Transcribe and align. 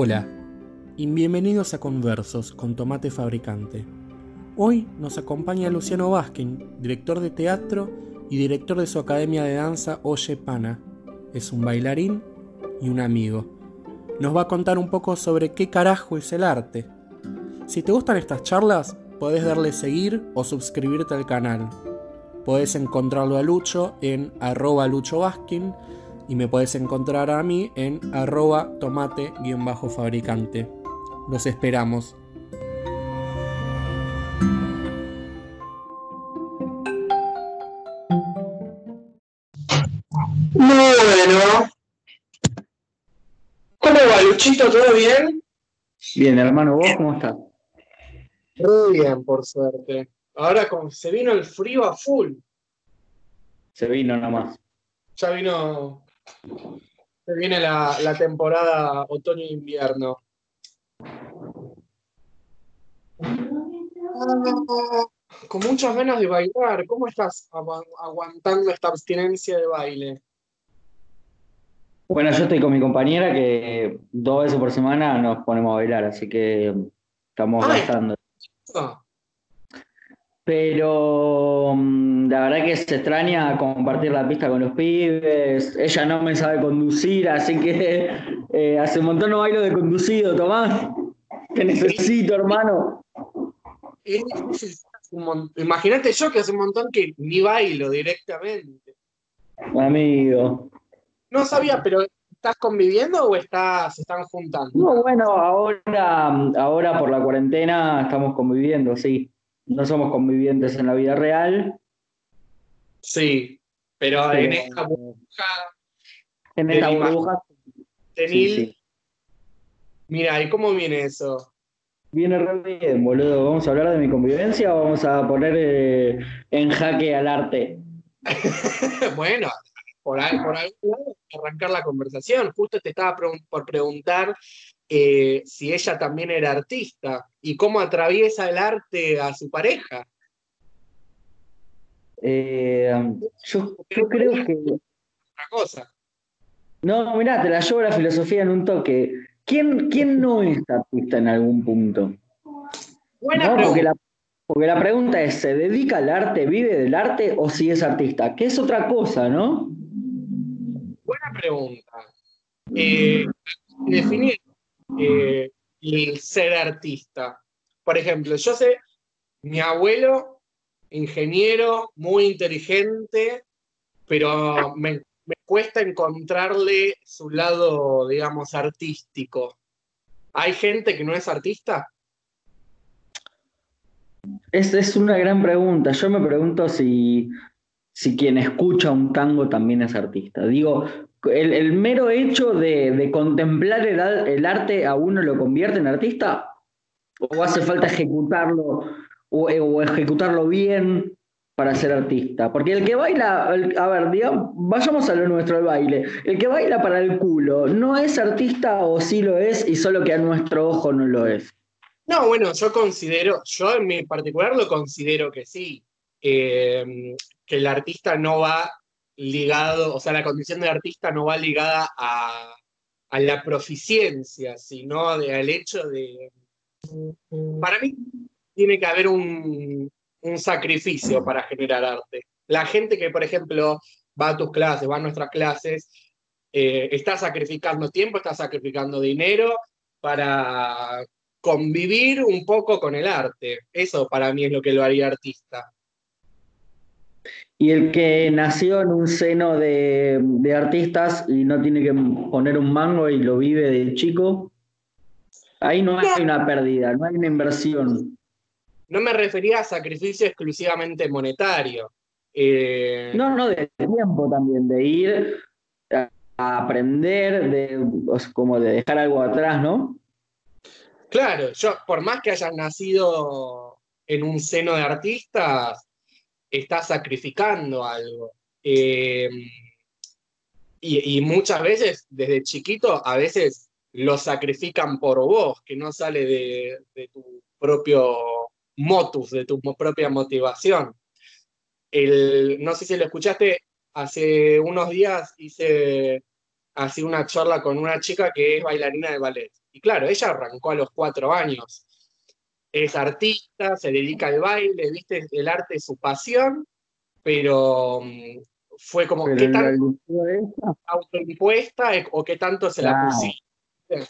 Hola 0.00 0.28
y 0.96 1.08
bienvenidos 1.08 1.74
a 1.74 1.80
Conversos 1.80 2.52
con 2.52 2.76
Tomate 2.76 3.10
Fabricante. 3.10 3.84
Hoy 4.56 4.86
nos 4.96 5.18
acompaña 5.18 5.70
Luciano 5.70 6.08
Vázquez, 6.08 6.46
director 6.78 7.18
de 7.18 7.30
teatro 7.30 7.90
y 8.30 8.36
director 8.38 8.78
de 8.78 8.86
su 8.86 9.00
academia 9.00 9.42
de 9.42 9.54
danza 9.54 9.98
Oye 10.04 10.36
Pana. 10.36 10.78
Es 11.34 11.52
un 11.52 11.62
bailarín 11.62 12.22
y 12.80 12.90
un 12.90 13.00
amigo. 13.00 13.44
Nos 14.20 14.36
va 14.36 14.42
a 14.42 14.46
contar 14.46 14.78
un 14.78 14.88
poco 14.88 15.16
sobre 15.16 15.52
qué 15.52 15.68
carajo 15.68 16.16
es 16.16 16.32
el 16.32 16.44
arte. 16.44 16.86
Si 17.66 17.82
te 17.82 17.90
gustan 17.90 18.18
estas 18.18 18.44
charlas, 18.44 18.96
podés 19.18 19.44
darle 19.44 19.72
seguir 19.72 20.30
o 20.34 20.44
suscribirte 20.44 21.14
al 21.14 21.26
canal. 21.26 21.70
Podés 22.44 22.76
encontrarlo 22.76 23.36
a 23.36 23.42
Lucho 23.42 23.96
en 24.00 24.32
arroba 24.38 24.86
Lucho 24.86 25.18
y 26.28 26.36
me 26.36 26.46
puedes 26.46 26.74
encontrar 26.74 27.30
a 27.30 27.42
mí 27.42 27.72
en 27.74 28.00
arroba 28.14 28.78
tomate-fabricante. 28.78 30.68
Los 31.30 31.46
esperamos. 31.46 32.16
Bueno. 40.52 41.70
¿Cómo 43.78 43.94
va, 43.94 44.22
Luchito? 44.22 44.70
¿Todo 44.70 44.94
bien? 44.94 45.42
Bien, 46.14 46.38
hermano, 46.38 46.76
¿vos 46.76 46.88
cómo 46.96 47.14
estás? 47.14 47.36
Muy 48.56 49.00
bien, 49.00 49.24
por 49.24 49.44
suerte. 49.44 50.08
Ahora 50.34 50.68
como 50.68 50.90
se 50.90 51.10
vino 51.10 51.32
el 51.32 51.44
frío 51.44 51.84
a 51.84 51.96
full. 51.96 52.32
Se 53.72 53.86
vino 53.86 54.16
nomás. 54.16 54.58
Ya 55.16 55.30
vino 55.30 56.04
se 57.28 57.34
viene 57.34 57.60
la, 57.60 58.14
temporada 58.16 59.04
otoño-invierno. 59.08 60.22
Con 65.48 65.60
muchas 65.60 65.94
ganas 65.94 66.20
de 66.20 66.26
bailar. 66.26 66.86
¿Cómo 66.86 67.06
estás 67.06 67.48
aguantando 67.52 68.70
esta 68.70 68.88
abstinencia 68.88 69.58
de 69.58 69.66
baile? 69.66 70.22
Bueno, 72.08 72.30
yo 72.30 72.44
estoy 72.44 72.60
con 72.60 72.72
mi 72.72 72.80
compañera 72.80 73.34
que 73.34 73.98
dos 74.10 74.44
veces 74.44 74.58
por 74.58 74.72
semana 74.72 75.18
nos 75.18 75.44
ponemos 75.44 75.72
a 75.72 75.76
bailar, 75.76 76.04
así 76.04 76.28
que 76.28 76.74
estamos 77.30 77.68
gastando. 77.68 78.14
Pero 80.48 81.74
mm, 81.76 82.30
la 82.30 82.48
verdad 82.48 82.64
que 82.64 82.74
se 82.74 82.94
extraña 82.94 83.58
compartir 83.58 84.12
la 84.12 84.26
pista 84.26 84.48
con 84.48 84.60
los 84.60 84.72
pibes. 84.72 85.76
Ella 85.76 86.06
no 86.06 86.22
me 86.22 86.34
sabe 86.34 86.62
conducir, 86.62 87.28
así 87.28 87.60
que 87.60 88.08
eh, 88.54 88.78
hace 88.78 89.00
un 89.00 89.04
montón 89.04 89.28
no 89.28 89.40
bailo 89.40 89.60
de 89.60 89.70
conducido, 89.70 90.34
Tomás. 90.34 90.88
Te 91.54 91.66
necesito, 91.66 92.34
hermano. 92.34 93.04
Imagínate 95.56 96.12
yo 96.12 96.32
que 96.32 96.38
hace 96.38 96.52
un 96.52 96.58
montón 96.60 96.86
que 96.90 97.12
ni 97.18 97.42
bailo 97.42 97.90
directamente. 97.90 98.94
Amigo. 99.78 100.70
No 101.30 101.44
sabía, 101.44 101.82
pero 101.82 102.06
¿estás 102.32 102.56
conviviendo 102.56 103.22
o 103.28 103.36
estás, 103.36 103.96
se 103.96 104.00
están 104.00 104.24
juntando? 104.24 104.70
No, 104.72 105.02
bueno, 105.02 105.24
ahora, 105.24 106.28
ahora 106.56 106.98
por 106.98 107.10
la 107.10 107.22
cuarentena 107.22 108.00
estamos 108.00 108.34
conviviendo, 108.34 108.96
sí 108.96 109.30
no 109.68 109.86
somos 109.86 110.10
convivientes 110.10 110.76
en 110.76 110.86
la 110.86 110.94
vida 110.94 111.14
real. 111.14 111.78
Sí, 113.00 113.60
pero 113.98 114.32
en 114.32 114.52
esta 114.52 114.86
burbuja. 114.86 115.44
En 116.56 116.70
esta 116.70 116.90
burbuja. 116.90 117.42
Mira, 120.08 120.42
¿y 120.42 120.48
cómo 120.48 120.72
viene 120.72 121.02
eso? 121.02 121.52
Viene 122.10 122.38
re 122.38 122.78
bien, 122.78 123.04
boludo. 123.04 123.44
¿Vamos 123.44 123.68
a 123.68 123.70
hablar 123.70 123.90
de 123.90 123.98
mi 123.98 124.10
convivencia 124.10 124.74
o 124.74 124.84
vamos 124.84 125.04
a 125.04 125.28
poner 125.28 125.54
eh, 125.56 126.18
en 126.50 126.70
jaque 126.70 127.14
al 127.14 127.28
arte? 127.28 127.78
bueno, 129.16 129.50
por, 130.02 130.18
ahí, 130.18 130.38
por 130.38 130.56
ahí 130.56 130.72
arrancar 131.38 131.70
la 131.70 131.82
conversación. 131.82 132.50
Justo 132.56 132.80
te 132.80 132.88
estaba 132.88 133.14
por 133.50 133.66
preguntar 133.66 134.34
eh, 134.88 135.42
si 135.44 135.72
ella 135.72 135.98
también 135.98 136.30
era 136.30 136.52
artista 136.52 137.28
y 137.42 137.56
cómo 137.56 137.80
atraviesa 137.80 138.48
el 138.48 138.56
arte 138.56 139.20
a 139.20 139.34
su 139.34 139.50
pareja. 139.50 140.06
Eh, 142.22 142.92
yo, 143.44 143.76
creo 143.88 144.08
que. 144.44 144.56
Otra 144.64 145.44
cosa. 145.50 145.92
No, 146.82 147.16
mirá, 147.16 147.42
te 147.42 147.50
la 147.50 147.60
llevo 147.60 147.82
la 147.82 147.92
filosofía 147.92 148.42
en 148.42 148.48
un 148.48 148.64
toque. 148.64 149.12
¿Quién, 149.44 149.88
quién 149.88 150.20
no 150.20 150.42
es 150.42 150.58
artista 150.68 151.18
en 151.18 151.28
algún 151.28 151.64
punto? 151.64 152.14
Buena 153.20 153.54
pregunta. 153.54 153.66
Porque 153.66 153.82
la, 153.82 153.94
porque 154.46 154.66
la 154.66 154.80
pregunta 154.80 155.22
es: 155.22 155.34
¿se 155.34 155.54
dedica 155.54 155.98
al 155.98 156.08
arte, 156.08 156.46
vive 156.46 156.76
del 156.76 156.94
arte 156.94 157.34
o 157.36 157.50
si 157.50 157.70
es 157.70 157.82
artista? 157.82 158.34
Que 158.34 158.46
es 158.46 158.58
otra 158.58 158.88
cosa, 158.88 159.28
¿no? 159.28 159.68
Buena 161.04 161.32
pregunta. 161.40 161.92
Eh, 162.74 163.26
definir 163.86 164.38
eh, 164.98 165.50
el 165.80 166.18
ser 166.20 166.54
artista. 166.54 167.40
Por 167.84 167.98
ejemplo, 167.98 168.36
yo 168.36 168.54
sé, 168.54 168.78
mi 169.42 169.60
abuelo, 169.60 170.40
ingeniero, 170.90 171.90
muy 171.96 172.26
inteligente, 172.26 173.44
pero 174.06 174.74
me, 174.76 175.02
cuesta 175.44 175.80
encontrarle 175.80 176.94
su 177.04 177.30
lado, 177.30 178.08
digamos, 178.08 178.54
artístico. 178.54 179.58
¿Hay 180.32 180.52
gente 180.52 180.96
que 180.96 181.04
no 181.04 181.14
es 181.14 181.28
artista? 181.28 181.88
Es, 184.52 184.72
es 184.74 184.96
una 184.96 185.16
gran 185.18 185.42
pregunta. 185.42 185.92
Yo 185.92 186.10
me 186.10 186.26
pregunto 186.26 186.68
si, 186.68 187.30
si 187.92 188.16
quien 188.16 188.38
escucha 188.38 188.90
un 188.90 189.12
tango 189.12 189.48
también 189.48 189.82
es 189.82 189.94
artista. 189.94 190.46
Digo, 190.46 190.86
el, 191.24 191.72
mero 191.72 192.10
hecho 192.10 192.52
de, 192.52 193.10
contemplar 193.12 193.86
el, 193.86 194.46
arte 194.46 194.86
a 194.86 194.94
uno 194.94 195.22
lo 195.22 195.38
convierte 195.38 195.78
en 195.78 195.86
artista? 195.86 196.50
¿O 197.20 197.42
hace 197.42 197.62
falta 197.62 197.86
ejecutarlo 197.86 198.84
o, 199.28 199.50
eh, 199.50 199.84
ejecutarlo 199.84 200.46
bien 200.46 201.12
para 201.56 201.74
ser 201.74 201.92
artista? 201.92 202.52
Porque 202.52 202.72
el 202.72 202.84
que 202.84 202.94
baila, 202.94 203.48
a 203.48 203.88
ver, 203.88 204.10
digamos, 204.10 204.50
vayamos 204.54 205.08
a 205.10 205.14
lo 205.14 205.28
nuestro, 205.28 205.58
el 205.58 205.64
baile. 205.64 206.04
El 206.24 206.38
que 206.38 206.46
baila 206.46 206.80
para 206.80 207.00
el 207.00 207.18
culo, 207.18 207.66
¿no 207.66 207.96
es 207.96 208.18
artista 208.18 208.84
o 208.84 209.00
sí 209.00 209.22
lo 209.22 209.36
es 209.36 209.66
y 209.68 209.74
solo 209.74 210.04
que 210.04 210.12
a 210.12 210.18
nuestro 210.18 210.68
ojo 210.68 210.92
no 210.92 211.06
lo 211.06 211.26
es? 211.26 211.52
No, 212.06 212.28
bueno, 212.28 212.52
yo 212.54 212.72
considero, 212.72 213.42
yo 213.44 213.74
en 213.74 213.86
mi 213.86 214.06
particular 214.06 214.56
lo 214.56 214.66
considero 214.66 215.30
que 215.30 215.44
sí, 215.44 215.84
que 216.20 216.96
el 217.48 217.66
artista 217.66 218.16
no 218.16 218.38
va 218.38 218.70
ligado, 219.18 219.94
o 219.94 220.00
sea, 220.00 220.12
la 220.12 220.22
condición 220.22 220.60
de 220.60 220.68
artista 220.68 221.10
no 221.10 221.26
va 221.26 221.36
ligada 221.36 221.90
a, 221.96 222.54
la 223.10 223.42
proficiencia, 223.42 224.56
sino 224.58 225.08
al 225.08 225.48
hecho 225.48 225.82
de... 225.88 226.30
Para 227.60 227.78
mí 227.80 227.96
tiene 228.54 228.78
que 228.78 228.86
haber 228.86 229.08
un, 229.08 229.90
sacrificio 230.36 231.24
para 231.24 231.42
generar 231.44 231.84
arte. 231.84 232.22
La 232.48 232.66
gente 232.66 232.98
que, 232.98 233.10
por 233.10 233.24
ejemplo, 233.24 233.80
va 234.20 234.30
a 234.30 234.36
tus 234.36 234.50
clases, 234.50 234.88
va 234.88 234.96
a 234.96 235.00
nuestras 235.00 235.30
clases, 235.30 235.90
eh, 236.52 236.88
está 236.92 237.16
sacrificando 237.16 237.90
tiempo, 237.90 238.18
está 238.18 238.34
sacrificando 238.34 239.00
dinero 239.00 239.54
para 240.00 241.04
convivir 241.40 242.22
un 242.22 242.44
poco 242.44 242.78
con 242.78 242.94
el 242.94 243.06
arte. 243.06 243.60
Eso 243.72 244.06
para 244.06 244.32
mí 244.32 244.44
es 244.44 244.52
lo 244.52 244.60
que 244.60 244.72
lo 244.72 244.82
haría 244.84 245.06
artista. 245.06 245.72
Y 247.60 247.72
el 247.72 247.90
que 247.90 248.30
nació 248.30 248.80
en 248.82 248.88
un 248.88 249.08
seno 249.08 249.58
de, 249.58 250.22
artistas 250.56 251.24
y 251.28 251.44
no 251.44 251.60
tiene 251.60 251.82
que 251.82 251.92
poner 251.92 252.56
un 252.56 252.72
mango 252.72 253.08
y 253.08 253.18
lo 253.18 253.38
vive 253.38 253.68
de 253.70 253.94
chico, 253.94 254.52
ahí 255.58 255.82
no 255.82 255.98
hay 255.98 256.22
una 256.22 256.46
pérdida, 256.46 256.92
no 256.96 257.04
hay 257.04 257.16
una 257.16 257.26
inversión. 257.26 258.16
No 258.88 259.00
me 259.00 259.12
refería 259.12 259.60
a 259.60 259.64
sacrificio 259.64 260.26
exclusivamente 260.26 261.08
monetario. 261.08 261.90
Eh, 262.32 263.10
no, 263.14 263.34
no, 263.34 263.48
de 263.48 263.68
tiempo 263.76 264.30
también, 264.30 264.68
de 264.68 264.84
ir 264.84 265.36
a, 265.90 266.08
aprender, 266.36 267.50
de, 267.50 267.84
como 268.32 268.60
de 268.60 268.74
dejar 268.74 268.98
algo 268.98 269.20
atrás, 269.20 269.60
¿no? 269.60 269.96
Claro, 271.10 271.52
yo, 271.52 271.74
por 271.86 272.02
más 272.02 272.20
que 272.20 272.30
haya 272.30 272.52
nacido 272.52 273.78
en 274.06 274.22
un 274.22 274.38
seno 274.38 274.76
de 274.76 274.82
artistas, 274.82 275.87
está 276.50 276.82
sacrificando 276.82 277.84
algo. 277.84 278.32
Eh, 278.62 279.28
y, 280.80 281.20
muchas 281.20 281.62
veces, 281.62 282.06
desde 282.08 282.42
chiquito, 282.42 283.04
a 283.04 283.16
veces 283.16 283.68
lo 283.92 284.16
sacrifican 284.16 285.00
por 285.00 285.18
vos, 285.18 285.60
que 285.62 285.76
no 285.76 285.92
sale 285.92 286.24
de, 286.24 287.10
tu 287.12 287.42
propio 287.58 288.16
motus, 288.76 289.30
de 289.30 289.44
tu 289.44 289.60
propia 289.60 290.08
motivación. 290.08 290.94
El, 291.90 292.62
no 292.62 292.74
sé 292.74 292.84
si 292.84 292.96
lo 292.96 293.04
escuchaste, 293.04 293.62
hace 293.94 294.60
unos 294.60 294.90
días 294.90 295.34
hice 295.38 296.22
así 296.74 297.02
una 297.02 297.26
charla 297.26 297.60
con 297.60 297.76
una 297.76 297.98
chica 297.98 298.30
que 298.32 298.58
es 298.58 298.62
bailarina 298.62 299.10
de 299.10 299.18
ballet 299.18 299.50
Y 299.72 299.80
claro, 299.80 300.06
ella 300.06 300.28
arrancó 300.28 300.70
a 300.70 300.76
los 300.76 300.90
cuatro 300.90 301.32
años. 301.32 301.87
Es 302.72 302.96
artista, 302.96 303.76
se 303.76 303.90
dedica 303.90 304.26
al 304.26 304.40
baile, 304.40 304.90
viste, 304.90 305.26
el 305.30 305.48
arte 305.48 305.76
es 305.76 305.84
su 305.84 305.96
pasión, 305.96 306.66
pero 307.22 308.00
mm, 308.02 308.40
fue 308.76 309.06
como, 309.06 309.24
¿qué 309.24 309.48
tanto 309.48 309.94
autoimpuesta 310.86 311.90
o 312.12 312.24
qué 312.24 312.36
tanto 312.36 312.70
se 312.70 312.82
la 312.82 313.06
pusiste? 313.06 314.08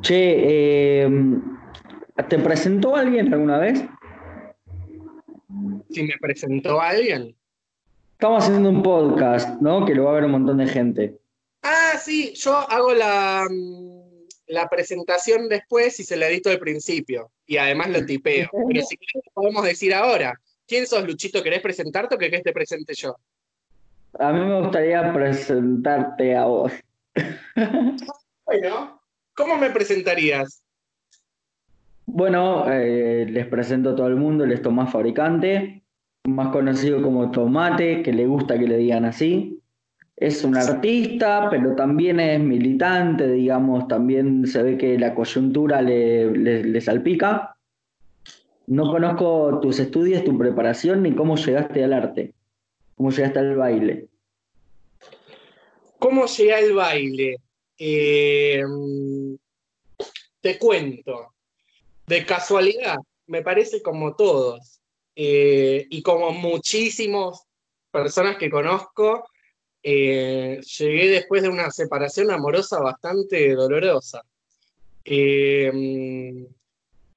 Che, 0.00 1.02
em, 1.02 1.40
¿te 2.28 2.38
presentó 2.38 2.96
alguien 2.96 3.32
alguna 3.32 3.58
vez? 3.58 3.84
Si 5.90 6.02
me 6.02 6.14
presentó 6.20 6.80
alguien. 6.80 7.36
Estamos 8.12 8.44
haciendo 8.44 8.68
un 8.70 8.82
podcast, 8.82 9.60
¿no? 9.60 9.84
Que 9.84 9.94
lo 9.94 10.04
va 10.04 10.10
a 10.10 10.14
ver 10.14 10.24
un 10.24 10.32
montón 10.32 10.58
de 10.58 10.66
gente. 10.66 11.18
Ah, 11.62 11.92
sí, 11.98 12.32
yo 12.34 12.56
hago 12.56 12.92
la, 12.94 13.46
mm, 13.48 14.01
la 14.52 14.68
presentación 14.68 15.48
después 15.48 15.98
y 15.98 16.04
se 16.04 16.16
la 16.16 16.28
edito 16.28 16.50
al 16.50 16.58
principio. 16.58 17.30
Y 17.46 17.56
además 17.56 17.90
lo 17.90 18.04
tipeo. 18.04 18.48
Pero 18.68 18.82
si 18.84 18.96
querés, 18.96 19.24
podemos 19.32 19.64
decir 19.64 19.94
ahora. 19.94 20.38
¿Quién 20.66 20.86
sos, 20.86 21.06
Luchito? 21.06 21.42
¿Querés 21.42 21.60
presentarte 21.60 22.14
o 22.14 22.18
que 22.18 22.30
te 22.30 22.52
presente 22.52 22.94
yo? 22.94 23.16
A 24.18 24.32
mí 24.32 24.40
me 24.40 24.60
gustaría 24.60 25.12
presentarte 25.12 26.36
a 26.36 26.44
vos. 26.44 26.72
bueno, 28.44 29.02
¿cómo 29.34 29.56
me 29.56 29.70
presentarías? 29.70 30.62
Bueno, 32.06 32.70
eh, 32.70 33.26
les 33.28 33.46
presento 33.46 33.90
a 33.90 33.96
todo 33.96 34.06
el 34.08 34.16
mundo, 34.16 34.44
él 34.44 34.52
es 34.52 34.60
Tomás 34.60 34.92
Fabricante, 34.92 35.82
más 36.28 36.48
conocido 36.48 37.00
como 37.00 37.30
Tomate, 37.30 38.02
que 38.02 38.12
le 38.12 38.26
gusta 38.26 38.58
que 38.58 38.66
le 38.66 38.76
digan 38.76 39.04
así. 39.04 39.61
Es 40.22 40.44
un 40.44 40.56
artista, 40.56 41.48
pero 41.50 41.74
también 41.74 42.20
es 42.20 42.38
militante, 42.38 43.26
digamos, 43.26 43.88
también 43.88 44.46
se 44.46 44.62
ve 44.62 44.78
que 44.78 44.96
la 44.96 45.16
coyuntura 45.16 45.82
le 45.82 46.80
salpica. 46.80 47.56
No 48.68 48.88
conozco 48.88 49.58
tus 49.60 49.80
estudios, 49.80 50.22
tu 50.22 50.38
preparación, 50.38 51.02
ni 51.02 51.12
cómo 51.12 51.34
llegaste 51.34 51.82
al 51.82 51.92
arte. 51.92 52.34
¿Cómo 52.94 53.10
llegaste 53.10 53.40
al 53.40 53.56
baile? 53.56 54.06
¿Cómo 55.98 56.26
llegué 56.26 56.54
al 56.54 56.72
baile? 56.72 57.36
Eh, 57.76 58.62
te 60.40 60.56
cuento. 60.56 61.34
De 62.06 62.24
casualidad, 62.24 62.98
me 63.26 63.42
parece 63.42 63.82
como 63.82 64.14
todos. 64.14 64.80
Eh, 65.16 65.84
y 65.90 66.00
como 66.00 66.30
muchísimas 66.30 67.42
personas 67.90 68.36
que 68.36 68.50
conozco, 68.50 69.24
eh, 69.82 70.60
llegué 70.78 71.08
después 71.10 71.42
de 71.42 71.48
una 71.48 71.70
separación 71.70 72.30
amorosa 72.30 72.80
bastante 72.80 73.54
dolorosa. 73.54 74.22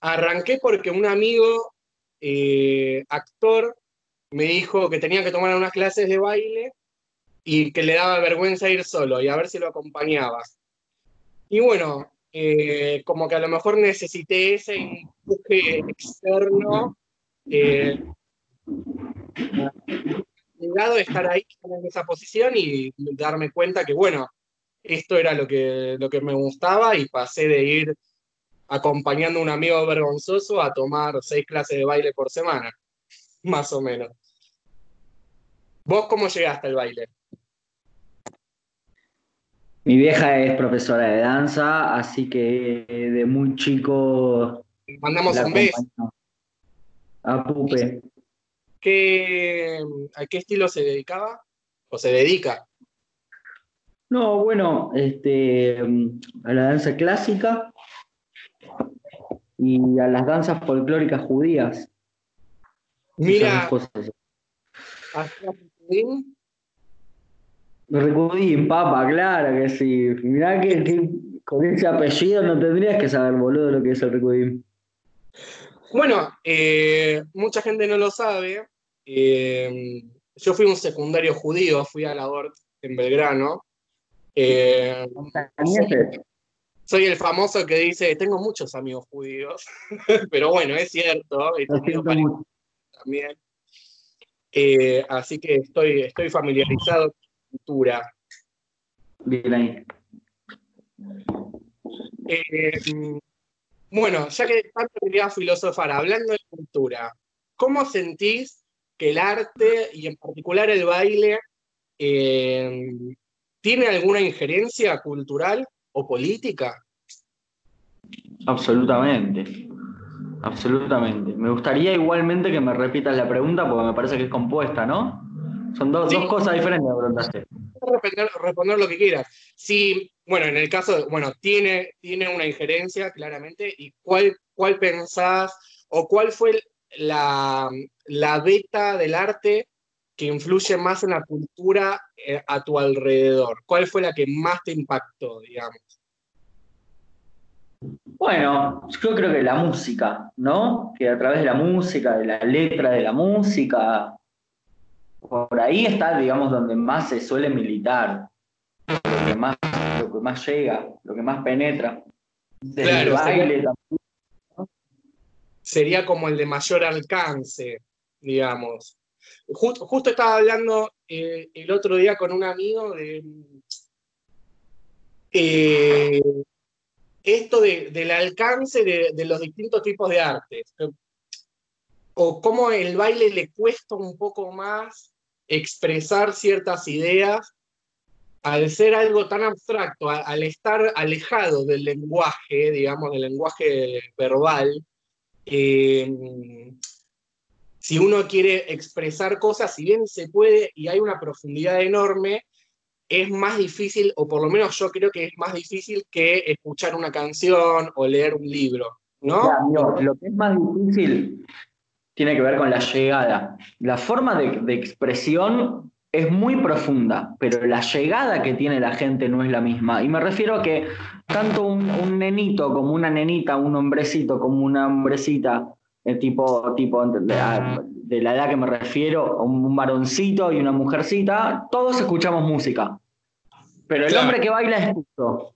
Arranqué 0.06 0.59
porque 0.62 0.91
un 0.91 1.06
amigo, 1.07 1.73
eh, 2.21 3.03
actor, 3.09 3.75
me 4.29 4.44
dijo 4.44 4.88
que 4.88 5.00
tenía 5.00 5.23
que 5.23 5.31
tomar 5.31 5.56
unas 5.56 5.71
clases 5.71 6.07
de 6.07 6.19
baile 6.19 6.73
y 7.44 7.71
que 7.71 7.81
le 7.81 7.95
daba 7.95 8.19
vergüenza 8.19 8.69
ir 8.69 8.83
solo 8.83 9.19
y 9.19 9.29
a 9.29 9.35
ver 9.35 9.50
si 9.50 9.57
lo 9.57 9.67
acompañaba. 9.67 10.44
Y 11.50 11.59
bueno, 11.59 12.12
eh, 12.31 13.01
como 13.03 13.27
que 13.27 13.33
a 13.33 13.39
lo 13.39 13.47
mejor 13.47 13.79
necesité 13.79 14.53
ese 14.53 14.75
empuje 14.75 15.79
externo. 15.88 16.95
Eh, 17.50 18.00
de 20.73 21.01
estar 21.01 21.27
ahí, 21.27 21.45
en 21.63 21.85
esa 21.85 22.03
posición 22.03 22.53
y 22.56 22.94
darme 23.15 23.51
cuenta 23.51 23.83
que, 23.85 23.94
bueno, 23.94 24.27
esto 24.85 25.17
era 25.17 25.33
lo 25.33 25.47
que, 25.47 25.97
lo 26.00 26.09
que 26.09 26.21
me 26.21 26.33
gustaba 26.33 26.95
y 26.95 27.07
pasé 27.07 27.47
de 27.47 27.63
ir 27.63 27.95
acompañando 28.67 29.39
a 29.39 29.41
un 29.41 29.50
amigo 29.50 29.85
vergonzoso 29.85 30.62
a 30.62 30.73
tomar 30.73 31.15
seis 31.21 31.45
clases 31.45 31.77
de 31.77 31.85
baile 31.85 32.13
por 32.13 32.29
semana, 32.29 32.71
más 33.44 33.71
o 33.73 33.81
menos. 33.81 34.09
¿Vos 35.83 36.07
cómo 36.07 36.27
llegaste 36.27 36.67
al 36.67 36.75
baile? 36.75 37.07
Mi 39.83 39.97
vieja 39.97 40.39
es 40.39 40.56
profesora 40.56 41.07
de 41.09 41.19
danza, 41.19 41.95
así 41.95 42.27
que 42.27 42.85
de 42.88 43.25
muy 43.25 43.56
chico. 43.56 44.65
Mandamos 45.00 45.38
un 45.38 45.53
beso. 45.53 45.88
A 47.21 47.44
Pupe. 47.44 48.01
¿A 50.16 50.26
qué 50.28 50.38
estilo 50.38 50.68
se 50.68 50.82
dedicaba? 50.82 51.42
¿O 51.90 51.98
se 51.98 52.12
dedica? 52.12 52.68
No, 54.10 54.44
bueno, 54.44 54.92
este, 54.96 55.80
a 55.80 56.54
la 56.54 56.64
danza 56.64 56.96
clásica 56.96 57.74
y 59.58 60.00
a 60.00 60.08
las 60.08 60.26
danzas 60.26 60.64
folclóricas 60.66 61.22
judías. 61.22 61.90
Mira, 63.18 63.70
Recudín, 67.88 68.68
papa, 68.68 69.08
claro 69.08 69.62
que 69.62 69.70
sí. 69.70 70.10
Mirá 70.24 70.60
que, 70.60 71.10
con 71.44 71.66
ese 71.66 71.88
apellido 71.88 72.44
no 72.44 72.60
tendrías 72.60 73.00
que 73.00 73.08
saber, 73.08 73.34
boludo, 73.34 73.72
lo 73.72 73.84
que 73.84 73.92
es 73.92 74.02
el 74.02 74.12
Recudín. 74.12 74.66
Bueno, 75.94 76.30
eh, 76.44 77.24
mucha 77.34 77.62
gente 77.62 77.88
no 77.88 77.98
lo 77.98 78.12
sabe. 78.12 78.68
Eh, 79.06 80.04
yo 80.36 80.54
fui 80.54 80.66
un 80.66 80.75
secundario 80.75 81.34
judío, 81.34 81.86
fui 81.86 82.06
a 82.06 82.16
la 82.16 82.28
ORT 82.30 82.56
en 82.81 82.96
Belgrano. 82.96 83.66
Eh, 84.34 85.07
soy 86.84 87.06
el 87.06 87.16
famoso 87.16 87.66
que 87.66 87.80
dice, 87.80 88.16
tengo 88.16 88.38
muchos 88.38 88.75
amigos 88.75 89.06
judíos, 89.10 89.66
pero 90.31 90.52
bueno, 90.52 90.75
es 90.75 90.92
cierto, 90.92 91.52
también. 92.92 93.38
Eh, 94.52 95.06
así 95.10 95.40
que 95.40 95.56
estoy, 95.56 96.01
estoy 96.04 96.30
familiarizado 96.30 97.12
con 97.12 97.22
la 97.22 97.50
cultura. 97.50 98.13
Bien 99.19 99.54
ahí. 99.54 99.86
Eh, 102.28 102.72
bueno, 103.92 104.28
ya 104.30 104.48
que 104.48 104.72
tanto 104.74 104.94
quería 105.01 105.30
filosofar, 105.30 105.92
hablando 105.92 106.34
de 106.34 106.40
cultura, 106.50 107.13
¿cómo 107.56 107.86
sentís 107.86 108.64
que 108.98 109.12
el 109.12 109.18
arte 109.18 109.90
y 109.94 110.08
en 110.08 110.16
particular 110.16 110.70
el 110.70 110.86
baile 110.86 111.40
eh, 111.98 112.92
tiene 113.62 113.88
alguna 113.88 114.22
injerencia 114.22 115.00
cultural 115.02 115.66
o 115.92 116.08
política? 116.08 116.84
Absolutamente. 118.46 119.68
Absolutamente. 120.44 121.34
Me 121.34 121.50
gustaría 121.50 121.94
igualmente 121.94 122.52
que 122.52 122.62
me 122.62 122.74
repitas 122.74 123.18
la 123.18 123.28
pregunta 123.28 123.68
porque 123.68 123.86
me 123.86 123.94
parece 123.94 124.18
que 124.18 124.25
es 124.25 124.30
compuesta, 124.30 124.86
¿no? 124.86 125.24
Son 125.75 125.92
dos, 125.92 126.14
cosas 126.30 126.54
diferentes, 126.54 126.88
me 126.88 126.98
preguntaste. 126.98 127.46
Responder, 127.82 128.30
responder, 128.42 128.80
lo 128.80 128.88
que 128.88 128.98
quieras. 128.98 129.28
Sí, 129.56 130.12
bueno, 130.25 130.46
en 130.46 130.58
el 130.58 130.70
caso, 130.70 131.08
bueno, 131.10 131.34
tiene, 131.42 131.92
tiene 132.00 132.34
una 132.34 132.46
injerencia 132.46 133.12
claramente. 133.12 133.74
¿Y 133.78 133.92
cuál, 134.02 134.38
cuál 134.54 134.80
pensás 134.80 135.54
o 135.90 136.08
cuál 136.08 136.32
fue 136.32 136.62
la, 136.98 137.70
la 138.06 138.40
beta 138.40 138.98
del 138.98 139.16
arte 139.16 139.68
que 140.16 140.25
influye 140.25 140.78
más 140.78 141.04
en 141.04 141.12
la 141.12 141.24
cultura 141.24 142.00
eh, 142.16 142.42
a 142.48 142.64
tu 142.64 142.80
alrededor? 142.80 143.60
¿Cuál 143.66 143.88
fue 143.88 144.02
la 144.02 144.14
que 144.14 144.25
más 144.28 144.60
te 144.64 144.72
impactó, 144.72 145.40
digamos? 145.42 145.80
Bueno, 148.18 148.88
yo 148.90 149.16
creo 149.16 149.32
que 149.32 149.44
la 149.44 149.56
música, 149.56 150.32
¿no? 150.38 150.94
Que 150.98 151.10
a 151.10 151.18
través 151.18 151.40
de 151.40 151.46
la 151.46 151.54
música, 151.54 152.18
de 152.18 152.25
la 152.25 152.40
letra 152.40 152.92
de 152.92 153.02
la 153.02 153.12
música, 153.12 154.16
por 155.20 155.60
ahí 155.60 155.86
está, 155.86 156.18
digamos, 156.18 156.52
donde 156.52 156.75
más 156.75 157.10
se 157.10 157.20
suele 157.20 157.50
militar, 157.50 158.28
lo 158.88 159.28
que 159.28 159.36
más, 159.36 159.58
lo 160.00 160.12
que 160.12 160.20
más 160.20 160.46
llega, 160.48 160.88
lo 161.04 161.14
que 161.14 161.22
más 161.22 161.44
penetra. 161.44 162.02
Desde 162.62 163.10
baile 163.10 163.64
Sería 165.75 166.05
como 166.05 166.29
el 166.29 166.38
de 166.38 166.46
mayor 166.46 166.86
alcance, 166.86 167.82
digamos. 168.22 168.98
Justo, 169.46 170.10
estaba 170.10 170.38
hablando 170.38 170.94
eh, 171.05 171.50
el 171.53 171.70
otro 171.70 171.98
día 171.98 172.15
con 172.15 172.32
un 172.32 172.46
amigo 172.46 172.91
de 172.91 173.22
eh, 175.34 176.22
esto 177.24 177.60
del 177.60 178.10
alcance 178.12 178.86
de, 178.86 179.25
los 179.25 179.41
distintos 179.41 179.82
tipos 179.82 180.10
de 180.10 180.22
artes. 180.22 180.74
O 182.13 182.39
cómo 182.39 182.72
el 182.72 182.96
baile 182.96 183.29
le 183.32 183.50
cuesta 183.50 183.96
un 183.96 184.17
poco 184.17 184.53
más 184.53 185.12
expresar 185.46 186.32
ciertas 186.34 186.88
ideas 186.88 187.53
al 188.44 188.70
ser 188.70 188.96
algo 188.96 189.27
tan 189.27 189.44
abstracto, 189.44 190.10
al 190.10 190.41
estar 190.44 190.94
alejado 190.96 191.65
del 191.65 191.84
lenguaje, 191.84 192.72
digamos, 192.72 193.12
del 193.12 193.24
lenguaje 193.24 194.00
verbal, 194.17 194.82
eh, 195.46 196.74
si 197.80 198.00
uno 198.00 198.28
quiere 198.28 198.72
expresar 198.74 199.38
cosas, 199.40 199.75
si 199.75 199.84
bien 199.84 200.08
se 200.08 200.30
puede 200.30 200.72
y 200.75 200.88
hay 200.88 201.00
una 201.00 201.20
profundidad 201.20 201.82
enorme, 201.82 202.46
es 203.08 203.30
más 203.30 203.58
difícil, 203.58 204.12
o 204.16 204.28
por 204.28 204.42
lo 204.42 204.50
menos 204.50 204.78
yo 204.78 204.90
creo 204.90 205.12
que 205.12 205.25
es 205.25 205.34
más 205.38 205.54
difícil 205.54 206.04
que 206.10 206.44
escuchar 206.48 206.96
una 206.96 207.12
canción 207.12 207.92
o 207.96 208.08
leer 208.08 208.34
un 208.34 208.48
libro, 208.48 208.98
¿no? 209.22 209.52
lo 210.02 210.16
que 210.16 210.28
es 210.28 210.34
más 210.34 210.58
difícil 210.58 211.46
tiene 212.16 212.34
que 212.34 212.42
ver 212.42 212.58
con 212.58 212.70
la 212.70 212.80
llegada. 212.80 213.58
La 213.80 213.98
forma 213.98 214.36
de, 214.40 214.74
expresión 214.74 215.92
es 216.12 216.32
muy 216.32 216.56
profunda, 216.56 217.36
pero 217.38 217.66
la 217.68 217.82
llegada 217.82 218.42
que 218.42 218.54
tiene 218.54 218.80
la 218.80 218.96
gente 218.96 219.30
no 219.30 219.44
es 219.44 219.52
la 219.52 219.62
misma. 219.62 220.02
Y 220.02 220.08
me 220.08 220.22
refiero 220.22 220.56
a 220.56 220.64
que 220.64 220.88
tanto 221.25 221.63
un, 221.63 222.20
nenito 222.20 222.74
como 222.74 222.94
una 222.94 223.10
nenita, 223.10 223.58
un 223.58 223.75
hombrecito 223.75 224.39
como 224.39 224.63
una 224.63 224.88
hombrecita, 224.88 225.67
el 226.03 226.20
tipo, 226.20 226.74
tipo 226.75 227.05
de, 227.05 228.22
la 228.22 228.36
edad 228.36 228.50
que 228.50 228.55
me 228.55 228.67
refiero, 228.67 229.38
un 229.44 229.75
varoncito 229.75 230.51
y 230.51 230.60
una 230.60 230.72
mujercita, 230.72 231.67
todos 231.72 232.00
escuchamos 232.00 232.44
música. 232.44 233.00
Pero 233.88 234.08
el 234.08 234.17
hombre 234.17 234.39
que 234.39 234.50
baila 234.50 234.77
es 234.77 234.94
puto. 234.94 235.53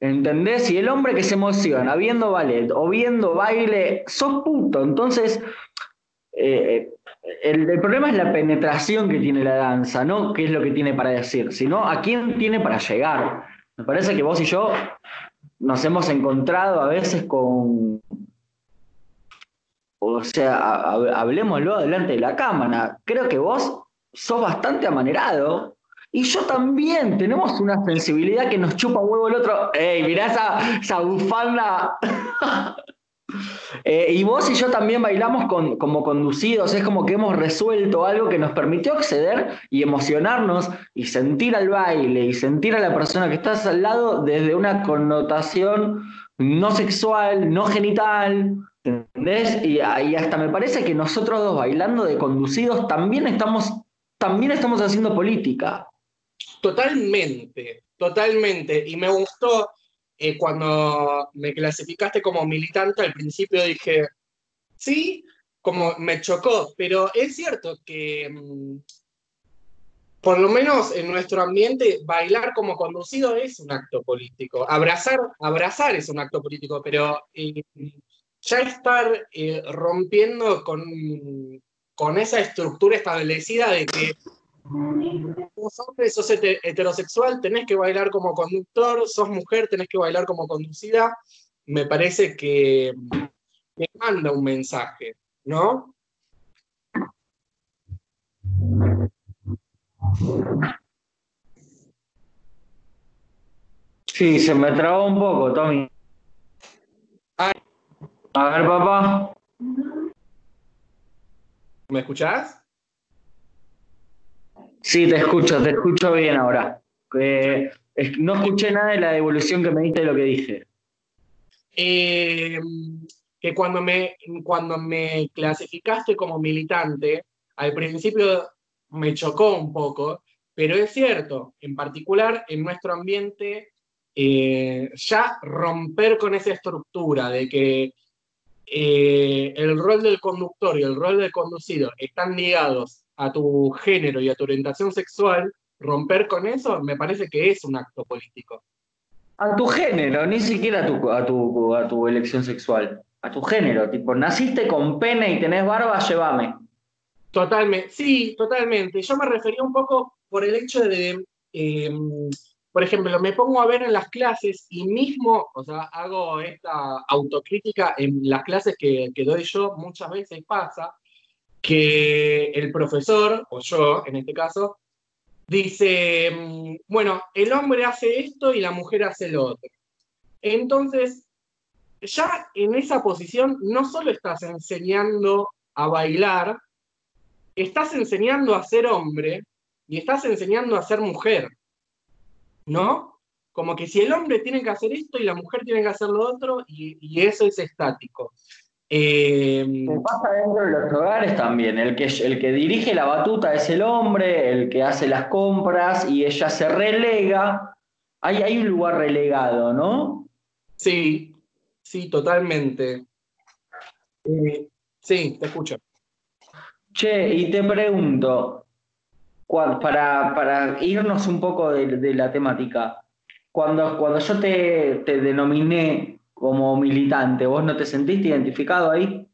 ¿Entendés? 0.00 0.70
Y 0.70 0.78
el 0.78 0.88
hombre 0.88 1.14
que 1.14 1.22
se 1.22 1.34
emociona 1.34 1.94
viendo 1.94 2.32
ballet 2.32 2.70
o 2.74 2.88
viendo 2.88 3.34
baile, 3.34 4.02
sos 4.06 4.42
puto. 4.42 4.82
Entonces, 4.82 5.42
eh, 6.32 6.88
el, 7.42 7.80
problema 7.80 8.08
es 8.08 8.16
la 8.16 8.32
penetración 8.32 9.10
que 9.10 9.18
tiene 9.18 9.44
la 9.44 9.56
danza, 9.56 10.04
no 10.04 10.32
qué 10.32 10.44
es 10.44 10.50
lo 10.50 10.62
que 10.62 10.70
tiene 10.70 10.94
para 10.94 11.10
decir, 11.10 11.52
sino 11.52 11.86
a 11.86 12.00
quién 12.00 12.38
tiene 12.38 12.60
para 12.60 12.78
llegar. 12.78 13.44
Me 13.80 13.86
parece 13.86 14.14
que 14.14 14.22
vos 14.22 14.38
y 14.38 14.44
yo 14.44 14.72
nos 15.58 15.82
hemos 15.86 16.06
encontrado 16.10 16.82
a 16.82 16.88
veces 16.88 17.24
con. 17.24 18.02
O 20.02 20.22
sea, 20.22 20.82
hablemoslo 20.92 21.78
delante 21.78 22.12
de 22.12 22.20
la 22.20 22.36
cámara. 22.36 22.98
Creo 23.06 23.26
que 23.26 23.38
vos 23.38 23.80
sos 24.12 24.42
bastante 24.42 24.86
amanerado 24.86 25.76
y 26.12 26.24
yo 26.24 26.42
también, 26.42 27.16
tenemos 27.16 27.58
una 27.58 27.82
sensibilidad 27.86 28.50
que 28.50 28.58
nos 28.58 28.76
chupa 28.76 29.00
huevo 29.00 29.28
el 29.28 29.36
otro. 29.36 29.72
¡Ey, 29.72 30.02
mirá 30.02 30.26
esa, 30.26 30.78
esa 30.78 31.00
bufanda! 31.00 31.96
Eh, 33.84 34.12
y 34.12 34.24
vos 34.24 34.48
y 34.50 34.54
yo 34.54 34.70
también 34.70 35.02
bailamos 35.02 35.46
con, 35.46 35.76
como 35.76 36.02
conducidos, 36.02 36.74
es 36.74 36.82
como 36.82 37.06
que 37.06 37.14
hemos 37.14 37.36
resuelto 37.36 38.04
algo 38.04 38.28
que 38.28 38.38
nos 38.38 38.52
permitió 38.52 38.94
acceder 38.94 39.58
y 39.70 39.82
emocionarnos 39.82 40.68
y 40.94 41.06
sentir 41.06 41.56
al 41.56 41.68
baile 41.68 42.26
y 42.26 42.34
sentir 42.34 42.74
a 42.74 42.80
la 42.80 42.94
persona 42.94 43.28
que 43.28 43.36
estás 43.36 43.66
al 43.66 43.82
lado 43.82 44.22
desde 44.22 44.54
una 44.54 44.82
connotación 44.82 46.02
no 46.38 46.70
sexual, 46.70 47.52
no 47.52 47.66
genital, 47.66 48.56
¿entendés? 48.82 49.62
Y, 49.62 49.78
y 49.78 50.14
hasta 50.14 50.36
me 50.38 50.48
parece 50.48 50.84
que 50.84 50.94
nosotros 50.94 51.40
dos 51.40 51.56
bailando 51.56 52.04
de 52.04 52.16
conducidos 52.16 52.88
también 52.88 53.26
estamos, 53.26 53.72
también 54.18 54.52
estamos 54.52 54.80
haciendo 54.80 55.14
política. 55.14 55.86
Totalmente, 56.62 57.84
totalmente. 57.96 58.84
Y 58.86 58.96
me 58.96 59.08
gustó 59.08 59.68
eh, 60.22 60.36
cuando 60.36 61.30
me 61.32 61.54
clasificaste 61.54 62.20
como 62.20 62.44
militante, 62.44 63.00
al 63.00 63.14
principio 63.14 63.64
dije, 63.64 64.06
sí, 64.76 65.24
como 65.62 65.96
me 65.96 66.20
chocó, 66.20 66.74
pero 66.76 67.10
es 67.14 67.36
cierto 67.36 67.78
que 67.86 68.28
mm, 68.28 68.76
por 70.20 70.38
lo 70.38 70.50
menos 70.50 70.94
en 70.94 71.10
nuestro 71.10 71.40
ambiente, 71.40 72.00
bailar 72.04 72.52
como 72.54 72.76
conducido 72.76 73.34
es 73.34 73.60
un 73.60 73.72
acto 73.72 74.02
político. 74.02 74.70
Abrazar, 74.70 75.18
abrazar 75.38 75.96
es 75.96 76.10
un 76.10 76.18
acto 76.18 76.42
político, 76.42 76.82
pero 76.84 77.22
eh, 77.32 77.62
ya 78.42 78.60
estar 78.60 79.26
eh, 79.32 79.62
rompiendo 79.72 80.62
con, 80.64 80.84
con 81.94 82.18
esa 82.18 82.40
estructura 82.40 82.96
establecida 82.96 83.70
de 83.70 83.86
que 83.86 84.12
Sos 84.62 85.78
hombre, 85.80 86.10
sos 86.10 86.30
heterosexual, 86.30 87.40
tenés 87.40 87.66
que 87.66 87.76
bailar 87.76 88.10
como 88.10 88.34
conductor, 88.34 89.08
sos 89.08 89.28
mujer, 89.28 89.68
tenés 89.68 89.88
que 89.88 89.98
bailar 89.98 90.24
como 90.24 90.46
conducida. 90.46 91.16
Me 91.66 91.86
parece 91.86 92.36
que, 92.36 92.92
me 93.76 93.86
manda 93.94 94.32
un 94.32 94.44
mensaje, 94.44 95.16
¿no? 95.44 95.94
Sí, 104.06 104.38
se 104.38 104.54
me 104.54 104.72
trabó 104.72 105.06
un 105.06 105.18
poco, 105.18 105.52
Tommy. 105.54 105.88
A 108.34 108.50
ver, 108.50 108.66
papá. 108.66 109.32
¿Me 111.88 112.00
escuchás? 112.00 112.59
Sí, 114.82 115.08
te 115.08 115.16
escucho, 115.16 115.62
te 115.62 115.70
escucho 115.70 116.12
bien 116.12 116.36
ahora. 116.36 116.80
no 118.18 118.34
escuché 118.34 118.70
nada 118.70 118.92
de 118.92 119.00
la 119.00 119.12
devolución 119.12 119.62
que 119.62 119.70
me 119.70 119.82
diste 119.82 120.00
de 120.00 120.06
lo 120.06 120.14
que 120.14 120.22
dije. 120.22 120.66
Eh, 121.76 122.58
que 123.40 123.54
cuando 123.54 123.80
me, 123.80 124.16
cuando 124.44 124.78
me 124.78 125.30
clasificaste 125.32 126.16
como 126.16 126.38
militante, 126.38 127.24
al 127.56 127.72
principio 127.72 128.48
me 128.90 129.14
chocó 129.14 129.56
un 129.56 129.72
poco, 129.72 130.22
pero 130.54 130.74
es 130.74 130.92
cierto, 130.92 131.54
en 131.60 131.74
particular 131.74 132.44
en 132.48 132.62
nuestro 132.62 132.92
ambiente, 132.92 133.72
eh, 134.14 134.90
ya 134.94 135.38
romper 135.42 136.18
con 136.18 136.34
esa 136.34 136.52
estructura 136.52 137.30
de 137.30 137.48
que 137.48 137.94
eh, 138.66 139.54
el 139.56 139.78
rol 139.78 140.02
del 140.02 140.20
conductor 140.20 140.78
y 140.78 140.82
el 140.82 140.94
rol 140.94 141.18
del 141.18 141.32
conducido 141.32 141.90
están 141.96 142.36
ligados 142.36 143.04
a 143.20 143.30
tu 143.30 143.70
género 143.72 144.18
y 144.20 144.30
a 144.30 144.34
tu 144.34 144.44
orientación 144.44 144.90
sexual, 144.92 145.52
romper 145.78 146.26
con 146.26 146.46
eso 146.46 146.80
me 146.80 146.96
parece 146.96 147.28
que 147.28 147.50
es 147.50 147.62
un 147.64 147.76
acto 147.76 148.04
político. 148.04 148.62
A 149.36 149.54
tu 149.56 149.66
género, 149.66 150.26
ni 150.26 150.40
siquiera 150.40 150.84
a 150.84 150.86
tu, 150.86 151.10
a 151.10 151.26
tu, 151.26 151.74
a 151.74 151.86
tu 151.86 152.08
elección 152.08 152.42
sexual, 152.42 153.02
a 153.20 153.30
tu 153.30 153.42
género, 153.42 153.90
tipo, 153.90 154.14
naciste 154.14 154.66
con 154.66 154.98
pene 154.98 155.34
y 155.34 155.40
tenés 155.40 155.66
barba, 155.66 155.98
llévame. 155.98 156.54
Totalmente, 157.30 157.90
sí, 157.90 158.34
totalmente. 158.38 159.02
Yo 159.02 159.16
me 159.16 159.26
refería 159.26 159.62
un 159.62 159.72
poco 159.72 160.14
por 160.28 160.42
el 160.44 160.54
hecho 160.54 160.80
de, 160.80 161.22
em, 161.52 162.30
por 162.72 162.82
ejemplo, 162.82 163.20
me 163.20 163.34
pongo 163.34 163.60
a 163.60 163.66
ver 163.66 163.82
en 163.82 163.92
las 163.92 164.08
clases 164.08 164.66
y 164.70 164.86
mismo, 164.86 165.48
o 165.54 165.62
sea, 165.62 165.82
hago 165.92 166.40
esta 166.40 167.04
autocrítica 167.06 167.94
en 167.98 168.20
las 168.22 168.44
clases 168.44 168.76
que, 168.78 169.10
que 169.14 169.24
doy 169.24 169.42
yo, 169.42 169.74
muchas 169.76 170.10
veces 170.10 170.42
pasa, 170.46 170.94
que 171.60 172.50
el 172.52 172.72
profesor, 172.72 173.46
o 173.50 173.60
yo 173.60 174.04
en 174.06 174.16
este 174.16 174.32
caso, 174.32 174.78
dice, 175.46 176.30
mm, 176.30 176.76
bueno, 176.88 177.22
el 177.34 177.52
hombre 177.52 177.84
hace 177.84 178.20
esto 178.20 178.54
y 178.54 178.60
la 178.60 178.70
mujer 178.70 179.04
hace 179.04 179.28
lo 179.28 179.44
otro. 179.46 179.68
Entonces, 180.40 181.26
ya 182.00 182.48
en 182.54 182.74
esa 182.74 183.02
posición 183.02 183.58
no 183.60 183.84
solo 183.84 184.10
estás 184.10 184.42
enseñando 184.42 185.48
a 185.74 185.88
bailar, 185.88 186.58
estás 187.54 187.94
enseñando 187.94 188.54
a 188.54 188.64
ser 188.64 188.86
hombre 188.86 189.42
y 189.86 189.98
estás 189.98 190.24
enseñando 190.24 190.76
a 190.76 190.82
ser 190.82 191.00
mujer, 191.00 191.48
¿no? 192.66 193.18
Como 193.52 193.74
que 193.76 193.86
si 193.86 194.00
el 194.00 194.12
hombre 194.12 194.38
tiene 194.38 194.62
que 194.62 194.70
hacer 194.70 194.92
esto 194.92 195.18
y 195.18 195.24
la 195.24 195.34
mujer 195.34 195.62
tiene 195.64 195.82
que 195.82 195.88
hacer 195.88 196.08
lo 196.08 196.32
otro 196.32 196.64
y, 196.66 196.96
y 197.00 197.22
eso 197.22 197.46
es 197.46 197.58
estático. 197.58 198.32
Eh, 198.92 199.86
pasa 200.02 200.32
dentro 200.32 200.64
de 200.64 200.70
los 200.72 200.92
hogares 200.92 201.36
también. 201.36 201.78
El 201.78 201.94
que, 201.94 202.06
el 202.06 202.40
que 202.40 202.52
dirige 202.52 202.92
la 202.92 203.04
batuta 203.04 203.54
es 203.54 203.70
el 203.70 203.82
hombre, 203.82 204.50
el 204.50 204.68
que 204.68 204.82
hace 204.82 205.06
las 205.06 205.26
compras 205.26 206.10
y 206.10 206.24
ella 206.24 206.50
se 206.50 206.68
relega. 206.68 207.76
Hay, 208.20 208.42
hay 208.42 208.58
un 208.58 208.66
lugar 208.66 208.98
relegado, 208.98 209.72
¿no? 209.72 210.26
Sí, 210.74 211.34
sí, 211.82 212.10
totalmente. 212.10 213.06
Eh, 214.24 214.68
sí, 215.00 215.36
te 215.38 215.46
escucho. 215.46 215.76
Che, 216.92 217.32
y 217.32 217.50
te 217.50 217.62
pregunto, 217.62 218.66
para, 219.46 220.34
para 220.34 220.82
irnos 220.82 221.28
un 221.28 221.40
poco 221.40 221.70
de, 221.70 222.14
la 222.14 222.32
temática, 222.32 223.00
cuando, 223.52 223.96
cuando 223.98 224.18
yo 224.18 224.40
te, 224.40 225.02
te 225.06 225.20
denominé 225.20 226.19
como 226.40 226.74
militante, 226.74 227.44
¿vos 227.44 227.62
no 227.62 227.76
te 227.76 227.84
sentiste 227.84 228.28
identificado 228.28 228.90
ahí? 228.90 229.28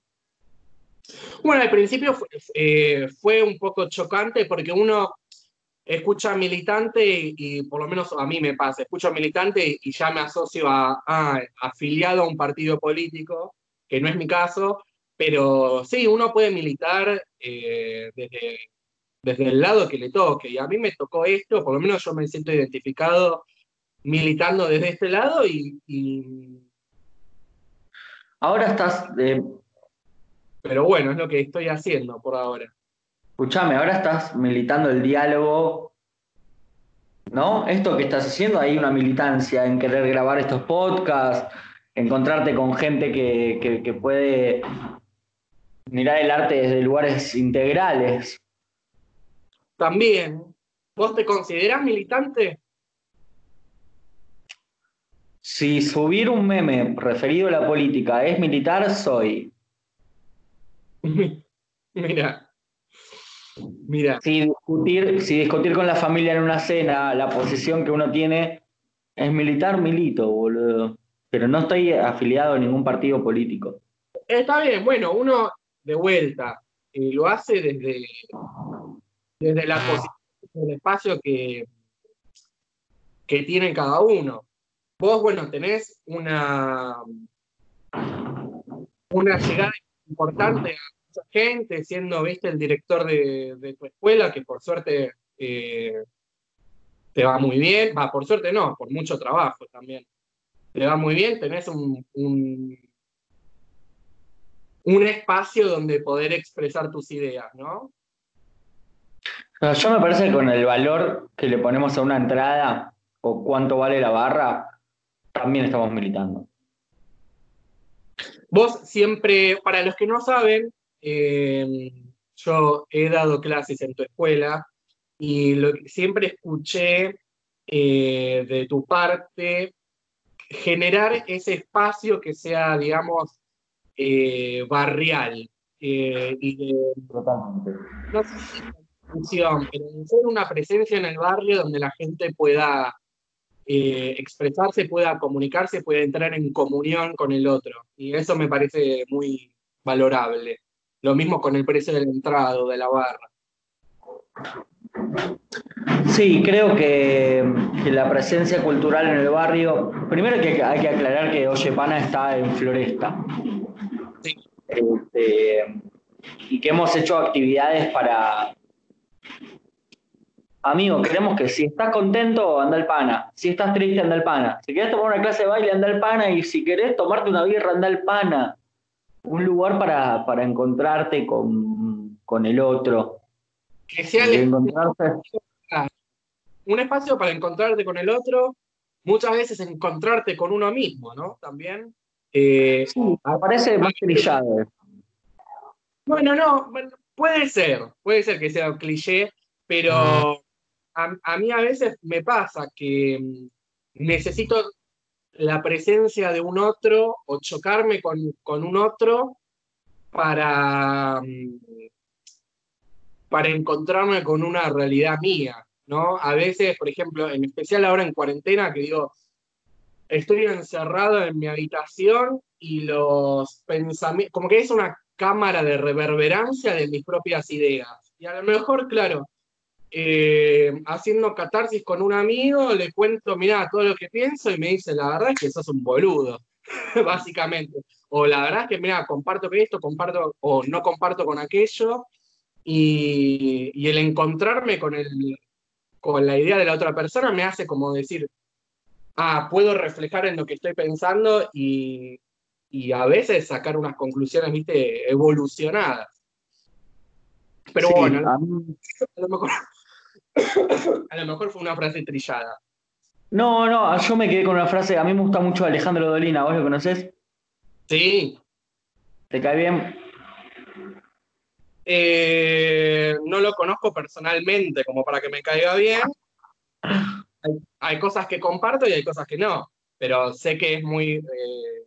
Bueno, 1.44 1.62
al 1.62 1.70
principio 1.70 2.12
fue, 2.12 2.26
eh, 2.52 3.06
fue 3.20 3.44
un 3.44 3.56
poco 3.58 3.88
chocante 3.88 4.44
porque 4.46 4.72
uno 4.72 5.14
escucha 5.84 6.34
militante 6.34 7.04
y, 7.06 7.62
por 7.68 7.80
lo 7.80 7.86
menos 7.86 8.12
a 8.18 8.26
mí 8.26 8.40
me 8.40 8.54
pasa, 8.54 8.82
escucho 8.82 9.12
militante 9.12 9.78
y 9.80 9.92
ya 9.92 10.10
me 10.10 10.18
asocio 10.18 10.66
a, 10.66 11.00
afiliado 11.62 12.22
a 12.22 12.28
un 12.28 12.36
partido 12.36 12.76
político, 12.80 13.54
que 13.86 14.00
no 14.00 14.08
es 14.08 14.16
mi 14.16 14.26
caso, 14.26 14.82
pero 15.16 15.84
sí, 15.84 16.08
uno 16.08 16.32
puede 16.32 16.50
militar 16.50 17.22
eh, 17.38 18.10
desde, 18.16 18.58
desde 19.22 19.44
el 19.44 19.60
lado 19.60 19.88
que 19.88 19.98
le 19.98 20.10
toque. 20.10 20.48
Y 20.48 20.58
a 20.58 20.66
mí 20.66 20.76
me 20.78 20.90
tocó 20.90 21.24
esto, 21.24 21.62
por 21.62 21.74
lo 21.74 21.78
menos 21.78 22.02
yo 22.02 22.12
me 22.14 22.26
siento 22.26 22.52
identificado 22.52 23.44
militando 24.02 24.66
desde 24.66 24.88
este 24.88 25.08
lado 25.08 25.46
y, 25.46 25.78
Ahora 28.40 28.66
estás. 28.66 29.08
Pero 30.62 30.84
bueno, 30.84 31.12
es 31.12 31.16
lo 31.16 31.28
que 31.28 31.40
estoy 31.40 31.68
haciendo 31.68 32.20
por 32.20 32.34
ahora. 32.34 32.72
Escúchame, 33.30 33.76
ahora 33.76 33.96
estás 33.96 34.34
militando 34.34 34.90
el 34.90 35.02
diálogo 35.02 35.86
¿no? 37.32 37.66
Esto 37.66 37.96
que 37.96 38.04
estás 38.04 38.26
haciendo, 38.26 38.60
hay 38.60 38.78
una 38.78 38.90
militancia 38.90 39.66
en 39.66 39.78
querer 39.78 40.06
grabar 40.08 40.38
estos 40.38 40.62
podcasts, 40.62 41.54
encontrarte 41.94 42.54
con 42.54 42.74
gente 42.74 43.12
que, 43.12 43.82
que 43.82 43.94
puede 43.94 44.62
mirar 45.90 46.18
el 46.18 46.30
arte 46.30 46.62
desde 46.62 46.82
lugares 46.82 47.34
integrales. 47.34 48.38
También, 49.76 50.42
¿vos 50.94 51.14
te 51.14 51.24
considerás 51.24 51.82
militante? 51.82 52.60
Si 55.48 55.80
subir 55.80 56.28
un 56.28 56.44
meme 56.44 56.96
referido 56.96 57.46
a 57.46 57.52
la 57.52 57.68
política 57.68 58.26
es 58.26 58.36
militar, 58.40 58.92
soy. 58.92 59.52
Mira, 61.94 62.50
mira. 63.86 64.20
Si 64.20 64.40
discutir, 64.40 65.22
si 65.22 65.38
discutir 65.38 65.72
con 65.72 65.86
la 65.86 65.94
familia 65.94 66.32
en 66.32 66.42
una 66.42 66.58
cena, 66.58 67.14
la 67.14 67.28
posición 67.28 67.84
que 67.84 67.92
uno 67.92 68.10
tiene 68.10 68.64
es 69.14 69.32
militar, 69.32 69.80
milito, 69.80 70.28
boludo. 70.28 70.98
Pero 71.30 71.46
no 71.46 71.60
estoy 71.60 71.92
afiliado 71.92 72.54
a 72.54 72.58
ningún 72.58 72.82
partido 72.82 73.22
político. 73.22 73.80
Está 74.26 74.60
bien, 74.60 74.84
bueno, 74.84 75.12
uno 75.12 75.52
de 75.84 75.94
vuelta 75.94 76.60
eh, 76.92 77.12
lo 77.12 77.28
hace 77.28 77.62
desde, 77.62 78.04
desde 79.38 79.66
la 79.66 79.76
posición, 79.76 80.14
del 80.54 80.70
espacio 80.72 81.20
que, 81.20 81.64
que 83.28 83.44
tiene 83.44 83.72
cada 83.72 84.00
uno. 84.00 84.42
Vos, 84.98 85.20
bueno, 85.20 85.50
tenés 85.50 86.00
una, 86.06 86.96
una 89.10 89.38
llegada 89.38 89.72
importante 90.08 90.72
a 90.72 90.78
mucha 91.08 91.28
gente, 91.30 91.84
siendo, 91.84 92.22
viste, 92.22 92.48
el 92.48 92.58
director 92.58 93.04
de, 93.04 93.76
tu 93.78 93.84
escuela, 93.84 94.32
que 94.32 94.40
por 94.40 94.62
suerte 94.62 95.12
eh, 95.36 96.02
te 97.12 97.24
va 97.24 97.38
muy 97.38 97.58
bien. 97.58 97.94
Va, 97.96 98.10
por 98.10 98.24
suerte 98.24 98.52
no, 98.52 98.74
por 98.74 98.90
mucho 98.90 99.18
trabajo 99.18 99.66
también. 99.70 100.06
Te 100.72 100.86
va 100.86 100.96
muy 100.96 101.14
bien, 101.14 101.40
tenés 101.40 101.68
un, 101.68 102.04
un, 102.14 102.78
un 104.84 105.02
espacio 105.02 105.68
donde 105.68 106.00
poder 106.00 106.32
expresar 106.32 106.90
tus 106.90 107.10
ideas, 107.10 107.54
¿no? 107.54 107.90
Yo 109.60 109.90
me 109.90 110.00
parece 110.00 110.26
que 110.26 110.32
con 110.32 110.48
el 110.48 110.64
valor 110.64 111.30
que 111.36 111.48
le 111.48 111.58
ponemos 111.58 111.96
a 111.96 112.02
una 112.02 112.16
entrada 112.16 112.94
o 113.22 113.42
cuánto 113.42 113.78
vale 113.78 114.00
la 114.00 114.10
barra, 114.10 114.75
también 115.38 115.66
estamos 115.66 115.92
militando. 115.92 116.46
Vos 118.50 118.80
siempre, 118.84 119.58
para 119.62 119.82
los 119.82 119.96
que 119.96 120.06
no 120.06 120.20
saben, 120.20 120.72
eh, 121.00 121.92
yo 122.36 122.86
he 122.90 123.08
dado 123.08 123.40
clases 123.40 123.80
en 123.82 123.94
tu 123.94 124.02
escuela 124.02 124.66
y 125.18 125.56
siempre 125.86 126.28
escuché 126.28 127.16
eh, 127.66 128.46
de 128.48 128.66
tu 128.68 128.84
parte 128.84 129.74
generar 130.48 131.24
ese 131.26 131.54
espacio 131.54 132.20
que 132.20 132.34
sea, 132.34 132.78
digamos, 132.78 133.38
eh, 133.96 134.64
barrial. 134.68 135.48
y 135.78 136.72
no 138.12 138.22
sé 138.22 138.38
si 138.38 138.62
función, 139.12 139.68
pero 139.70 139.84
ser 140.06 140.26
una 140.26 140.48
presencia 140.48 140.98
en 140.98 141.04
el 141.04 141.18
barrio 141.18 141.62
donde 141.62 141.78
la 141.78 141.92
gente 141.98 142.32
pueda 142.34 142.94
eh, 143.66 144.14
expresarse, 144.18 144.84
pueda 144.84 145.18
comunicarse, 145.18 145.82
pueda 145.82 146.00
entrar 146.00 146.32
en 146.34 146.52
comunión 146.52 147.14
con 147.16 147.32
el 147.32 147.46
otro. 147.46 147.82
Y 147.96 148.14
eso 148.14 148.36
me 148.36 148.48
parece 148.48 149.04
muy 149.08 149.50
valorable. 149.82 150.60
Lo 151.02 151.14
mismo 151.14 151.40
con 151.40 151.56
el 151.56 151.64
precio 151.64 151.92
del 151.92 152.04
entrado, 152.04 152.68
de 152.68 152.76
la 152.76 152.88
barra. 152.88 153.30
Sí, 156.08 156.42
creo 156.44 156.76
que, 156.76 157.44
la 157.86 158.08
presencia 158.08 158.62
cultural 158.62 159.08
en 159.08 159.18
el 159.18 159.30
barrio, 159.30 159.90
primero 160.08 160.40
que 160.40 160.62
hay 160.62 160.80
que 160.80 160.88
aclarar 160.88 161.32
que 161.32 161.48
Oye 161.48 161.72
Pana 161.72 161.98
está 161.98 162.38
en 162.38 162.54
Floresta. 162.54 163.24
Sí. 164.22 164.36
Este, 164.68 165.80
y 166.50 166.60
que 166.60 166.68
hemos 166.68 166.94
hecho 166.96 167.18
actividades 167.18 167.88
para, 167.92 168.54
Amigo, 170.68 171.00
queremos 171.00 171.36
que 171.36 171.48
si 171.48 171.66
estás 171.66 171.92
contento, 171.92 172.60
anda 172.60 172.76
al 172.76 172.86
pana. 172.86 173.30
Si 173.36 173.50
estás 173.50 173.72
triste, 173.72 174.00
anda 174.00 174.16
al 174.16 174.24
pana. 174.24 174.60
Si 174.66 174.74
querés 174.74 174.90
tomar 174.90 175.12
una 175.12 175.22
clase 175.22 175.44
de 175.44 175.48
baile, 175.48 175.70
anda 175.70 175.86
al 175.86 176.00
pana. 176.00 176.28
Y 176.28 176.42
si 176.42 176.64
querés 176.64 176.96
tomarte 176.96 177.30
una 177.30 177.44
birra, 177.44 177.70
anda 177.70 177.86
al 177.86 178.02
pana. 178.02 178.56
Un 179.22 179.44
lugar 179.44 179.78
para, 179.78 180.26
para 180.26 180.42
encontrarte 180.42 181.24
con, 181.24 182.18
el 182.44 182.58
otro. 182.58 183.20
Que 183.86 184.02
sea 184.02 184.24
un 186.64 186.80
espacio 186.80 187.16
para 187.16 187.30
encontrarte 187.30 187.84
con 187.84 187.96
el 187.96 188.08
otro, 188.08 188.56
muchas 189.04 189.30
veces 189.30 189.60
encontrarte 189.60 190.36
con 190.36 190.50
uno 190.50 190.72
mismo, 190.72 191.14
¿no? 191.14 191.38
También. 191.40 191.94
Eh, 192.32 192.86
sí, 192.88 193.00
parece 193.40 193.78
más 193.78 193.94
trillado. 193.94 194.66
Bueno, 196.06 196.34
no, 196.34 196.72
puede 197.14 197.48
ser, 197.48 197.82
puede 198.02 198.24
ser 198.24 198.40
que 198.40 198.50
sea 198.50 198.72
un 198.72 198.78
cliché, 198.78 199.30
pero 199.68 200.42
a, 200.96 201.36
mí 201.36 201.50
a 201.50 201.58
veces 201.58 201.98
me 202.02 202.22
pasa 202.22 202.70
que 202.74 203.18
mm, 203.20 203.48
necesito 204.04 204.70
la 205.34 205.62
presencia 205.62 206.32
de 206.32 206.40
un 206.40 206.58
otro 206.58 207.16
o 207.26 207.38
chocarme 207.40 208.00
con, 208.00 208.64
un 208.64 208.76
otro 208.76 209.36
para, 210.10 211.20
mm, 211.22 211.60
para 213.28 213.48
encontrarme 213.48 214.22
con 214.24 214.42
una 214.42 214.70
realidad 214.70 215.18
mía, 215.20 215.66
¿no? 215.86 216.16
A 216.16 216.34
veces, 216.34 216.76
por 216.78 216.88
ejemplo, 216.88 217.30
en 217.30 217.44
especial 217.44 217.84
ahora 217.84 218.02
en 218.02 218.14
cuarentena, 218.14 218.72
que 218.72 218.80
digo, 218.80 219.12
estoy 220.08 220.46
encerrado 220.46 221.22
en 221.24 221.38
mi 221.38 221.46
habitación 221.46 222.40
y 222.58 222.80
los 222.80 223.62
pensamientos, 223.66 224.32
como 224.32 224.48
que 224.48 224.58
es 224.58 224.70
una 224.70 224.96
cámara 225.16 225.62
de 225.62 225.76
reverberancia 225.76 226.74
de 226.74 226.88
mis 226.88 227.04
propias 227.04 227.50
ideas. 227.50 228.14
Y 228.18 228.26
a 228.26 228.40
lo 228.40 228.42
mejor, 228.42 228.88
claro, 228.88 229.28
eh, 229.90 230.82
haciendo 230.86 231.34
catarsis 231.34 231.84
con 231.84 232.02
un 232.02 232.12
amigo, 232.12 232.74
le 232.74 232.92
cuento, 232.92 233.36
mira, 233.36 233.68
todo 233.70 233.82
lo 233.82 233.94
que 233.94 234.08
pienso 234.08 234.50
y 234.50 234.58
me 234.58 234.68
dice, 234.68 234.94
la 234.94 235.08
verdad 235.08 235.30
es 235.30 235.40
que 235.40 235.50
sos 235.50 235.68
un 235.68 235.82
boludo, 235.82 236.40
básicamente. 237.04 237.80
O 238.08 238.26
la 238.26 238.42
verdad 238.42 238.62
es 238.62 238.68
que, 238.68 238.78
mira, 238.78 239.04
comparto 239.06 239.48
con 239.48 239.58
esto, 239.58 239.80
comparto 239.80 240.34
o 240.40 240.62
no 240.64 240.82
comparto 240.82 241.24
con 241.24 241.38
aquello. 241.38 242.04
Y, 242.64 243.88
el 243.88 243.98
encontrarme 243.98 244.78
con, 244.78 244.94
el, 244.94 245.36
con 246.00 246.26
la 246.26 246.38
idea 246.38 246.58
de 246.58 246.64
la 246.64 246.74
otra 246.74 246.94
persona 246.94 247.30
me 247.30 247.44
hace 247.44 247.66
como 247.66 247.92
decir, 247.92 248.26
ah, 249.16 249.48
puedo 249.50 249.74
reflejar 249.74 250.26
en 250.26 250.36
lo 250.36 250.44
que 250.44 250.54
estoy 250.54 250.74
pensando 250.74 251.48
y, 251.52 252.18
y 252.70 252.92
a 252.92 253.06
veces 253.06 253.46
sacar 253.46 253.76
unas 253.76 253.96
conclusiones, 253.96 254.52
viste, 254.52 255.10
evolucionadas. 255.10 256.08
Pero 257.72 257.90
bueno, 257.90 258.18
a, 258.28 258.38
lo 259.20 259.28
mejor, 259.28 259.50
a 261.10 261.16
lo 261.16 261.26
mejor 261.26 261.50
fue 261.50 261.62
una 261.62 261.76
frase 261.76 262.02
trillada. 262.02 262.58
No, 263.30 263.66
no, 263.66 263.98
yo 264.00 264.16
me 264.16 264.28
quedé 264.28 264.44
con 264.44 264.54
una 264.54 264.66
frase. 264.66 264.96
A 264.96 265.04
mí 265.04 265.12
me 265.12 265.22
gusta 265.22 265.40
mucho 265.40 265.64
Alejandro 265.64 266.08
Dolina, 266.08 266.44
¿vos 266.44 266.54
lo 266.54 266.62
conocés? 266.62 267.10
Sí. 267.88 268.38
¿Te 269.28 269.40
cae 269.40 269.56
bien? 269.56 269.96
Eh, 271.84 273.16
no 273.24 273.40
lo 273.40 273.52
conozco 273.52 273.92
personalmente, 273.92 274.84
como 274.84 275.04
para 275.04 275.20
que 275.20 275.28
me 275.28 275.42
caiga 275.42 275.74
bien. 275.76 276.02
Hay, 277.80 277.98
cosas 277.98 278.26
que 278.26 278.40
comparto 278.40 278.88
y 278.88 278.92
hay 278.92 279.04
cosas 279.04 279.26
que 279.26 279.38
no, 279.38 279.70
pero 279.98 280.32
sé 280.34 280.58
que 280.58 280.74
es 280.74 280.82
muy 280.82 281.14
eh, 281.14 281.86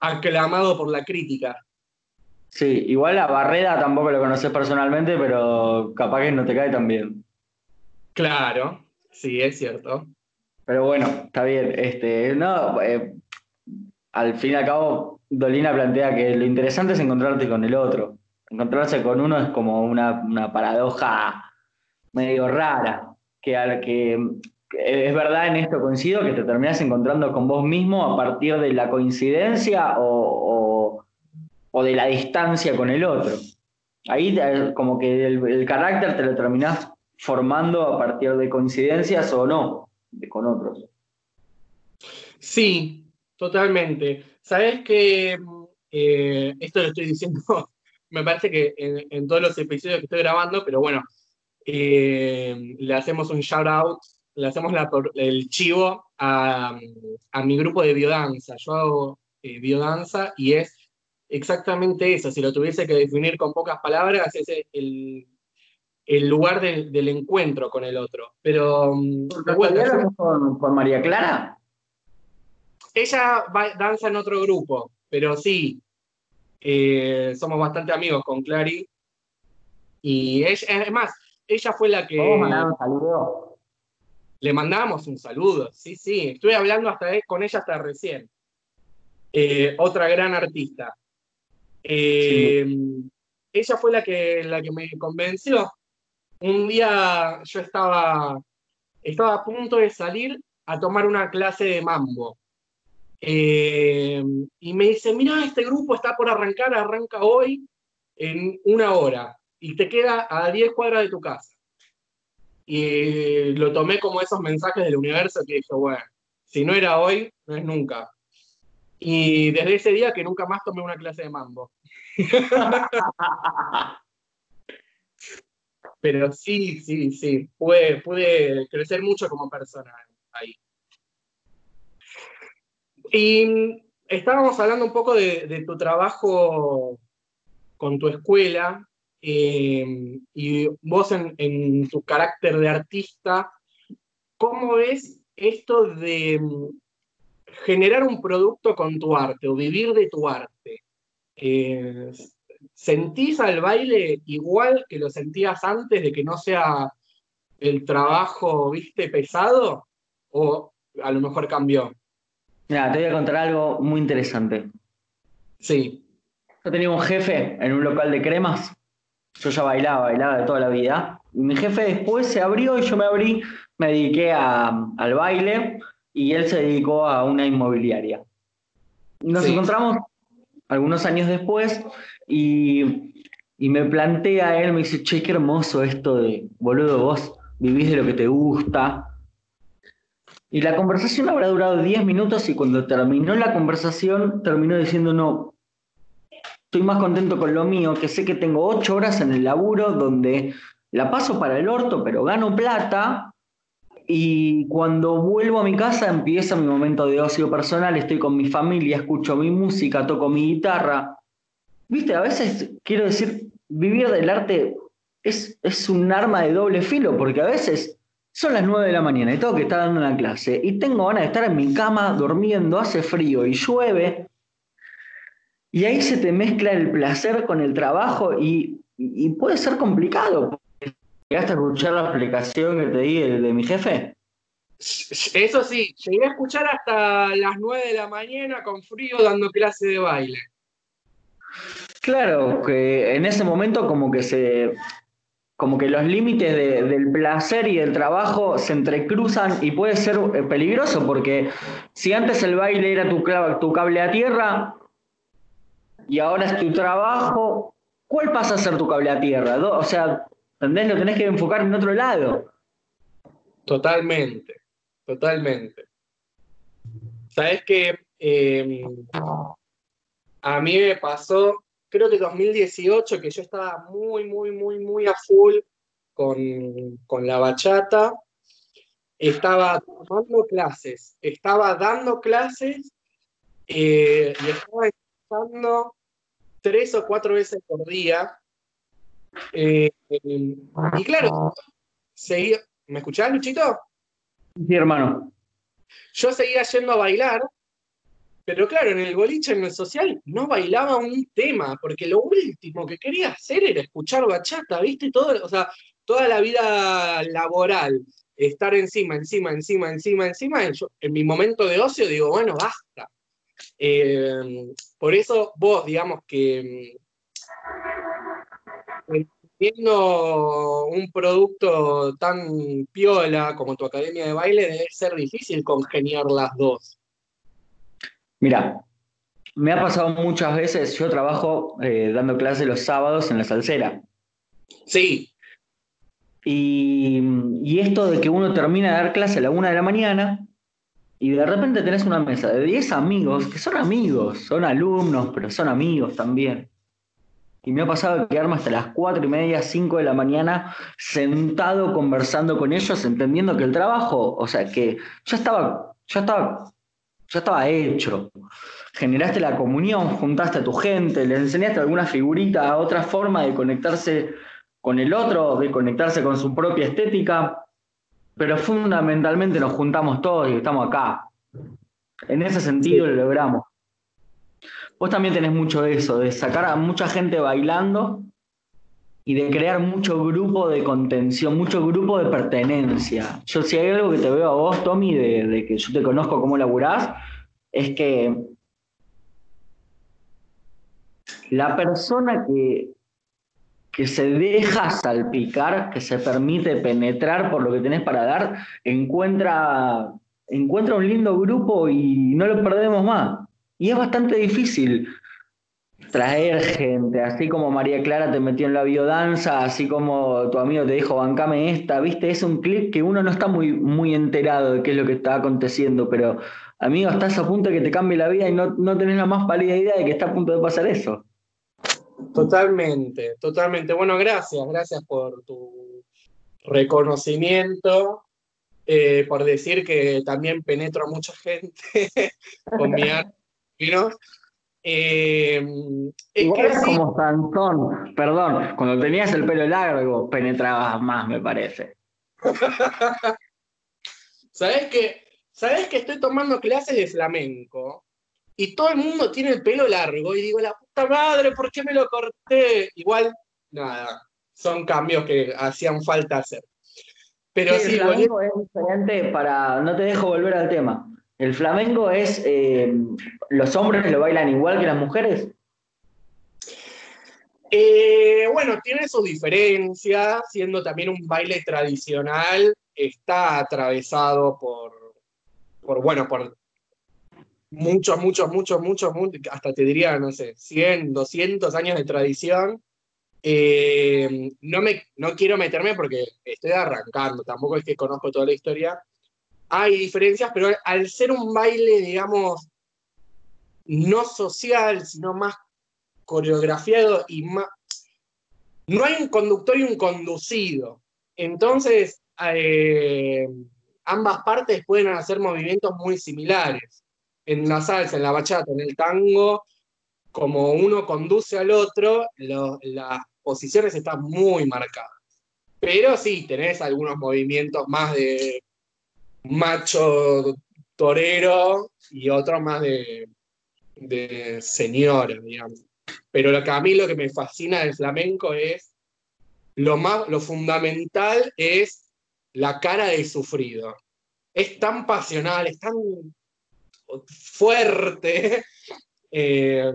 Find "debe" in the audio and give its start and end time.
324.62-324.86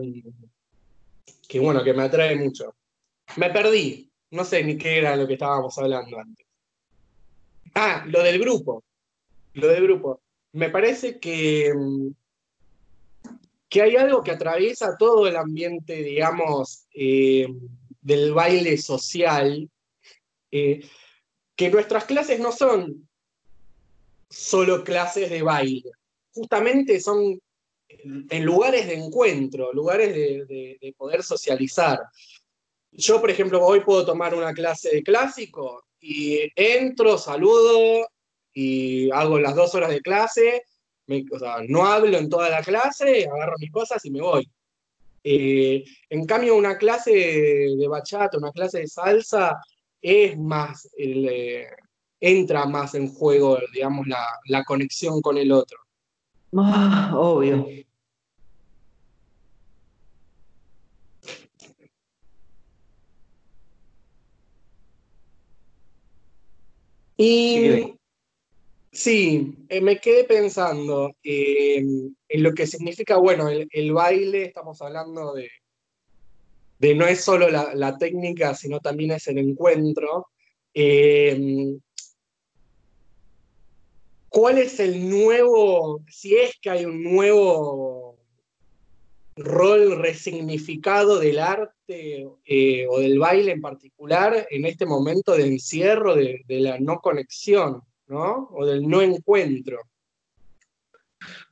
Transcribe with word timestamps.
que 1.48 1.60
bueno, 1.60 1.84
que 1.84 1.94
me 1.94 2.04
atrae 2.04 2.36
mucho. 2.36 2.76
Me 3.38 3.50
perdí, 3.50 4.10
no 4.32 4.44
sé 4.44 4.64
ni 4.64 4.78
qué 4.78 4.98
era 4.98 5.16
lo 5.16 5.28
que 5.28 5.34
estábamos 5.34 5.78
hablando 5.78 6.18
antes. 6.20 6.46
Ah, 7.74 8.06
lo 8.08 8.24
del 8.24 8.40
grupo 8.40 8.84
lo 9.56 9.68
de 9.68 9.82
grupo. 9.82 10.22
Me 10.54 10.70
parece 10.70 11.20
que, 11.20 11.74
mm, 11.74 12.10
que 13.68 13.82
hay 13.82 13.96
algo 13.96 14.24
que 14.24 14.32
atraviesa 14.32 14.96
todo 14.98 15.28
el 15.28 15.36
ambiente, 15.36 16.04
digamos, 16.04 16.86
eh, 16.94 17.48
del 18.02 18.34
baile 18.34 18.78
social, 18.78 19.70
eh, 20.52 20.82
que 21.56 21.70
nuestras 21.70 22.06
clases 22.06 22.40
no 22.40 22.52
son 22.52 23.08
solo 24.30 24.84
clases 24.84 25.30
de 25.30 25.42
baile, 25.42 25.92
justamente 26.34 27.00
son 27.00 27.40
en 27.90 28.46
lugares 28.46 28.88
de 28.88 28.96
encuentro, 28.96 29.72
lugares 29.74 30.14
de, 30.14 30.78
de 30.80 30.94
poder 30.98 31.24
socializar. 31.24 32.00
Yo, 32.92 33.20
por 33.20 33.30
ejemplo, 33.30 33.66
hoy 33.66 33.82
puedo 33.82 34.06
tomar 34.06 34.36
una 34.36 34.54
clase 34.54 34.90
de 34.90 35.04
clásico 35.04 35.86
y 36.00 36.40
entro, 36.56 37.18
saludo, 37.18 38.08
y 38.56 39.12
hago 39.12 39.38
las 39.38 39.54
dos 39.54 39.76
horas 39.76 39.90
de 39.92 40.02
clase, 40.02 40.64
o 41.32 41.40
sea, 41.40 41.58
no 41.68 41.86
hablo 41.86 42.18
en 42.18 42.30
toda 42.30 42.50
la 42.50 42.64
clase, 42.64 43.28
agarro 43.28 43.56
mis 43.60 43.72
cosas 43.72 44.04
y 44.06 44.10
me 44.10 44.22
voy. 44.22 44.50
Eh, 45.24 45.84
en 46.10 46.26
cambio, 46.26 46.56
una 46.56 46.78
clase 46.78 47.12
de 47.12 47.88
bachata, 47.88 48.38
una 48.38 48.52
clase 48.52 48.80
de 48.80 48.88
salsa, 48.88 49.60
es 50.02 50.38
más, 50.38 50.90
eh, 50.98 51.68
entra 52.20 52.66
más 52.66 52.96
en 52.96 53.14
juego, 53.14 53.60
digamos, 53.74 54.08
la, 54.08 54.64
conexión 54.64 55.22
con 55.22 55.38
el 55.38 55.52
otro. 55.52 55.78
Ah, 56.56 57.12
obvio. 57.14 57.68
Y 67.18 67.96
Sí, 68.96 69.54
eh, 69.68 69.82
me 69.82 70.00
quedé 70.00 70.24
pensando 70.24 71.18
eh, 71.22 71.80
en 71.80 72.44
lo 72.44 72.54
que 72.54 72.66
significa, 72.66 73.18
bueno, 73.18 73.50
el, 73.50 73.92
baile, 73.94 74.46
estamos 74.46 74.82
hablando 74.82 75.34
de, 75.34 76.96
no 76.96 77.06
es 77.06 77.20
solo 77.20 77.50
la, 77.50 77.98
técnica, 77.98 78.56
sino 78.56 78.80
también 78.80 79.12
es 79.12 79.28
el 79.28 79.40
encuentro. 79.40 80.28
Eh, 80.74 81.76
¿Cuál 84.30 84.60
es 84.60 84.80
el 84.80 85.10
nuevo, 85.10 86.02
si 86.10 86.38
es 86.38 86.58
que 86.62 86.70
hay 86.70 86.86
un 86.86 87.04
nuevo 87.04 88.18
rol 89.36 89.98
resignificado 89.98 91.20
del 91.20 91.40
arte 91.40 92.26
o 92.26 93.00
del 93.00 93.20
baile 93.20 93.52
en 93.52 93.62
particular 93.62 94.48
en 94.50 94.66
este 94.66 94.86
momento 94.86 95.34
de 95.34 95.48
encierro, 95.48 96.16
de 96.16 96.46
la 96.48 96.80
no 96.80 97.02
conexión? 97.02 97.84
¿No? 98.08 98.50
O 98.52 98.66
del 98.66 98.88
no 98.88 99.02
encuentro. 99.02 99.80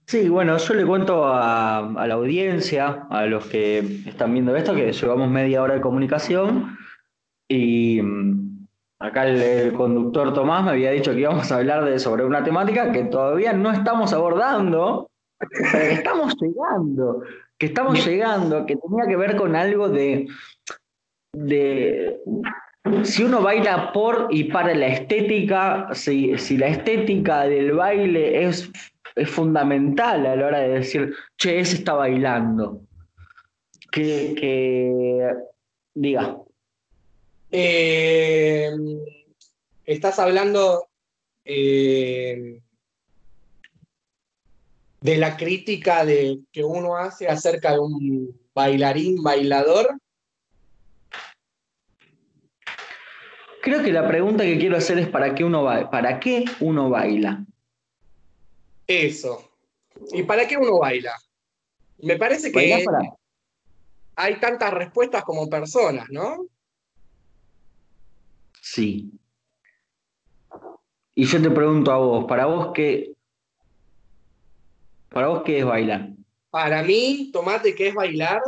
Sí, 0.05 0.27
bueno, 0.29 0.57
yo 0.57 0.73
le 0.73 0.85
cuento 0.85 1.25
a, 1.25 2.05
la 2.07 2.13
audiencia, 2.13 3.07
a 3.09 3.25
los 3.25 3.45
que 3.47 3.79
están 4.05 4.33
viendo 4.33 4.55
esto, 4.55 4.75
que 4.75 4.91
llevamos 4.91 5.29
media 5.29 5.63
hora 5.63 5.75
de 5.75 5.81
comunicación 5.81 6.77
y 7.47 8.01
mm, 8.01 8.67
acá 8.99 9.27
el, 9.27 9.73
conductor 9.73 10.33
Tomás 10.33 10.65
me 10.65 10.71
había 10.71 10.91
dicho 10.91 11.13
que 11.13 11.21
íbamos 11.21 11.51
a 11.51 11.57
hablar 11.57 11.85
de, 11.85 11.99
sobre 11.99 12.25
una 12.25 12.43
temática 12.43 12.91
que 12.91 13.05
todavía 13.05 13.53
no 13.53 13.71
estamos 13.71 14.13
abordando, 14.13 15.09
pero 15.39 15.87
que 15.87 15.93
estamos 15.93 16.35
llegando, 16.39 17.23
que 17.57 17.65
estamos 17.67 18.05
llegando, 18.05 18.65
que 18.65 18.75
tenía 18.75 19.07
que 19.07 19.15
ver 19.15 19.37
con 19.37 19.55
algo 19.55 19.87
de, 19.89 20.27
de 21.33 22.19
si 23.03 23.23
uno 23.23 23.41
baila 23.41 23.91
por 23.93 24.27
y 24.29 24.45
para 24.45 24.73
la 24.73 24.87
estética, 24.87 25.89
si, 25.93 26.37
si 26.37 26.57
la 26.57 26.67
estética 26.67 27.43
del 27.43 27.73
baile 27.73 28.45
es 28.45 28.71
es 29.15 29.29
fundamental 29.29 30.25
a 30.25 30.35
la 30.35 30.45
hora 30.45 30.59
de 30.59 30.69
decir, 30.69 31.13
che, 31.37 31.59
ese 31.59 31.75
está 31.75 31.93
bailando. 31.93 32.81
Que, 33.91 35.35
diga. 35.93 36.37
Eh, 37.51 38.71
estás 39.85 40.17
hablando 40.17 40.87
eh, 41.45 42.59
de 45.01 45.17
la 45.17 45.37
crítica 45.37 46.03
de, 46.05 46.39
que 46.51 46.63
uno 46.63 46.97
hace 46.97 47.27
acerca 47.27 47.73
de 47.73 47.79
un 47.79 48.41
bailarín, 48.55 49.21
bailador. 49.21 49.99
Creo 53.63 53.81
que 53.81 53.93
la 53.93 54.05
pregunta 54.05 54.43
que 54.43 54.57
quiero 54.57 54.75
hacer 54.75 54.99
es 54.99 55.07
¿para 55.07 55.33
qué 55.33 55.45
uno, 55.45 55.63
¿para 55.89 56.19
qué 56.19 56.43
uno 56.59 56.89
baila? 56.89 57.45
Eso. 58.85 59.49
¿Y 60.11 60.23
para 60.23 60.45
qué 60.45 60.57
uno 60.57 60.79
baila? 60.79 61.13
Me 61.99 62.17
parece 62.17 62.51
que 62.51 62.85
hay 64.17 64.39
tantas 64.41 64.73
respuestas 64.73 65.23
como 65.23 65.49
personas, 65.49 66.07
¿no? 66.09 66.45
Sí. 68.59 69.13
Y 71.15 71.23
yo 71.23 71.41
te 71.41 71.49
pregunto 71.49 71.89
a 71.93 71.97
vos, 71.99 72.25
¿para 72.25 72.47
vos 72.47 72.71
qué? 72.73 73.13
¿Para 75.07 75.27
vos 75.29 75.43
qué 75.45 75.59
es 75.59 75.65
bailar? 75.65 76.09
Para 76.49 76.83
mí, 76.83 77.29
tomate, 77.31 77.73
¿qué 77.73 77.87
es 77.87 77.93
bailar? 77.93 78.41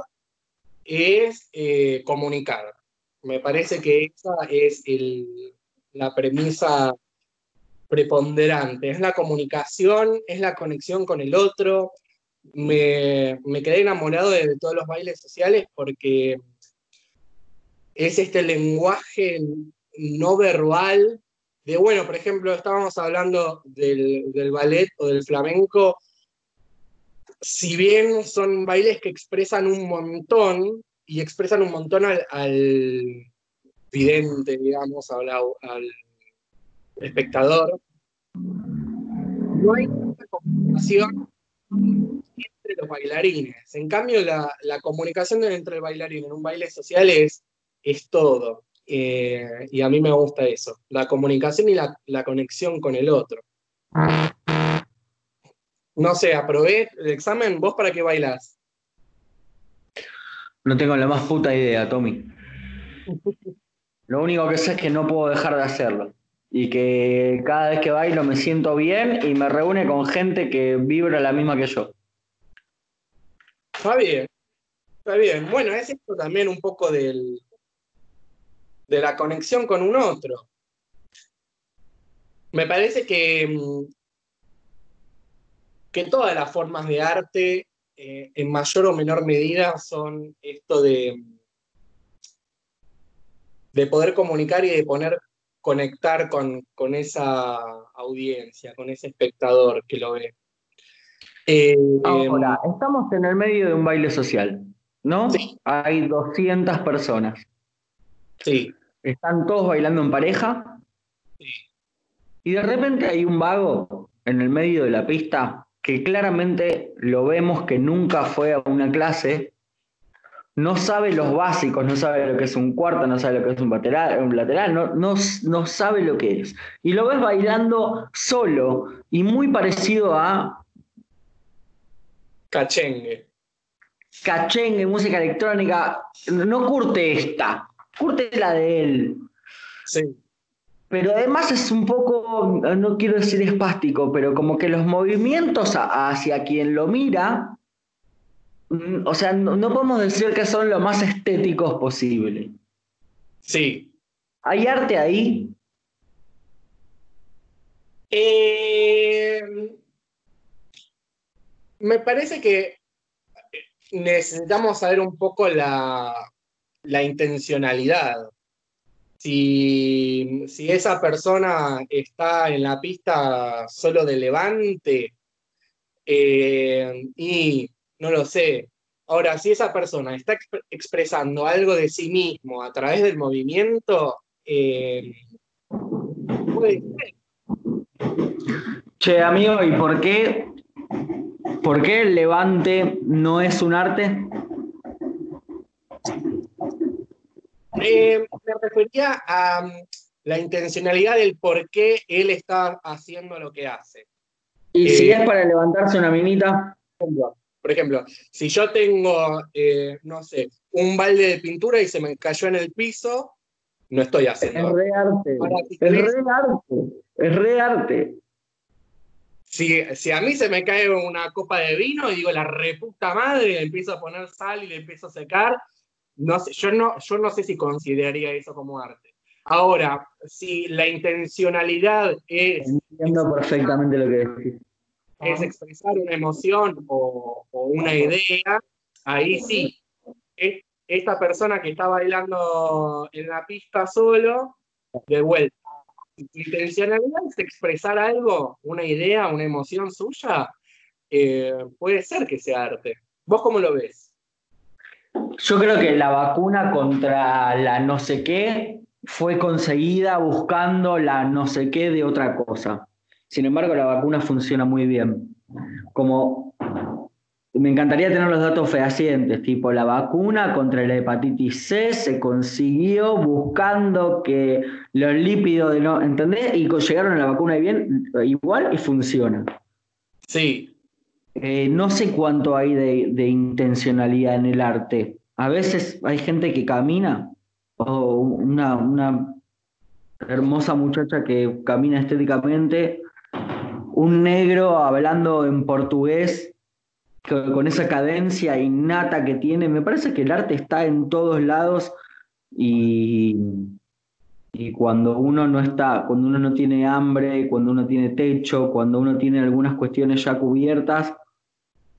Es 0.83 1.47
eh, 1.53 2.03
comunicar. 2.03 2.75
Me 3.25 3.39
parece 3.39 3.81
que 3.81 4.03
esa 4.03 4.35
es 4.51 4.83
la 5.93 6.13
premisa 6.13 6.93
preponderante, 7.87 8.91
es 8.91 8.99
la 8.99 9.13
comunicación, 9.13 10.21
es 10.27 10.39
la 10.39 10.53
conexión 10.53 11.07
con 11.07 11.21
el 11.21 11.33
otro. 11.33 11.91
Me, 12.53 13.39
quedé 13.63 13.81
enamorado 13.81 14.29
de, 14.29 14.55
todos 14.59 14.75
los 14.75 14.85
bailes 14.85 15.19
sociales 15.19 15.65
porque 15.73 16.35
es 17.95 18.19
este 18.19 18.43
lenguaje 18.43 19.39
no 19.97 20.37
verbal 20.37 21.19
de, 21.63 21.77
bueno, 21.77 22.05
por 22.05 22.15
ejemplo, 22.15 22.53
estábamos 22.53 22.95
hablando 22.99 23.63
del, 23.65 24.51
ballet 24.51 24.89
o 24.97 25.07
del 25.07 25.23
flamenco, 25.23 25.97
si 27.41 27.75
bien 27.75 28.23
son 28.23 28.67
bailes 28.67 29.01
que 29.01 29.09
expresan 29.09 29.65
un 29.65 29.87
montón 29.87 30.83
y 31.05 31.21
expresan 31.21 31.61
un 31.61 31.71
montón 31.71 32.03
al, 32.05 33.25
vidente, 33.91 34.57
digamos, 34.57 35.09
al, 35.11 35.29
al 35.29 35.89
espectador, 36.97 37.79
no 38.33 39.73
hay 39.73 39.87
tanta 39.87 40.25
comunicación 40.27 41.29
entre 41.71 42.75
los 42.77 42.87
bailarines. 42.87 43.75
En 43.75 43.87
cambio, 43.87 44.21
la, 44.21 44.79
comunicación 44.81 45.43
entre 45.43 45.77
el 45.77 45.81
bailarín 45.81 46.25
en 46.25 46.31
un 46.31 46.43
baile 46.43 46.69
social 46.69 47.09
es, 47.09 47.43
es 47.83 48.09
todo. 48.09 48.63
Eh, 48.85 49.67
y 49.71 49.81
a 49.81 49.89
mí 49.89 49.99
me 49.99 50.11
gusta 50.11 50.45
eso, 50.45 50.79
la 50.89 51.07
comunicación 51.07 51.69
y 51.69 51.73
la, 51.73 52.23
conexión 52.23 52.79
con 52.79 52.95
el 52.95 53.09
otro. 53.09 53.41
No 55.95 56.13
sé, 56.13 56.35
aprobé 56.35 56.89
el 56.97 57.09
examen, 57.09 57.59
¿vos 57.59 57.73
para 57.75 57.91
qué 57.91 58.01
bailas? 58.01 58.54
No 60.65 60.75
tengo 60.75 60.97
la 60.97 61.07
más 61.07 61.21
puta 61.23 61.55
idea, 61.55 61.87
Tommy. 61.87 62.25
Lo 64.07 64.23
único 64.23 64.49
que 64.49 64.57
sé 64.57 64.71
es 64.71 64.77
que 64.77 64.89
no 64.89 65.07
puedo 65.07 65.29
dejar 65.29 65.55
de 65.55 65.61
hacerlo 65.61 66.13
y 66.49 66.69
que 66.71 67.43
cada 67.45 67.69
vez 67.69 67.81
que 67.81 67.91
bailo 67.91 68.23
me 68.23 68.35
siento 68.35 68.75
bien 68.75 69.19
y 69.23 69.35
me 69.35 69.47
reúne 69.47 69.85
con 69.85 70.05
gente 70.07 70.49
que 70.49 70.77
vibra 70.77 71.19
la 71.19 71.31
misma 71.31 71.55
que 71.55 71.67
yo. 71.67 71.91
Está 73.73 73.95
bien, 73.95 74.25
está 74.97 75.15
bien. 75.15 75.51
Bueno, 75.51 75.71
es 75.73 75.91
esto 75.91 76.15
también 76.15 76.47
un 76.47 76.59
poco 76.59 76.91
del, 76.91 77.39
de 78.87 78.99
la 79.01 79.15
conexión 79.15 79.67
con 79.67 79.83
un 79.83 79.95
otro. 79.95 80.47
Me 82.53 82.65
parece 82.65 83.05
que, 83.05 83.47
mm, 83.47 83.93
que 85.91 86.05
todas 86.05 86.33
las 86.33 86.51
formas 86.51 86.87
de 86.87 87.01
arte, 87.01 87.67
eh, 87.97 88.31
en 88.35 88.51
mayor 88.51 88.87
o 88.87 88.95
menor 88.95 89.25
medida, 89.25 89.77
son 89.77 90.35
esto 90.41 90.81
de, 90.81 91.23
de 93.73 93.87
poder 93.87 94.13
comunicar 94.13 94.65
y 94.65 94.69
de 94.69 94.83
poner 94.83 95.19
conectar 95.65 96.29
con, 96.29 96.63
esa 96.93 97.57
audiencia, 97.95 98.75
con 98.75 98.91
ese 98.91 99.07
espectador 99.07 99.83
que 99.87 99.97
lo 99.97 100.11
ve. 100.11 100.35
Eh, 101.47 101.75
Ahora, 102.03 102.59
estamos 102.71 103.11
en 103.11 103.25
el 103.25 103.35
medio 103.35 103.69
de 103.69 103.73
un 103.73 103.83
baile 103.83 104.11
social, 104.11 104.63
¿no? 105.01 105.31
Sí. 105.31 105.59
Hay 105.63 106.07
200 106.07 106.77
personas. 106.81 107.43
Sí. 108.41 108.71
Están 109.01 109.47
todos 109.47 109.69
bailando 109.69 110.03
en 110.03 110.11
pareja. 110.11 110.79
Sí. 111.39 111.47
Y 112.43 112.51
de 112.51 112.61
repente 112.61 113.07
hay 113.07 113.25
un 113.25 113.39
vago 113.39 114.11
en 114.23 114.41
el 114.41 114.49
medio 114.49 114.83
de 114.83 114.91
la 114.91 115.07
pista 115.07 115.64
que 115.85 116.01
claramente 116.01 116.95
lo 116.97 117.25
vemos 117.25 117.67
que 117.67 117.77
nunca 117.77 118.25
fue 118.25 118.53
a 118.53 118.63
una 118.65 118.91
clase 118.91 119.53
no 120.55 120.77
sabe 120.77 121.13
los 121.13 121.31
básicos, 121.31 121.85
no 121.85 121.95
sabe 121.95 122.25
lo 122.25 122.37
que 122.39 122.45
es 122.45 122.55
un 122.55 122.73
cuarto, 122.73 123.05
no 123.05 123.19
sabe 123.19 123.39
lo 123.39 123.45
que 123.45 123.53
es 123.53 123.61
un 123.61 123.69
lateral, 123.69 124.23
un 124.23 124.35
lateral 124.35 124.73
no, 124.73 124.95
no, 124.95 125.65
sabe 125.67 126.01
lo 126.01 126.17
que 126.17 126.41
es. 126.41 126.55
Y 126.81 126.93
lo 126.93 127.07
ves 127.07 127.21
bailando 127.21 128.09
solo 128.13 128.93
y 129.11 129.21
muy 129.21 129.49
parecido 129.49 130.15
a... 130.15 130.65
Cachengue. 132.49 133.27
Cachengue, 134.23 134.87
música 134.87 135.21
electrónica. 135.21 136.01
No 136.31 136.65
curte 136.65 137.11
esta, 137.11 137.69
curte 137.95 138.31
la 138.33 138.53
de 138.53 138.83
él. 138.83 139.17
Sí. 139.85 140.01
Pero 140.95 141.11
además 141.11 141.51
es 141.51 141.71
un 141.71 141.85
poco, 141.85 142.61
no 142.75 142.97
quiero 142.97 143.15
decir 143.15 143.41
espástico, 143.41 144.11
pero 144.11 144.33
como 144.33 144.57
que 144.57 144.69
los 144.69 144.85
movimientos 144.85 145.75
hacia 145.75 146.43
quien 146.43 146.73
lo 146.73 146.87
mira 146.87 147.55
Mm, 148.69 149.05
o 149.05 149.13
sea, 149.13 149.33
no, 149.33 149.73
podemos 149.73 150.01
decir 150.01 150.33
que 150.33 150.45
son 150.45 150.69
lo 150.69 150.79
más 150.79 151.01
estéticos 151.01 151.79
posible. 151.79 152.49
Sí. 153.41 153.91
¿Hay 154.41 154.67
arte 154.67 154.97
ahí? 154.97 155.49
Eh, 158.09 159.41
me 161.79 161.99
parece 161.99 162.41
que 162.41 162.79
necesitamos 163.91 164.79
saber 164.79 164.99
un 164.99 165.15
poco 165.17 165.47
la, 165.47 166.13
intencionalidad. 166.83 168.29
Si, 169.25 170.45
esa 170.69 171.01
persona 171.01 171.79
está 171.89 172.47
en 172.53 172.61
la 172.61 172.79
pista 172.79 173.67
solo 173.67 174.05
de 174.05 174.17
levante 174.17 175.15
eh, 176.05 177.07
y 177.15 177.67
no 177.97 178.11
lo 178.11 178.23
sé. 178.23 178.69
Ahora, 179.07 179.39
si 179.39 179.49
esa 179.49 179.73
persona 179.73 180.15
está 180.15 180.37
expresando 180.69 181.47
algo 181.47 181.73
de 181.73 181.89
sí 181.89 182.11
mismo 182.11 182.61
a 182.61 182.71
través 182.71 183.01
del 183.01 183.17
movimiento, 183.17 184.17
eh, 184.45 185.11
puede. 186.53 186.83
Che, 188.99 189.21
amigo, 189.21 189.63
¿y 189.63 189.71
por 189.71 190.01
qué, 190.01 190.45
por 191.63 191.81
qué 191.81 192.01
el 192.01 192.13
levante 192.13 192.99
no 193.01 193.41
es 193.41 193.63
un 193.63 193.73
arte? 193.73 194.23
Eh, 197.81 198.19
me 198.19 198.53
refería 198.61 199.21
a 199.27 199.65
um, 199.65 199.71
la 200.23 200.39
intencionalidad 200.39 201.15
del 201.15 201.37
por 201.37 201.69
qué 201.69 202.01
él 202.07 202.29
está 202.29 202.79
haciendo 202.83 203.39
lo 203.39 203.51
que 203.51 203.67
hace. 203.67 204.07
¿Y 204.73 204.89
si 204.89 205.09
eh, 205.09 205.17
es 205.19 205.25
para 205.25 205.45
levantarse 205.45 205.97
una 205.97 206.11
minita? 206.11 206.77
Por 206.97 207.71
ejemplo, 207.71 208.05
si 208.31 208.49
yo 208.49 208.71
tengo, 208.71 209.41
eh, 209.53 209.97
no 210.03 210.23
sé, 210.23 210.49
un 210.71 210.97
balde 210.97 211.27
de 211.27 211.39
pintura 211.39 211.81
y 211.81 211.87
se 211.87 211.99
me 211.99 212.17
cayó 212.17 212.47
en 212.47 212.55
el 212.55 212.71
piso, 212.71 213.31
no 213.89 214.01
estoy 214.01 214.27
haciendo. 214.27 214.69
Es 214.69 214.75
re 214.75 214.91
arte. 214.93 215.37
Es 215.71 215.91
re 215.91 216.23
arte. 216.29 216.75
Es 217.17 217.35
re 217.35 217.61
arte. 217.61 218.15
si, 219.43 219.95
si, 219.95 220.11
a 220.11 220.21
mí 220.21 220.33
se 220.33 220.49
me 220.49 220.63
cae 220.63 220.89
una 220.89 221.31
copa 221.31 221.59
de 221.59 221.75
vino 221.75 222.11
y 222.11 222.15
digo 222.15 222.31
la 222.31 222.43
reputa 222.43 223.13
madre, 223.13 223.47
le 223.47 223.61
empiezo 223.61 223.93
a 223.93 223.99
poner 223.99 224.27
sal 224.27 224.63
y 224.63 224.67
le 224.67 224.75
empiezo 224.75 225.07
a 225.07 225.11
secar, 225.11 225.55
no 226.17 226.39
sé, 226.39 226.51
yo, 226.53 226.71
no, 226.71 226.95
yo 226.99 227.17
no 227.17 227.29
sé 227.29 227.43
si 227.43 227.57
consideraría 227.57 228.31
eso 228.31 228.53
como 228.53 228.79
arte. 228.79 229.13
Ahora, 229.45 230.07
si 230.25 230.67
la 230.67 230.87
intencionalidad 230.87 232.15
es... 232.27 232.67
Entiendo 232.89 233.33
perfectamente 233.33 233.97
lo 233.97 234.05
que 234.05 234.17
decís. 234.17 234.61
Es 235.19 235.41
expresar 235.41 235.93
una 235.97 236.13
emoción 236.13 236.83
o, 236.87 237.45
o 237.51 237.65
una 237.67 237.93
idea, 237.93 238.59
ahí 239.05 239.39
sí. 239.39 239.79
Esta 240.87 241.17
persona 241.19 241.61
que 241.61 241.69
está 241.69 241.87
bailando 241.87 243.07
en 243.11 243.27
la 243.27 243.45
pista 243.45 243.87
solo, 243.87 244.57
de 245.07 245.21
vuelta, 245.21 245.55
intencionalidad 246.33 247.21
es 247.27 247.39
expresar 247.39 247.97
algo, 247.97 248.59
una 248.63 248.83
idea, 248.83 249.27
una 249.27 249.43
emoción 249.43 249.91
suya, 249.91 250.49
eh, 251.09 251.53
puede 251.77 252.01
ser 252.01 252.25
que 252.25 252.39
sea 252.39 252.63
arte. 252.63 252.95
¿Vos 253.25 253.41
cómo 253.41 253.59
lo 253.59 253.73
ves? 253.73 254.04
Yo 255.37 255.59
creo 255.59 255.79
que 255.79 255.95
la 255.95 256.09
vacuna 256.09 256.71
contra 256.71 257.55
la 257.55 257.79
no 257.79 257.99
sé 257.99 258.23
qué 258.23 258.81
fue 259.03 259.37
conseguida 259.37 260.17
buscando 260.17 260.97
la 260.97 261.23
no 261.25 261.47
sé 261.47 261.69
qué 261.69 261.91
de 261.91 262.03
otra 262.03 262.35
cosa. 262.35 262.87
Sin 263.27 263.45
embargo, 263.45 263.75
la 263.75 263.85
vacuna 263.85 264.21
funciona 264.21 264.65
muy 264.65 264.87
bien. 264.87 265.35
Como 265.93 266.55
me 267.53 267.69
encantaría 267.69 268.09
tener 268.09 268.27
los 268.27 268.41
datos 268.41 268.69
fehacientes, 268.69 269.41
tipo 269.41 269.71
la 269.71 269.85
vacuna 269.85 270.53
contra 270.53 270.85
la 270.85 270.97
hepatitis 270.97 271.67
C 271.67 271.93
se 271.93 272.19
consiguió 272.19 273.15
buscando 273.17 274.23
que 274.23 274.61
los 274.91 275.13
lípidos 275.13 275.73
de 275.73 275.79
no, 275.79 276.01
¿entendés? 276.01 276.53
Y 276.53 276.67
llegaron 276.67 277.13
a 277.13 277.17
la 277.17 277.25
vacuna 277.27 277.55
bien, 277.55 278.11
igual 278.25 278.73
y 278.73 278.77
funciona. 278.77 279.45
Sí. 280.27 280.74
Eh, 281.35 281.67
no 281.67 281.89
sé 281.89 282.11
cuánto 282.11 282.55
hay 282.55 282.73
de, 282.73 283.27
intencionalidad 283.27 284.35
en 284.35 284.45
el 284.45 284.61
arte. 284.61 285.17
A 285.35 285.49
veces 285.49 285.99
hay 286.03 286.17
gente 286.17 286.53
que 286.53 286.65
camina, 286.65 287.29
o 287.75 288.15
una, 288.15 288.77
una 288.77 289.35
hermosa 290.27 290.75
muchacha 290.75 291.25
que 291.25 291.61
camina 291.65 291.99
estéticamente, 291.99 293.01
un 293.93 294.23
negro 294.23 294.77
hablando 294.77 295.45
en 295.45 295.65
portugués 295.65 296.53
con 297.27 297.67
esa 297.67 297.87
cadencia 297.87 298.57
innata 298.57 299.25
que 299.25 299.35
tiene, 299.35 299.67
me 299.67 299.81
parece 299.81 300.13
que 300.13 300.21
el 300.21 300.31
arte 300.31 300.53
está 300.53 300.85
en 300.85 301.09
todos 301.09 301.41
lados 301.41 301.91
y, 302.51 303.35
y 304.53 304.71
cuando 304.71 305.17
uno 305.17 305.47
no 305.47 305.59
está, 305.59 306.05
cuando 306.07 306.27
uno 306.27 306.39
no 306.39 306.53
tiene 306.53 306.85
hambre, 306.85 307.49
cuando 307.49 307.71
uno 307.71 307.87
tiene 307.87 308.09
techo, 308.09 308.71
cuando 308.71 308.99
uno 308.99 309.17
tiene 309.17 309.39
algunas 309.39 309.73
cuestiones 309.73 310.23
ya 310.23 310.37
cubiertas, 310.37 311.15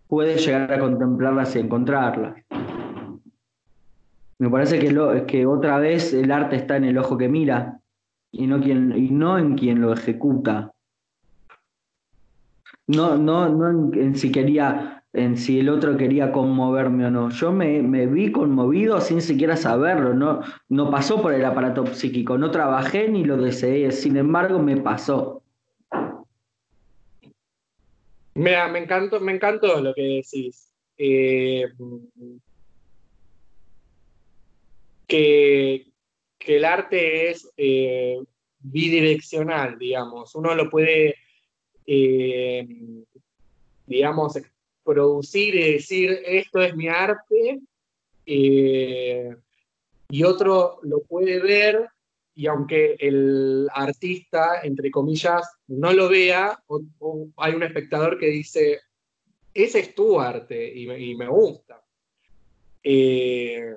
puede 0.09 0.36
llegar 0.36 0.72
a 0.72 0.78
contemplarlas 0.78 1.57
y 1.57 1.61
encontrarlas. 1.61 2.42
Me 4.38 4.50
parece 4.50 4.78
que, 4.78 5.24
que 5.26 5.46
otra 5.46 5.78
vez 5.78 6.12
el 6.12 6.30
arte 6.30 6.57
está 6.57 6.76
en 6.76 6.84
el 6.84 6.98
ojo 6.98 7.16
que 7.16 7.28
mira 7.28 7.80
y 8.30 8.46
no, 8.46 8.59
y 8.59 9.11
no 9.11 9.38
en 9.38 9.57
quien 9.57 9.80
lo 9.80 9.92
ejecuta. 9.92 10.72
No, 12.86 13.16
no, 13.16 13.48
no 13.48 13.92
en 13.94 14.14
si 14.14 14.30
quería 14.30 14.96
en 15.16 15.38
si 15.38 15.59
el 15.59 15.70
otro 15.70 15.96
quería 15.96 16.30
conmoverme 16.30 17.07
o 17.07 17.11
no. 17.11 17.30
Yo 17.30 17.50
me, 17.50 17.80
vi 18.07 18.30
conmovido 18.30 19.00
sin 19.00 19.22
siquiera 19.22 19.57
saberlo, 19.57 20.12
no, 20.12 20.40
no 20.68 20.90
pasó 20.90 21.22
por 21.22 21.32
el 21.32 21.44
aparato 21.44 21.86
psíquico, 21.86 22.36
no 22.36 22.50
trabajé 22.50 23.09
ni 23.09 23.24
lo 23.24 23.38
deseé, 23.38 23.90
sin 23.92 24.18
embargo 24.18 24.59
me 24.59 24.76
pasó. 24.76 25.42
Me 28.37 28.53
encantó, 28.78 29.18
me 29.18 29.39
lo 29.80 29.95
que 29.95 30.03
decís. 30.03 30.70
Eh, 30.99 31.66
que, 35.07 35.87
el 36.41 36.64
arte 36.64 37.30
es 37.30 37.51
eh, 37.57 38.18
bidireccional, 38.59 39.78
digamos. 39.78 40.34
Uno 40.34 40.55
lo 40.55 40.68
puede, 40.68 41.16
eh, 41.87 42.68
digamos, 43.87 44.39
producir 44.84 45.55
y 45.55 45.72
decir 45.72 46.20
esto 46.26 46.61
es 46.61 46.76
mi 46.76 46.89
arte, 46.89 47.61
y 48.26 50.22
otro 50.24 50.78
lo 50.82 51.01
puede 51.01 51.41
ver 51.41 51.89
y 52.37 52.47
aunque 52.47 52.97
el 52.99 53.66
artista, 53.72 54.61
entre 54.62 54.91
comillas, 54.91 55.57
no 55.68 55.91
lo 55.95 56.11
vea, 56.11 56.62
hay 57.39 57.55
un 57.55 57.62
espectador 57.62 58.18
que 58.18 58.26
dice, 58.26 58.80
ese 59.55 59.80
es 59.80 59.95
tu 59.95 60.20
arte 60.20 60.70
y 60.78 60.87
me, 61.16 61.28
gusta. 61.28 61.82
Eh, 62.82 63.76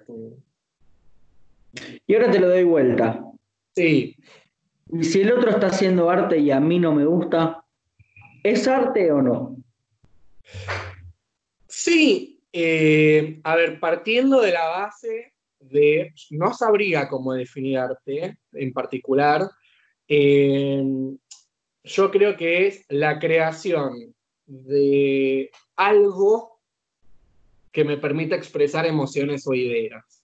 y 2.06 2.14
ahora 2.14 2.30
te 2.30 2.40
lo 2.40 2.50
doy 2.50 2.66
vuelta. 2.66 3.24
Sí. 3.74 4.18
Y 4.92 5.04
si 5.06 5.22
el 5.22 5.32
otro 5.32 5.52
está 5.52 5.68
haciendo 5.68 6.10
arte 6.10 6.38
y 6.38 6.52
a 6.52 6.60
mí 6.60 6.80
no 6.80 6.94
me 6.94 7.06
gusta, 7.06 7.64
¿es 8.44 8.68
arte 8.68 9.10
o 9.14 9.22
no? 9.22 9.56
Sí, 11.66 12.42
eh, 12.52 13.40
a 13.46 13.56
ver, 13.56 13.80
partiendo 13.80 14.42
de 14.42 14.52
la 14.52 14.68
base 14.68 15.34
de, 15.70 16.14
no 16.32 16.54
sabría 16.54 17.08
cómo 17.08 17.34
definir 17.34 17.78
arte 17.78 18.38
en 18.54 18.74
particular, 18.74 19.50
eh, 20.08 20.84
yo 21.84 22.12
creo 22.12 22.36
que 22.36 22.68
es 22.68 22.86
la 22.90 23.20
creación 23.20 24.16
de 24.46 25.52
algo 25.76 26.60
que 27.72 27.84
me 27.84 27.98
permita 27.98 28.36
expresar 28.36 28.86
emociones 28.86 29.48
o 29.48 29.54
ideas. 29.54 30.24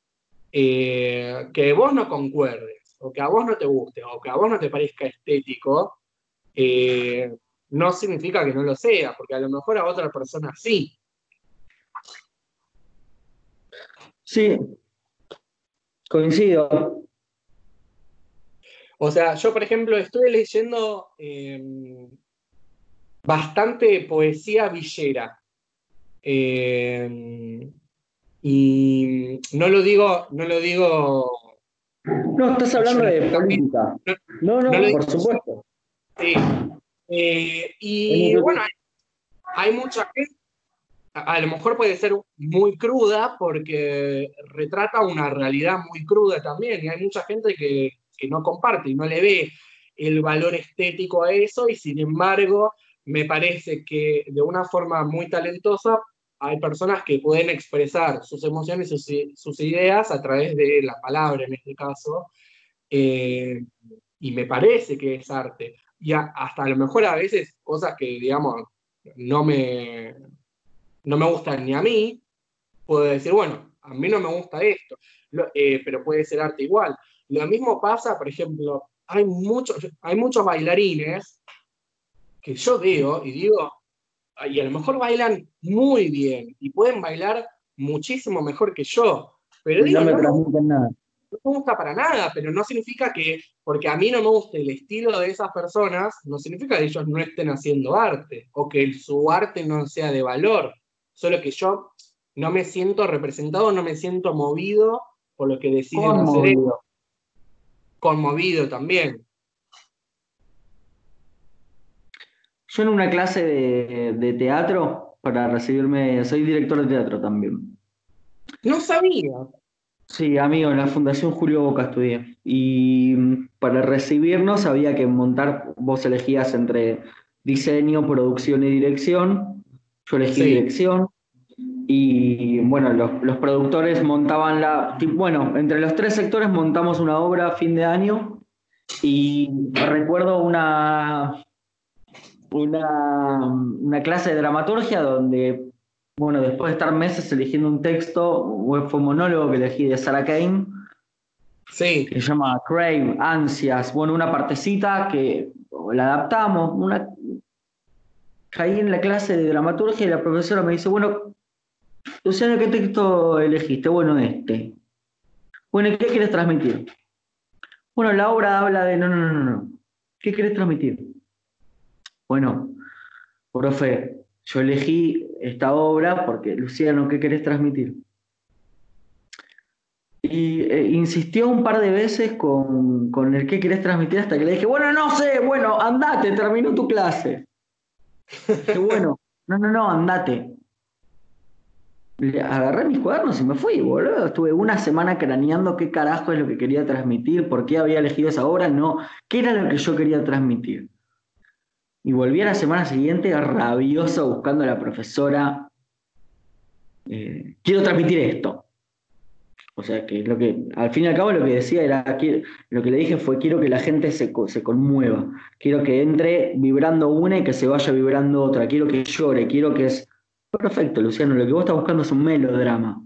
Eh, 0.51 1.49
que 1.53 1.73
vos 1.73 1.93
no 1.93 2.07
concuerdes, 2.07 2.95
o 2.99 3.11
que 3.11 3.21
a 3.21 3.27
vos 3.27 3.45
no 3.45 3.57
te 3.57 3.65
guste, 3.65 4.03
o 4.03 4.21
que 4.21 4.29
a 4.29 4.35
vos 4.35 4.49
no 4.49 4.59
te 4.59 4.69
parezca 4.69 5.05
estético, 5.05 5.99
no 7.69 7.91
significa 7.91 8.45
que 8.45 8.53
no 8.53 8.63
lo 8.63 8.75
sea, 8.75 9.13
porque 9.17 9.35
a 9.35 9.39
lo 9.39 9.49
mejor 9.49 9.77
a 9.77 9.85
otra 9.85 10.09
persona 10.09 10.51
sí. 10.55 10.97
Sí, 14.23 14.57
coincido. 16.09 17.05
O 18.97 19.11
sea, 19.11 19.35
yo 19.35 19.53
por 19.53 19.63
ejemplo 19.63 19.97
estuve 19.97 20.29
leyendo 20.29 21.07
em, 21.17 22.09
bastante 23.23 24.01
poesía 24.01 24.69
villera. 24.69 25.39
Em, 26.21 27.71
y 28.41 29.39
no 29.53 29.67
lo 29.67 29.81
digo, 29.81 30.27
no 30.31 30.45
lo 30.45 30.59
digo. 30.59 31.59
No, 32.03 32.51
estás 32.51 32.75
hablando 32.75 33.03
de 33.03 33.29
política. 33.29 33.97
No, 34.41 34.61
no, 34.61 34.71
por 34.71 35.09
supuesto. 35.09 35.65
Sí. 36.17 36.33
Eh, 37.07 37.75
y 37.79 38.35
bueno, 38.37 38.61
hay 39.55 39.71
mucha 39.71 40.09
gente 40.13 40.35
a, 41.15 41.39
lo 41.39 41.47
mejor 41.47 41.77
puede 41.77 41.95
ser 41.95 42.13
muy 42.35 42.77
cruda 42.77 43.37
porque 43.39 44.31
retrata 44.49 44.99
una 44.99 45.29
realidad 45.29 45.77
muy 45.89 46.05
cruda 46.05 46.41
también 46.41 46.83
y 46.83 46.89
hay 46.89 47.01
mucha 47.01 47.23
gente 47.23 47.55
que, 47.55 47.91
no 48.29 48.41
comparte 48.41 48.89
y 48.89 48.95
no 48.95 49.05
le 49.05 49.21
ve 49.21 49.51
el 49.97 50.21
valor 50.21 50.55
estético 50.55 51.23
a 51.23 51.33
eso 51.33 51.67
y 51.69 51.75
sin 51.75 51.99
embargo 51.99 52.73
me 53.03 53.25
parece 53.25 53.83
que 53.83 54.23
de 54.27 54.41
una 54.41 54.63
forma 54.63 55.03
muy 55.03 55.29
talentosa 55.29 55.99
hay 56.39 56.59
personas 56.59 57.03
que 57.03 57.19
pueden 57.19 57.49
expresar 57.49 58.23
sus 58.23 58.43
emociones, 58.45 58.89
sus, 58.89 59.05
sus 59.35 59.59
ideas 59.59 60.11
a 60.11 60.21
través 60.21 60.55
de 60.55 60.81
la 60.81 60.95
palabra 61.01 61.45
en 61.45 61.53
este 61.53 61.75
caso 61.75 62.27
eh, 62.89 63.63
y 64.19 64.31
me 64.31 64.45
parece 64.45 64.97
que 64.97 65.15
es 65.15 65.29
arte. 65.29 65.75
Y 65.99 66.13
hasta 66.13 66.63
a 66.63 66.69
lo 66.69 66.77
mejor 66.77 67.05
a 67.05 67.15
veces 67.15 67.57
cosas 67.61 67.95
que 67.97 68.05
digamos 68.05 68.63
no 69.17 69.43
me, 69.43 70.15
no 71.05 71.17
me 71.17 71.29
gusta 71.29 71.55
ni 71.55 71.73
a 71.73 71.81
mí, 71.81 72.21
puedo 72.85 73.05
decir, 73.05 73.31
bueno, 73.31 73.71
a 73.81 73.93
mí 73.93 74.09
no 74.09 74.19
me 74.19 74.27
gusta 74.27 74.61
esto, 74.61 74.97
eh, 75.53 75.81
pero 75.83 76.03
puede 76.03 76.25
ser 76.25 76.41
arte 76.41 76.63
igual. 76.63 76.95
Lo 77.29 77.47
mismo 77.47 77.79
pasa, 77.79 78.17
por 78.17 78.27
ejemplo, 78.27 78.83
hay 79.07 79.25
muchos, 79.25 79.77
hay 80.01 80.15
muchos 80.15 80.43
bailarines 80.43 81.39
que 82.41 82.55
yo 82.55 82.79
veo 82.79 83.23
y 83.25 83.31
digo, 83.31 83.71
y 84.49 84.59
a 84.59 84.63
lo 84.63 84.71
mejor 84.71 84.97
bailan 84.97 85.47
muy 85.61 86.09
bien 86.09 86.55
y 86.59 86.69
pueden 86.71 87.01
bailar 87.01 87.47
muchísimo 87.77 88.41
mejor 88.41 88.73
que 88.73 88.83
yo, 88.83 89.37
pero 89.63 89.83
digo, 89.83 90.01
no 90.01 90.05
me 90.05 90.21
transmiten 90.21 90.67
nada. 90.67 90.89
No 91.31 91.51
me 91.51 91.57
gusta 91.57 91.75
para 91.75 91.93
nada, 91.93 92.31
pero 92.33 92.51
no 92.51 92.63
significa 92.63 93.11
que, 93.11 93.41
porque 93.63 93.89
a 93.89 93.97
mí 93.97 94.09
no 94.11 94.21
me 94.21 94.27
guste 94.27 94.61
el 94.61 94.69
estilo 94.69 95.19
de 95.19 95.31
esas 95.31 95.49
personas, 95.51 96.15
no 96.23 96.37
significa 96.37 96.77
que 96.77 96.85
ellos 96.85 97.07
no 97.07 97.19
estén 97.19 97.49
haciendo 97.49 97.95
arte 97.95 98.49
o 98.53 98.69
que 98.69 98.93
su 98.93 99.29
arte 99.29 99.65
no 99.65 99.85
sea 99.85 100.11
de 100.11 100.21
valor 100.21 100.73
solo 101.15 101.41
que 101.41 101.49
yo 101.49 101.91
no 102.35 102.51
me 102.51 102.63
siento 102.65 103.07
representado, 103.07 103.71
no 103.71 103.81
me 103.81 103.95
siento 103.95 104.33
movido 104.33 105.01
por 105.35 105.49
lo 105.49 105.59
que 105.59 105.71
deciden 105.71 106.11
hacer 106.11 106.45
ellos. 106.45 106.73
Conmovido 107.99 108.69
también. 108.69 109.25
Yo 112.67 112.83
en 112.83 112.89
una 112.89 113.09
clase 113.09 113.43
de, 113.43 114.33
teatro, 114.33 115.17
para 115.21 115.47
recibirme, 115.47 116.23
soy 116.25 116.43
director 116.43 116.81
de 116.81 116.87
teatro 116.87 117.21
también. 117.21 117.77
No 118.63 118.81
sabía. 118.81 119.31
Sí, 120.07 120.37
amigo, 120.37 120.69
en 120.71 120.77
la 120.77 120.87
Fundación 120.87 121.31
Julio 121.31 121.61
Boca 121.61 121.83
estudié. 121.83 122.37
Y 122.43 123.15
mm, 123.17 123.49
para 123.59 123.81
recibirnos 123.81 124.65
había 124.65 124.93
que 124.93 125.07
montar, 125.07 125.73
vos 125.77 126.05
elegías 126.05 126.53
entre 126.53 127.01
diseño, 127.43 128.05
producción 128.05 128.63
y 128.63 128.69
dirección. 128.69 129.54
Yo 130.05 130.17
elegí 130.17 130.43
dirección. 130.43 131.07
Y 131.87 132.59
bueno, 132.61 132.91
los, 132.93 133.37
productores 133.37 134.03
montaban 134.03 134.61
la. 134.61 134.97
Bueno, 135.13 135.55
entre 135.57 135.79
los 135.79 135.95
tres 135.95 136.15
sectores 136.15 136.49
montamos 136.49 136.99
una 136.99 137.19
obra 137.19 137.47
a 137.47 137.51
fin 137.51 137.75
de 137.75 137.85
año. 137.85 138.39
Y 139.01 139.49
recuerdo 139.73 140.43
una, 140.43 141.43
una, 142.51 143.47
una 143.47 144.03
clase 144.03 144.31
de 144.31 144.41
dramaturgia 144.41 145.01
donde, 145.01 145.69
bueno, 146.17 146.41
después 146.41 146.69
de 146.69 146.73
estar 146.73 146.91
meses 146.91 147.31
eligiendo 147.31 147.67
un 147.67 147.81
texto, 147.81 148.45
fue 148.87 148.99
un 148.99 149.05
monólogo 149.05 149.49
que 149.51 149.57
elegí 149.57 149.85
de 149.85 149.97
Sarah 149.97 150.25
Kane. 150.25 150.65
Sí. 151.71 152.05
Que 152.05 152.21
se 152.21 152.27
llama 152.27 152.61
Crave, 152.67 153.15
Ansias. 153.19 153.93
Bueno, 153.93 154.13
una 154.13 154.31
partecita 154.31 155.07
que 155.11 155.51
la 155.93 156.13
adaptamos. 156.13 156.71
Una... 156.73 157.07
Caí 158.55 158.79
en 158.79 158.89
la 158.89 159.01
clase 159.01 159.35
de 159.35 159.49
dramaturgia 159.49 160.07
y 160.07 160.09
la 160.09 160.23
profesora 160.23 160.61
me 160.61 160.71
dice, 160.71 160.87
bueno, 160.87 161.35
Luciano, 162.23 162.57
¿qué 162.57 162.67
texto 162.67 163.37
elegiste? 163.37 163.89
Bueno, 163.89 164.17
este. 164.17 164.73
Bueno, 165.73 165.97
¿qué 165.97 166.05
quieres 166.05 166.31
transmitir? 166.31 166.85
Bueno, 167.93 168.13
la 168.13 168.29
obra 168.29 168.59
habla 168.59 168.85
de... 168.85 168.95
No, 168.95 169.09
no, 169.09 169.33
no, 169.33 169.43
no. 169.43 169.69
¿Qué 170.19 170.33
quieres 170.33 170.53
transmitir? 170.53 171.05
Bueno, 172.29 172.69
profe, 173.51 174.23
yo 174.45 174.61
elegí 174.61 175.27
esta 175.41 175.73
obra 175.73 176.25
porque, 176.25 176.55
Luciano, 176.55 177.09
¿qué 177.09 177.19
querés 177.19 177.43
transmitir? 177.43 177.93
Y 180.21 180.61
eh, 180.61 180.91
insistió 180.91 181.49
un 181.49 181.61
par 181.61 181.81
de 181.81 181.91
veces 181.91 182.33
con, 182.33 183.11
con, 183.11 183.35
el 183.35 183.47
qué 183.47 183.59
querés 183.59 183.81
transmitir 183.81 184.19
hasta 184.19 184.39
que 184.39 184.45
le 184.45 184.53
dije, 184.53 184.65
bueno, 184.65 184.93
no 184.93 185.09
sé, 185.17 185.41
bueno, 185.41 185.77
andate, 185.77 186.31
terminó 186.31 186.73
tu 186.73 186.87
clase. 186.87 187.45
Qué 188.65 188.77
bueno, 188.77 189.19
no, 189.47 189.57
no, 189.57 189.71
no, 189.71 189.89
andate. 189.89 190.55
agarré 192.43 192.85
mis 192.85 192.99
cuadernos 192.99 193.39
y 193.39 193.43
me 193.43 193.55
fui, 193.55 193.81
boludo. 193.81 194.27
Estuve 194.27 194.53
una 194.53 194.77
semana 194.77 195.17
craneando 195.17 195.77
qué 195.77 195.91
carajo 195.91 196.31
es 196.31 196.39
lo 196.39 196.47
que 196.47 196.57
quería 196.57 196.85
transmitir, 196.85 197.49
por 197.49 197.65
qué 197.65 197.77
había 197.77 197.99
elegido 197.99 198.29
esa 198.29 198.47
obra, 198.47 198.67
no, 198.69 198.97
qué 199.27 199.39
era 199.39 199.53
lo 199.53 199.69
que 199.69 199.77
yo 199.77 199.95
quería 199.95 200.23
transmitir. 200.23 200.89
Y 202.03 202.13
volví 202.13 202.41
a 202.41 202.45
la 202.45 202.55
semana 202.55 202.85
siguiente 202.85 203.35
rabioso 203.39 204.27
buscando 204.35 204.63
a 204.63 204.67
la 204.67 204.79
profesora. 204.79 205.69
Eh, 207.07 207.55
quiero 207.63 207.81
transmitir 207.81 208.19
esto. 208.19 208.64
O 209.77 209.83
sea, 209.83 210.05
que 210.05 210.23
lo 210.23 210.37
que, 210.37 210.55
al 210.75 210.91
fin 210.91 211.03
y 211.03 211.07
al 211.07 211.15
cabo 211.15 211.33
lo 211.33 211.43
que 211.43 211.55
decía 211.55 211.83
era, 211.83 212.17
lo 212.69 212.81
que 212.81 212.91
le 212.91 212.97
dije 212.97 213.17
fue, 213.17 213.37
quiero 213.37 213.59
que 213.59 213.67
la 213.67 213.79
gente 213.79 214.09
se, 214.11 214.31
se 214.47 214.63
conmueva, 214.63 215.27
quiero 215.59 215.83
que 215.83 216.01
entre 216.01 216.53
vibrando 216.55 217.09
una 217.09 217.39
y 217.39 217.43
que 217.43 217.51
se 217.51 217.67
vaya 217.67 217.91
vibrando 217.91 218.41
otra, 218.41 218.67
quiero 218.67 218.87
que 218.87 219.03
llore, 219.03 219.47
quiero 219.47 219.73
que 219.73 219.87
es... 219.87 220.07
Perfecto, 220.49 221.01
Luciano, 221.01 221.35
lo 221.35 221.45
que 221.45 221.51
vos 221.51 221.63
estás 221.63 221.75
buscando 221.75 222.03
es 222.03 222.11
un 222.13 222.23
melodrama. 222.23 223.05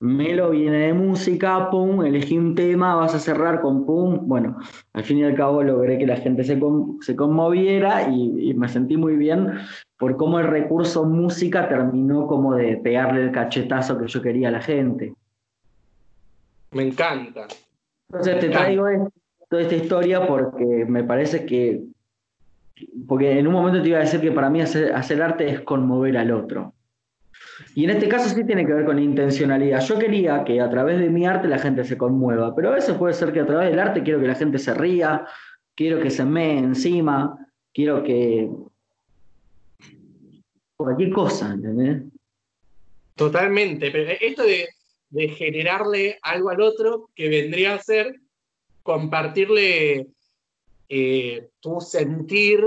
Melo 0.00 0.50
viene 0.50 0.88
de 0.88 0.92
música, 0.92 1.70
pum, 1.70 2.04
elegí 2.04 2.36
un 2.36 2.54
tema, 2.54 2.96
vas 2.96 3.14
a 3.14 3.18
cerrar 3.18 3.62
con 3.62 3.86
pum. 3.86 4.28
Bueno, 4.28 4.58
al 4.92 5.04
fin 5.04 5.18
y 5.18 5.24
al 5.24 5.34
cabo 5.34 5.62
logré 5.62 5.96
que 5.96 6.06
la 6.06 6.16
gente 6.16 6.44
se, 6.44 6.60
se 7.00 7.16
conmoviera 7.16 8.10
y, 8.10 8.52
me 8.54 8.68
sentí 8.68 8.96
muy 8.96 9.16
bien 9.16 9.52
por 9.98 10.16
cómo 10.16 10.38
el 10.38 10.48
recurso 10.48 11.04
música 11.04 11.68
terminó 11.68 12.26
como 12.26 12.54
de 12.54 12.76
pegarle 12.76 13.22
el 13.22 13.32
cachetazo 13.32 13.98
que 13.98 14.06
yo 14.06 14.20
quería 14.20 14.48
a 14.48 14.52
la 14.52 14.60
gente. 14.60 15.14
Me 16.76 16.82
encanta. 16.82 17.46
Entonces 18.10 18.38
te 18.38 18.48
traigo 18.50 18.84
toda 19.48 19.62
esta 19.62 19.76
historia 19.76 20.26
porque 20.26 20.84
me 20.86 21.04
parece 21.04 21.46
que, 21.46 21.82
porque 23.08 23.38
en 23.38 23.46
un 23.46 23.54
momento 23.54 23.82
te 23.82 23.88
iba 23.88 23.98
a 23.98 24.02
decir 24.02 24.20
que 24.20 24.30
para 24.30 24.50
mí 24.50 24.60
hacer 24.60 25.22
arte 25.22 25.48
es 25.48 25.60
conmover 25.62 26.18
al 26.18 26.30
otro. 26.32 26.74
Y 27.74 27.84
en 27.84 27.90
este 27.90 28.08
caso 28.08 28.28
sí 28.28 28.44
tiene 28.44 28.66
que 28.66 28.74
ver 28.74 28.84
con 28.84 28.98
intencionalidad. 28.98 29.80
Yo 29.80 29.98
quería 29.98 30.44
que 30.44 30.60
a 30.60 30.68
través 30.68 30.98
de 30.98 31.08
mi 31.08 31.26
arte 31.26 31.48
la 31.48 31.58
gente 31.58 31.82
se 31.84 31.96
conmueva, 31.96 32.54
pero 32.54 32.68
a 32.68 32.74
veces 32.74 32.94
puede 32.96 33.14
ser 33.14 33.32
que 33.32 33.40
a 33.40 33.46
través 33.46 33.70
del 33.70 33.78
arte 33.78 34.02
quiero 34.02 34.20
que 34.20 34.26
la 34.26 34.34
gente 34.34 34.58
se 34.58 34.74
ría, 34.74 35.26
quiero 35.74 35.98
que 35.98 36.10
se 36.10 36.26
me 36.26 36.58
encima, 36.58 37.38
quiero 37.72 38.02
que... 38.02 38.50
Cualquier 40.76 41.10
cosa, 41.10 41.54
¿entendés? 41.54 42.02
Totalmente, 43.14 43.90
pero 43.90 44.12
esto 44.20 44.42
de, 44.42 44.66
generarle 45.10 46.18
algo 46.22 46.50
al 46.50 46.60
otro 46.60 47.10
que 47.14 47.28
vendría 47.28 47.74
a 47.74 47.82
ser 47.82 48.20
compartirle 48.82 50.06
eh, 50.88 51.48
tu 51.60 51.80
sentir, 51.80 52.60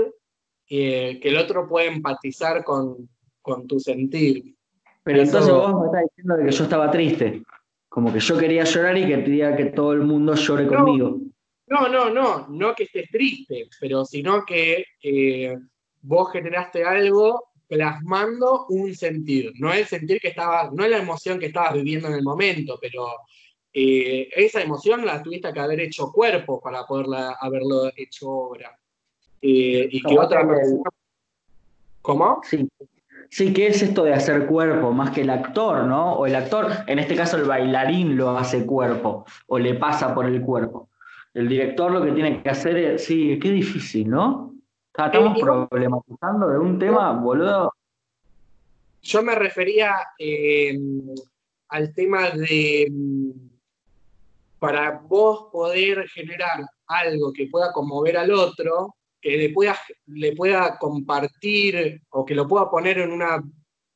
eh, 0.68 1.18
que 1.20 1.28
el 1.28 1.38
otro 1.38 1.66
puede 1.66 1.88
empatizar 1.88 2.62
con, 2.62 3.08
con 3.40 3.66
tu 3.66 3.80
sentir. 3.80 4.54
Pero 5.02 5.22
entonces 5.22 5.52
vos 5.52 5.80
me 5.80 5.86
estás 5.86 6.02
diciendo 6.08 6.36
que 6.44 6.50
yo 6.52 6.64
estaba 6.64 6.90
triste. 6.90 7.42
Como 7.88 8.12
que 8.12 8.20
yo 8.20 8.38
quería 8.38 8.64
llorar 8.64 8.96
y 8.98 9.06
quería 9.06 9.56
que 9.56 9.66
todo 9.66 9.92
el 9.92 10.02
mundo 10.02 10.34
llore 10.34 10.66
conmigo. 10.66 11.18
No, 11.66 11.88
no, 11.88 12.10
no, 12.10 12.46
no 12.48 12.74
que 12.74 12.84
estés 12.84 13.08
triste, 13.10 13.68
pero 13.80 14.04
sino 14.04 14.44
que 14.44 14.84
eh, 15.02 15.56
vos 16.02 16.30
generaste 16.32 16.84
algo 16.84 17.49
plasmando 17.70 18.66
un 18.68 18.94
sentir. 18.94 19.52
No 19.60 19.72
el 19.72 19.86
sentir 19.86 20.20
que 20.20 20.28
estaba, 20.28 20.70
no 20.72 20.84
es 20.84 20.90
la 20.90 20.98
emoción 20.98 21.38
que 21.38 21.46
estabas 21.46 21.74
viviendo 21.74 22.08
en 22.08 22.14
el 22.14 22.24
momento, 22.24 22.78
pero 22.82 23.06
eh, 23.72 24.28
esa 24.34 24.60
emoción 24.60 25.06
la 25.06 25.22
tuviste 25.22 25.52
que 25.52 25.60
haber 25.60 25.80
hecho 25.80 26.10
cuerpo 26.10 26.60
para 26.60 26.84
poderla 26.84 27.36
haberlo 27.40 27.92
hecho 27.96 28.28
obra. 28.28 28.76
Eh, 29.40 29.88
y 29.88 30.02
que 30.02 30.18
otra 30.18 30.46
persona. 30.46 30.90
¿Cómo? 32.02 32.40
Sí, 32.42 32.68
Sí, 33.32 33.52
¿qué 33.52 33.68
es 33.68 33.80
esto 33.80 34.02
de 34.02 34.12
hacer 34.12 34.46
cuerpo? 34.46 34.90
Más 34.90 35.12
que 35.12 35.20
el 35.20 35.30
actor, 35.30 35.84
¿no? 35.84 36.14
O 36.14 36.26
el 36.26 36.34
actor, 36.34 36.68
en 36.88 36.98
este 36.98 37.14
caso 37.14 37.36
el 37.36 37.44
bailarín 37.44 38.16
lo 38.16 38.36
hace 38.36 38.66
cuerpo, 38.66 39.24
o 39.46 39.56
le 39.56 39.74
pasa 39.74 40.12
por 40.12 40.26
el 40.26 40.42
cuerpo. 40.42 40.88
El 41.32 41.48
director 41.48 41.92
lo 41.92 42.02
que 42.02 42.10
tiene 42.10 42.42
que 42.42 42.50
hacer 42.50 42.76
es, 42.76 43.04
sí, 43.04 43.38
qué 43.40 43.52
difícil, 43.52 44.10
¿no? 44.10 44.49
Estamos 44.96 45.38
problematizando 45.38 46.48
de 46.48 46.58
un 46.58 46.78
tema, 46.78 47.12
boludo. 47.12 47.72
Yo 49.02 49.22
me 49.22 49.34
refería 49.34 49.96
eh, 50.18 50.78
al 51.68 51.94
tema 51.94 52.30
de, 52.30 52.92
para 54.58 54.98
vos 54.98 55.48
poder 55.50 56.08
generar 56.08 56.64
algo 56.86 57.32
que 57.32 57.46
pueda 57.46 57.72
conmover 57.72 58.18
al 58.18 58.32
otro, 58.32 58.96
que 59.20 59.36
le 59.36 59.50
pueda, 59.50 59.78
le 60.06 60.34
pueda 60.34 60.78
compartir 60.78 62.02
o 62.10 62.24
que 62.24 62.34
lo 62.34 62.46
pueda 62.46 62.70
poner 62.70 62.98
en 62.98 63.12
un 63.12 63.22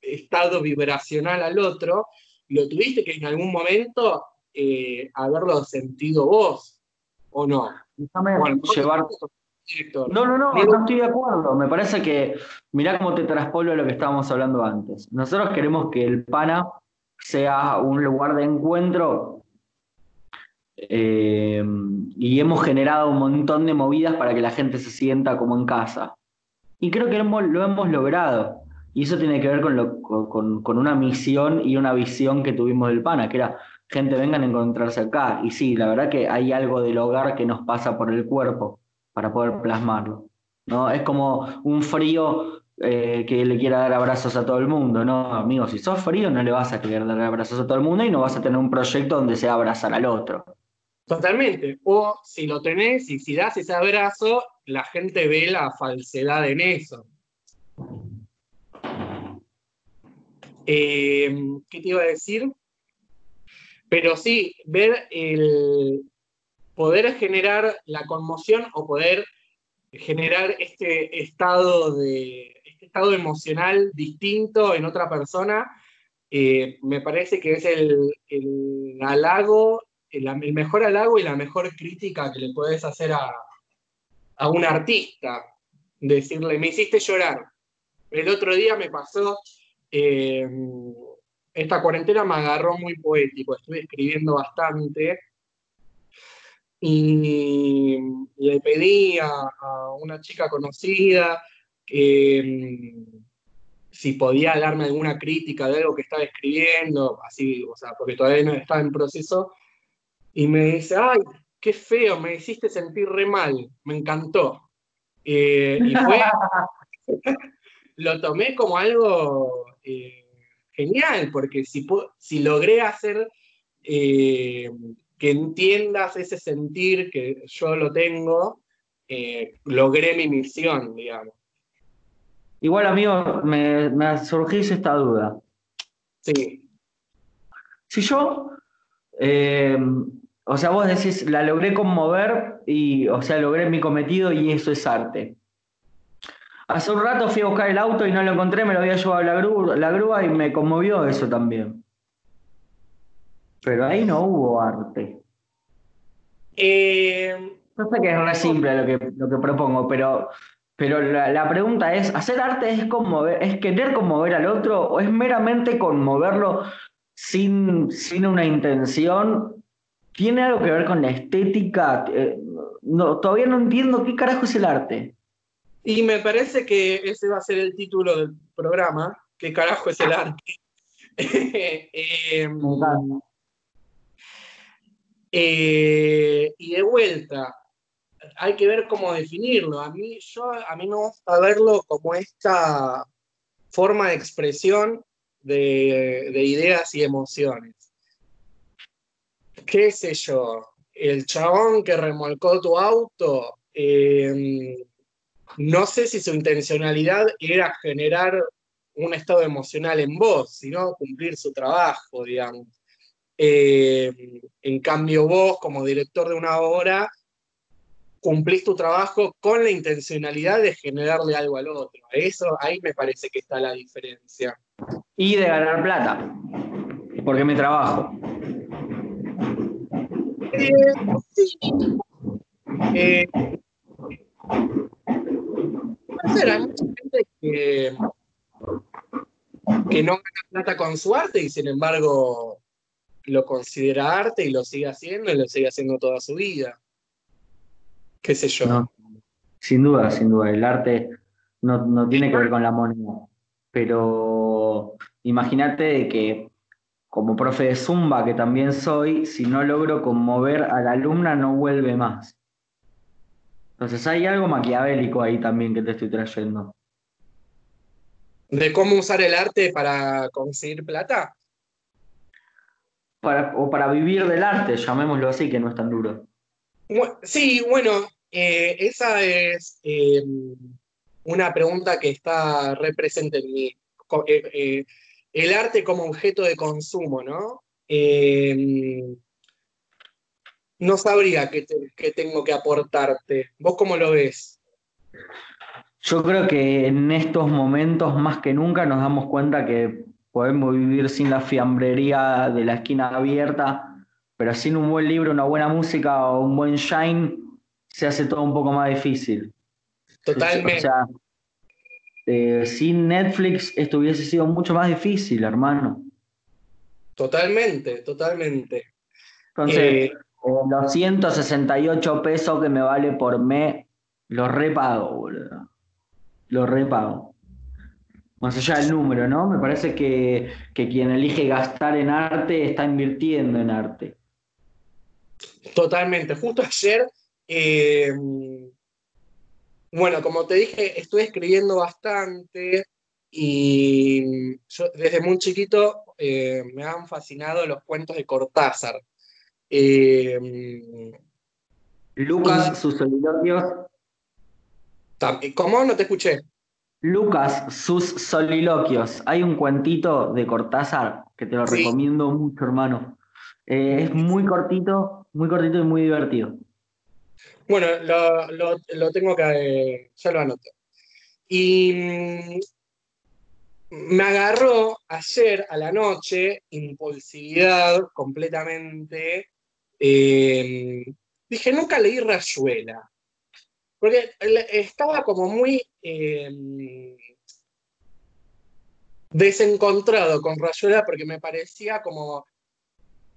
estado 0.01 0.62
vibracional 0.62 1.42
al 1.42 1.59
otro, 1.59 2.07
lo 2.49 2.68
tuviste 2.68 3.05
que 3.05 3.16
en 3.16 3.26
algún 3.26 3.53
momento 3.53 4.24
eh, 4.53 5.11
haberlo 5.14 5.64
sentido 5.64 6.26
vos, 6.26 6.80
¿o 7.30 7.47
no? 7.47 7.70
llevar... 8.74 9.07
No, 10.10 10.26
no, 10.26 10.36
no, 10.36 10.52
no 10.52 10.78
estoy 10.80 10.96
de 10.96 11.04
acuerdo. 11.04 11.54
Me 11.54 11.68
parece 11.68 12.02
que, 12.02 12.36
mirá 12.72 12.98
cómo 12.98 13.14
te 13.14 13.24
traspolo 13.24 13.74
lo 13.74 13.84
que 13.84 13.92
estábamos 13.92 14.30
hablando 14.30 14.62
antes. 14.62 15.10
Nosotros 15.10 15.50
queremos 15.50 15.90
que 15.90 16.04
el 16.04 16.24
PANA 16.24 16.66
sea 17.18 17.78
un 17.78 18.04
lugar 18.04 18.34
de 18.34 18.44
encuentro 18.44 19.42
eh, 20.76 21.64
y 22.16 22.40
hemos 22.40 22.62
generado 22.62 23.10
un 23.10 23.18
montón 23.18 23.64
de 23.64 23.72
movidas 23.72 24.14
para 24.16 24.34
que 24.34 24.42
la 24.42 24.50
gente 24.50 24.78
se 24.78 24.90
sienta 24.90 25.38
como 25.38 25.56
en 25.56 25.64
casa. 25.64 26.14
Y 26.78 26.90
creo 26.90 27.06
que 27.08 27.18
lo 27.18 27.64
hemos 27.64 27.88
logrado. 27.88 28.60
Y 28.92 29.04
eso 29.04 29.18
tiene 29.18 29.40
que 29.40 29.48
ver 29.48 29.62
con, 29.62 30.62
con, 30.62 30.78
una 30.78 30.94
misión 30.94 31.62
y 31.64 31.76
una 31.76 31.94
visión 31.94 32.42
que 32.42 32.52
tuvimos 32.52 32.90
del 32.90 33.02
PANA, 33.02 33.28
que 33.28 33.38
era, 33.38 33.58
gente, 33.88 34.14
vengan 34.14 34.42
a 34.42 34.46
encontrarse 34.46 35.00
acá. 35.00 35.40
Y 35.42 35.50
sí, 35.50 35.74
la 35.74 35.88
verdad 35.88 36.10
que 36.10 36.28
hay 36.28 36.52
algo 36.52 36.82
del 36.82 36.98
hogar 36.98 37.34
que 37.34 37.46
nos 37.46 37.62
pasa 37.62 37.96
por 37.96 38.12
el 38.12 38.26
cuerpo 38.26 38.78
para 39.14 39.32
poder 39.32 39.62
plasmarlo. 39.62 40.28
¿no? 40.66 40.90
Es 40.90 41.02
como 41.02 41.62
un 41.64 41.82
frío 41.82 42.62
eh, 42.78 43.24
que 43.26 43.44
le 43.44 43.56
quiera 43.56 43.78
dar 43.78 43.92
abrazos 43.94 44.36
a 44.36 44.44
todo 44.44 44.58
el 44.58 44.66
mundo. 44.66 45.04
No, 45.04 45.32
amigos, 45.32 45.70
si 45.70 45.78
sos 45.78 46.00
frío 46.00 46.30
no 46.30 46.42
le 46.42 46.50
vas 46.50 46.72
a 46.72 46.82
querer 46.82 47.06
dar 47.06 47.20
abrazos 47.20 47.60
a 47.60 47.66
todo 47.66 47.78
el 47.78 47.84
mundo 47.84 48.04
y 48.04 48.10
no 48.10 48.20
vas 48.20 48.36
a 48.36 48.42
tener 48.42 48.58
un 48.58 48.70
proyecto 48.70 49.16
donde 49.16 49.36
sea 49.36 49.54
abrazar 49.54 49.94
al 49.94 50.04
otro. 50.04 50.44
Totalmente. 51.06 51.78
O 51.84 52.18
si 52.24 52.46
lo 52.46 52.60
tenés 52.60 53.08
y 53.10 53.18
si 53.18 53.34
das 53.34 53.56
ese 53.56 53.74
abrazo, 53.74 54.42
la 54.66 54.84
gente 54.84 55.28
ve 55.28 55.50
la 55.50 55.70
falsedad 55.70 56.48
en 56.48 56.60
eso. 56.60 57.06
Eh, 60.66 61.36
¿Qué 61.68 61.80
te 61.80 61.88
iba 61.88 62.00
a 62.00 62.06
decir? 62.06 62.50
Pero 63.90 64.16
sí, 64.16 64.56
ver 64.64 65.06
el 65.10 66.10
poder 66.75 67.14
generar 67.16 67.77
la 67.87 68.05
conmoción 68.07 68.66
o 68.75 68.87
poder 68.87 69.25
generar 69.93 70.57
este 70.59 71.22
estado 71.22 71.95
de 71.95 72.61
este 72.64 72.87
estado 72.87 73.14
emocional 73.14 73.91
distinto 73.95 74.75
en 74.75 74.85
otra 74.85 75.09
persona, 75.09 75.70
eh, 76.31 76.79
me 76.83 77.01
parece 77.01 77.39
que 77.39 77.53
es 77.53 77.64
el, 77.64 78.11
el 78.29 78.99
halago, 79.01 79.83
el, 80.11 80.53
mejor 80.53 80.85
halago 80.85 81.18
y 81.18 81.22
la 81.22 81.37
mejor 81.37 81.75
crítica 81.77 82.33
que 82.33 82.41
le 82.41 82.53
puedes 82.53 82.85
hacer 82.85 83.12
a, 83.12 83.33
a 84.37 84.49
un 84.49 84.64
artista. 84.64 85.45
Decirle, 86.01 86.59
me 86.59 86.68
hiciste 86.68 86.99
llorar. 86.99 87.45
El 88.11 88.29
otro 88.29 88.55
día 88.55 88.77
me 88.77 88.91
pasó, 88.91 89.39
eh, 89.91 90.47
esta 91.53 91.81
cuarentena 91.81 92.25
me 92.25 92.35
agarró 92.35 92.77
muy 92.79 92.97
poético, 92.97 93.57
estuve 93.57 93.81
escribiendo 93.81 94.35
bastante 94.35 95.20
y 96.87 97.99
le 98.37 98.61
pedí 98.61 99.18
a, 99.18 99.49
una 100.03 100.20
chica 100.20 100.51
conocida 100.51 101.43
que 101.87 102.43
mm, 102.45 103.24
si 103.91 104.12
podía 104.12 104.59
darme 104.59 104.85
alguna 104.85 105.18
crítica 105.18 105.66
de 105.66 105.78
algo 105.78 105.95
que 105.95 106.03
estaba 106.03 106.24
escribiendo, 106.24 107.18
así, 107.24 107.64
o 107.64 107.74
sea, 107.74 107.93
porque 107.99 108.16
todavía 108.16 108.45
no 108.45 108.53
estaba 108.53 108.82
en 108.82 108.93
proceso, 108.93 109.53
y 110.35 110.47
me 110.47 110.74
dice, 110.74 110.97
ay, 111.01 111.20
qué 111.59 111.72
feo, 111.72 112.20
me 112.20 112.35
hiciste 112.35 112.68
sentir 112.68 113.09
re 113.09 113.24
mal, 113.24 113.70
me 113.85 113.97
encantó. 113.97 114.68
Eh, 115.24 115.78
y 115.82 115.95
fue, 115.95 116.20
lo 117.97 118.20
tomé 118.20 118.55
como 118.55 118.76
algo 118.76 119.78
eh, 119.82 120.26
genial, 120.72 121.30
porque 121.32 121.64
si, 121.64 121.87
si 122.18 122.41
logré 122.41 122.82
hacer 122.82 123.26
eh, 123.82 124.70
que 125.18 125.30
entiendas 125.30 126.16
ese 126.16 126.38
sentir 126.38 127.10
que 127.10 127.42
yo 127.46 127.76
lo 127.76 127.92
tengo, 127.92 128.60
eh, 129.08 129.54
logré 129.64 130.16
mi 130.16 130.28
misión, 130.28 130.94
digamos. 130.94 131.34
Igual, 132.60 132.86
amigo, 132.86 133.42
me, 133.44 133.90
me 133.90 134.24
surgís 134.24 134.70
esta 134.70 134.94
duda. 134.94 135.38
Sí. 136.20 136.68
Si 137.88 138.00
yo, 138.00 138.50
eh, 139.20 139.78
o 140.44 140.56
sea, 140.56 140.70
vos 140.70 140.86
decís, 140.86 141.28
la 141.28 141.42
logré 141.42 141.74
conmover 141.74 142.62
y, 142.66 143.08
o 143.08 143.22
sea, 143.22 143.38
logré 143.38 143.68
mi 143.68 143.80
cometido 143.80 144.32
y 144.32 144.50
eso 144.50 144.72
es 144.72 144.86
arte. 144.86 145.36
Hace 146.66 146.90
un 146.92 147.02
rato 147.02 147.28
fui 147.28 147.42
a 147.42 147.46
buscar 147.46 147.70
el 147.70 147.78
auto 147.78 148.06
y 148.06 148.12
no 148.12 148.22
lo 148.22 148.32
encontré, 148.32 148.64
me 148.64 148.72
lo 148.72 148.80
había 148.80 148.96
llevado 148.96 149.22
la 149.22 149.34
grúa, 149.34 149.76
la 149.76 149.90
grúa 149.90 150.24
y 150.24 150.28
me 150.28 150.52
conmovió 150.52 151.06
eso 151.06 151.28
también. 151.28 151.84
Pero 153.64 153.86
ahí 153.86 154.04
no 154.04 154.20
hubo 154.20 154.60
arte. 154.60 155.20
Eh, 156.56 157.34
sé 157.76 158.00
que 158.00 158.10
es 158.10 158.20
re 158.20 158.34
simple 158.34 158.76
lo 158.76 158.86
que, 158.86 159.12
lo 159.16 159.28
que 159.28 159.36
propongo, 159.38 159.88
pero, 159.88 160.28
pero 160.76 161.00
la, 161.00 161.32
la, 161.32 161.48
pregunta 161.48 161.94
es, 161.94 162.14
¿hacer 162.14 162.40
arte 162.40 162.70
es, 162.70 162.84
conmover, 162.84 163.42
es 163.42 163.58
querer 163.58 163.94
conmover 163.94 164.34
al 164.34 164.46
otro 164.46 164.82
o 164.82 165.00
es 165.00 165.10
meramente 165.10 165.78
conmoverlo 165.78 166.62
sin, 167.14 167.90
sin 167.90 168.26
una 168.26 168.44
intención? 168.44 169.64
¿Tiene 170.12 170.42
algo 170.42 170.60
que 170.60 170.70
ver 170.70 170.84
con 170.84 171.02
la 171.02 171.10
estética? 171.10 172.04
Eh, 172.08 172.38
no, 172.82 173.18
todavía 173.18 173.46
no 173.46 173.58
entiendo 173.58 174.04
qué 174.04 174.14
carajo 174.14 174.44
es 174.44 174.54
el 174.54 174.64
arte. 174.64 175.16
Y 175.82 176.02
me 176.02 176.18
parece 176.18 176.64
que 176.64 176.96
ese 176.96 177.28
va 177.28 177.38
a 177.38 177.42
ser 177.42 177.58
el 177.58 177.74
título 177.74 178.16
del 178.16 178.34
programa, 178.54 179.18
¿qué 179.36 179.52
carajo 179.52 179.90
es 179.90 179.98
el 180.00 180.12
arte? 180.12 180.42
eh, 181.16 182.48
eh, 185.37 186.55
y 186.59 186.76
de 186.76 186.82
vuelta, 186.82 187.57
hay 188.37 188.55
que 188.55 188.68
ver 188.68 188.87
cómo 188.87 189.12
definirlo. 189.12 189.80
A 189.80 189.91
mí, 189.91 190.20
yo, 190.20 190.53
a 190.53 190.76
mí 190.76 190.87
me 190.87 190.95
gusta 190.95 191.41
verlo 191.41 191.82
como 191.89 192.14
esta 192.14 193.05
forma 193.70 194.11
de 194.11 194.14
expresión 194.14 195.05
de, 195.43 196.30
de 196.32 196.45
ideas 196.45 196.95
y 196.95 197.03
emociones. 197.03 197.74
¿Qué 199.66 199.91
sé 199.91 200.14
yo? 200.14 200.68
El 200.93 201.26
chabón 201.26 201.82
que 201.82 201.97
remolcó 201.97 202.61
tu 202.61 202.78
auto, 202.78 203.59
eh, 203.74 204.87
no 205.57 205.87
sé 205.87 206.07
si 206.07 206.20
su 206.20 206.32
intencionalidad 206.32 207.26
era 207.41 207.74
generar 207.82 208.41
un 208.95 209.14
estado 209.14 209.43
emocional 209.43 209.99
en 209.99 210.16
vos, 210.16 210.55
sino 210.55 210.95
cumplir 210.95 211.37
su 211.37 211.53
trabajo, 211.53 212.22
digamos. 212.22 212.68
Eh, 213.37 214.12
en 214.62 214.80
cambio, 214.80 215.26
vos, 215.26 215.59
como 215.61 215.85
director 215.85 216.28
de 216.28 216.35
una 216.35 216.59
obra, 216.59 217.11
cumplís 218.20 218.64
tu 218.64 218.74
trabajo 218.74 219.37
con 219.39 219.62
la 219.62 219.70
intencionalidad 219.70 220.62
de 220.62 220.74
generarle 220.74 221.37
algo 221.37 221.59
al 221.59 221.68
otro. 221.68 222.03
Eso 222.11 222.57
ahí 222.61 222.80
me 222.82 222.95
parece 222.95 223.28
que 223.28 223.41
está 223.41 223.61
la 223.61 223.72
diferencia. 223.72 224.59
Y 225.16 225.37
de 225.37 225.43
ganar 225.43 225.82
plata, 225.82 226.35
porque 227.24 227.45
me 227.45 227.55
trabajo. 227.55 228.12
Eh, 230.53 230.70
sí. 231.32 231.59
eh, 232.95 233.26
hay 236.51 236.61
mucha 236.61 236.85
gente 236.85 237.26
que, 237.41 237.97
que 239.91 240.03
no 240.03 240.12
gana 240.12 240.22
plata 240.51 240.76
con 240.76 240.97
su 240.97 241.14
arte 241.14 241.43
y 241.43 241.51
sin 241.51 241.66
embargo 241.68 242.59
lo 243.27 243.45
considera 243.45 244.18
arte 244.18 244.45
y 244.45 244.51
lo 244.51 244.64
sigue 244.64 244.87
haciendo 244.87 245.33
y 245.33 245.37
lo 245.37 245.47
sigue 245.47 245.68
haciendo 245.68 245.99
toda 245.99 246.20
su 246.20 246.35
vida. 246.35 246.79
¿Qué 248.20 248.35
sé 248.35 248.49
yo? 248.49 248.66
No, 248.66 248.93
sin 249.61 249.83
duda, 249.83 250.11
sin 250.11 250.31
duda. 250.31 250.51
El 250.51 250.64
arte 250.64 251.11
no, 251.62 251.87
no 251.87 252.09
tiene 252.09 252.31
que 252.31 252.37
ver 252.37 252.51
con 252.51 252.62
la 252.62 252.70
moneda. 252.70 253.27
Pero 253.70 254.97
imagínate 255.22 256.09
que 256.09 256.49
como 257.09 257.37
profe 257.37 257.64
de 257.64 257.77
Zumba, 257.77 258.25
que 258.25 258.35
también 258.35 258.72
soy, 258.72 259.25
si 259.25 259.47
no 259.47 259.62
logro 259.62 260.03
conmover 260.03 260.64
a 260.64 260.81
la 260.81 260.93
alumna, 260.93 261.37
no 261.37 261.55
vuelve 261.55 261.97
más. 261.97 262.37
Entonces 263.75 264.07
hay 264.07 264.27
algo 264.27 264.49
maquiavélico 264.49 265.22
ahí 265.22 265.41
también 265.41 265.75
que 265.75 265.83
te 265.83 265.93
estoy 265.93 266.11
trayendo. 266.11 266.75
¿De 268.49 268.72
cómo 268.72 268.97
usar 268.97 269.20
el 269.20 269.35
arte 269.35 269.72
para 269.72 270.29
conseguir 270.31 270.85
plata? 270.85 271.35
Para, 273.25 273.57
o 273.57 273.70
para 273.70 273.91
vivir 273.91 274.27
del 274.27 274.45
arte, 274.45 274.77
llamémoslo 274.77 275.29
así, 275.29 275.51
que 275.51 275.59
no 275.59 275.70
es 275.70 275.75
tan 275.75 275.91
duro. 275.91 276.27
Sí, 277.22 277.64
bueno, 277.68 278.07
eh, 278.31 278.77
esa 278.79 279.22
es 279.22 279.81
eh, 279.83 280.22
una 281.25 281.53
pregunta 281.53 281.99
que 281.99 282.11
está 282.11 282.75
represente 282.75 283.39
en 283.39 283.53
mí. 283.53 283.77
Eh, 284.27 284.43
eh, 284.53 284.85
el 285.33 285.55
arte 285.55 285.83
como 285.83 286.05
objeto 286.05 286.43
de 286.43 286.55
consumo, 286.55 287.22
¿no? 287.22 287.62
Eh, 287.89 289.16
no 290.79 290.97
sabría 290.97 291.51
qué, 291.51 291.62
te, 291.62 291.93
qué, 291.97 292.12
tengo 292.12 292.45
que 292.45 292.53
aportarte. 292.53 293.51
¿Vos 293.59 293.77
cómo 293.77 293.97
lo 293.97 294.12
ves? 294.12 294.61
Yo 296.01 296.22
creo 296.22 296.47
que 296.47 296.87
en 296.87 297.11
estos 297.11 297.51
momentos 297.51 298.14
más 298.16 298.39
que 298.39 298.53
nunca 298.53 298.85
nos 298.85 298.99
damos 298.99 299.29
cuenta 299.29 299.64
que 299.64 300.05
podemos 300.35 300.74
vivir 300.74 301.09
sin 301.09 301.30
la 301.30 301.41
fiambrería 301.41 302.51
de 302.53 302.64
la 302.64 302.74
esquina 302.74 303.11
abierta, 303.11 304.05
pero 304.37 304.53
sin 304.53 304.76
un 304.76 304.91
buen 304.91 305.07
libro, 305.07 305.30
una 305.30 305.45
buena 305.45 305.68
música 305.68 306.26
o 306.26 306.41
un 306.41 306.57
buen 306.57 306.74
shine, 306.74 307.39
se 307.87 308.09
hace 308.09 308.24
todo 308.24 308.43
un 308.43 308.53
poco 308.53 308.72
más 308.72 308.89
difícil. 308.89 309.55
Totalmente. 310.24 310.78
O 310.78 310.80
sea, 310.80 311.07
eh, 312.26 312.66
sin 312.66 313.07
Netflix 313.07 313.72
esto 313.76 313.99
hubiese 313.99 314.24
sido 314.24 314.45
mucho 314.45 314.74
más 314.74 314.89
difícil, 314.89 315.45
hermano. 315.45 316.03
Totalmente, 317.14 317.99
totalmente. 317.99 318.93
Entonces, 319.51 319.78
eh, 319.78 320.12
los 320.68 320.91
168 320.91 322.22
pesos 322.22 322.61
que 322.61 322.68
me 322.68 322.80
vale 322.80 323.12
por 323.12 323.39
mes, 323.39 323.87
los 324.26 324.51
repago, 324.51 325.14
boludo. 325.14 325.68
Los 326.49 326.68
repago. 326.68 327.34
Más 328.45 328.59
allá 328.59 328.78
del 328.78 328.90
número, 328.90 329.26
¿no? 329.26 329.49
Me 329.49 329.59
parece 329.59 329.95
que, 329.95 330.53
que 330.74 330.86
quien 330.86 331.11
elige 331.11 331.49
gastar 331.49 331.97
en 331.97 332.11
arte 332.11 332.68
está 332.68 332.84
invirtiendo 332.84 333.59
en 333.59 333.70
arte. 333.70 334.18
Totalmente. 335.74 336.34
Justo 336.34 336.61
ayer, 336.61 337.11
eh, 337.49 338.12
bueno, 339.90 340.20
como 340.20 340.45
te 340.45 340.57
dije, 340.57 341.01
estoy 341.01 341.22
escribiendo 341.22 341.76
bastante 341.76 342.84
y 343.30 344.59
yo 344.68 344.90
desde 344.95 345.22
muy 345.22 345.38
chiquito 345.38 346.05
eh, 346.18 346.64
me 346.74 346.84
han 346.84 347.09
fascinado 347.09 347.64
los 347.64 347.82
cuentos 347.82 348.14
de 348.14 348.26
Cortázar. 348.26 349.01
Eh, 349.70 350.38
Lucas, 352.16 352.78
sus 352.78 352.99
soliloquios. 352.99 353.64
¿Cómo? 355.55 355.82
No 355.82 355.97
te 355.97 356.03
escuché. 356.03 356.40
Lucas, 357.05 357.66
sus 357.68 358.02
soliloquios. 358.02 359.22
Hay 359.26 359.42
un 359.42 359.57
cuentito 359.57 360.32
de 360.32 360.46
Cortázar 360.46 361.24
que 361.36 361.44
te 361.44 361.55
lo 361.55 361.66
sí. 361.66 361.76
recomiendo 361.76 362.30
mucho, 362.30 362.64
hermano. 362.64 363.18
Eh, 363.66 364.05
es 364.05 364.14
muy 364.14 364.46
cortito, 364.46 365.26
muy 365.34 365.50
cortito 365.50 365.80
y 365.80 365.82
muy 365.82 366.00
divertido. 366.00 366.55
Bueno, 367.68 367.88
lo, 368.00 369.11
tengo 369.11 369.36
que. 369.36 370.12
ya 370.16 370.32
lo 370.32 370.40
anoté. 370.40 370.70
Y 371.46 371.92
mm, 371.92 372.61
me 373.90 374.24
agarró 374.24 374.96
ayer 375.07 375.66
a 375.68 375.76
la 375.76 375.92
noche, 375.92 376.62
impulsividad 376.70 378.00
completamente. 378.14 379.50
Eh, 379.98 381.05
dije, 381.50 381.70
nunca 381.70 381.98
leí 381.98 382.18
Rayuela. 382.18 383.11
Porque 384.05 384.34
estaba 384.70 385.24
como 385.24 385.48
muy 385.48 385.82
eh, 386.02 387.16
desencontrado 389.30 390.42
con 390.42 390.59
Rayuela 390.59 391.02
porque 391.07 391.24
me 391.24 391.40
parecía 391.40 392.02
como 392.02 392.44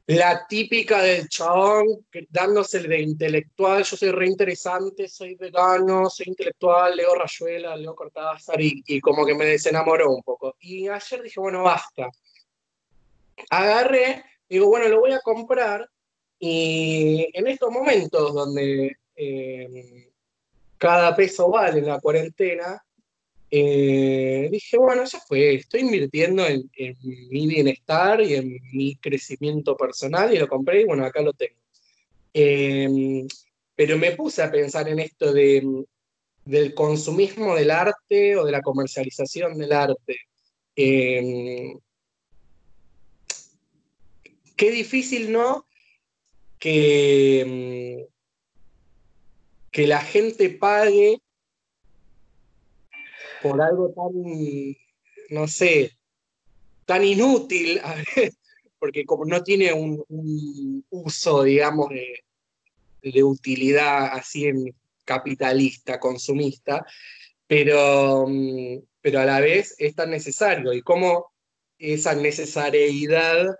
la 0.07 0.45
típica 0.45 1.01
del 1.01 1.29
chabón 1.29 2.05
dándose 2.29 2.81
de 2.81 2.99
intelectual, 2.99 3.85
yo 3.85 3.95
soy 3.95 4.11
reinteresante, 4.11 5.07
soy 5.07 5.35
vegano, 5.35 6.09
soy 6.09 6.25
intelectual, 6.27 6.97
leo 6.97 7.15
Rayuela, 7.15 7.77
leo 7.77 7.95
Cortázar 7.95 8.59
y, 8.59 8.83
y 8.87 8.99
como 8.99 9.25
que 9.25 9.35
me 9.35 9.45
desenamoró 9.45 10.11
un 10.11 10.21
poco. 10.21 10.57
Y 10.59 10.89
ayer 10.89 11.21
dije, 11.21 11.39
bueno, 11.39 11.63
basta. 11.63 12.09
Agarré, 13.49 14.21
digo, 14.49 14.67
bueno, 14.67 14.89
lo 14.89 14.99
voy 14.99 15.13
a 15.13 15.21
comprar 15.21 15.89
y 16.37 17.25
en 17.31 17.47
estos 17.47 17.71
momentos 17.71 18.33
donde 18.33 18.97
eh, 19.15 20.06
cada 20.77 21.15
peso 21.15 21.49
vale 21.49 21.79
en 21.79 21.87
la 21.87 21.99
cuarentena, 21.99 22.83
eh, 23.49 24.49
dije, 24.51 24.77
bueno, 24.77 25.05
ya 25.05 25.19
fue, 25.19 25.55
estoy 25.55 25.81
invirtiendo 25.81 26.45
en, 26.45 26.69
mi 27.29 27.47
bienestar 27.47 28.21
y 28.21 28.35
en 28.35 28.59
mi 28.73 28.95
crecimiento 28.97 29.77
personal 29.77 30.33
y 30.33 30.37
lo 30.37 30.47
compré 30.47 30.81
y 30.81 30.85
bueno, 30.85 31.05
acá 31.05 31.21
lo 31.21 31.33
tengo. 31.33 31.59
Em, 32.33 33.27
pero 33.75 33.97
me 33.97 34.11
puse 34.11 34.41
a 34.41 34.51
pensar 34.51 34.89
en 34.89 34.99
esto 34.99 35.31
de, 35.33 35.85
del 36.45 36.73
consumismo 36.73 37.55
del 37.55 37.71
arte 37.71 38.35
o 38.37 38.45
de 38.45 38.51
la 38.51 38.61
comercialización 38.61 39.57
del 39.57 39.71
arte. 39.71 40.17
Em, 40.75 41.79
qué 44.55 44.71
difícil, 44.71 45.31
¿no? 45.31 45.65
Que, 46.59 47.41
em, 47.41 48.07
que 49.77 49.85
la 49.85 50.01
gente 50.01 50.49
pague 50.49 51.21
por 53.43 53.61
algo 53.61 53.91
tan, 53.91 54.11
no 55.29 55.47
sé, 55.47 55.91
tan 56.87 57.03
inútil, 57.03 57.79
porque 58.79 59.05
como 59.05 59.25
no 59.25 59.43
tiene 59.43 59.71
un, 59.73 60.83
uso, 60.89 61.43
digamos, 61.43 61.89
de, 61.89 63.23
utilidad 63.23 64.07
así 64.13 64.47
en 64.47 64.75
capitalista, 65.05 65.99
consumista, 65.99 66.83
pero, 67.45 68.25
mm, 68.27 68.79
pero 68.99 69.19
a 69.19 69.25
la 69.25 69.39
vez 69.41 69.75
es 69.77 69.93
tan 69.93 70.09
necesario 70.09 70.73
y 70.73 70.81
cómo 70.81 71.31
esa 71.77 72.15
necesariedad 72.15 73.55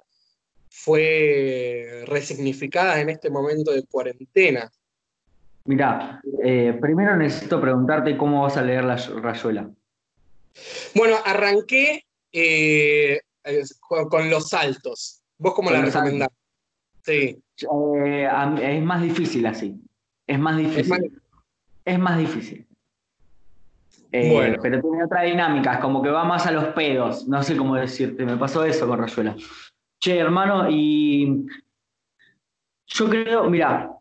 fue 0.68 2.05
resignificada 2.07 3.01
en 3.01 3.11
este 3.11 3.30
momento 3.30 3.72
de 3.72 3.86
cuarentena. 3.86 4.72
Mira, 5.68 6.22
eh, 6.43 6.78
primero 6.80 7.18
necesito 7.18 7.59
preguntarte 7.59 8.15
cómo 8.15 8.43
vas 8.43 8.55
a 8.55 8.61
leer 8.61 8.86
la 8.86 8.95
rayuela. 8.95 9.70
Bueno, 10.95 11.18
arranqué 11.26 12.05
eh, 12.32 13.20
con, 14.09 14.30
los 14.30 14.49
saltos. 14.49 15.22
¿Vos 15.38 15.53
cómo 15.53 15.70
la 15.70 15.82
recomendás? 15.82 16.30
Sí. 17.01 17.38
Eh, 18.05 18.30
es 18.61 18.82
más 18.82 19.01
difícil 19.01 19.45
así. 19.45 19.76
Es 20.26 20.39
más 20.39 20.57
difícil. 20.57 21.22
Es 21.84 21.99
más, 21.99 22.18
difícil. 22.18 22.65
bueno. 24.11 24.57
Pero 24.61 24.82
tiene 24.82 25.03
otra 25.03 25.24
dinámica, 25.24 25.74
es 25.74 25.80
como 25.80 26.01
que 26.01 26.09
va 26.09 26.24
más 26.24 26.47
a 26.47 26.51
los 26.51 26.65
pedos. 26.68 27.28
No 27.28 27.43
sé 27.43 27.57
cómo 27.57 27.76
decirte, 27.76 28.26
me 28.26 28.38
pasó 28.38 28.63
eso 28.63 28.88
con 28.88 28.99
Rayuela. 28.99 29.36
Che, 29.99 30.18
hermano, 30.18 30.70
y 30.70 31.45
yo 32.88 33.09
creo, 33.09 33.49
mira, 33.49 33.91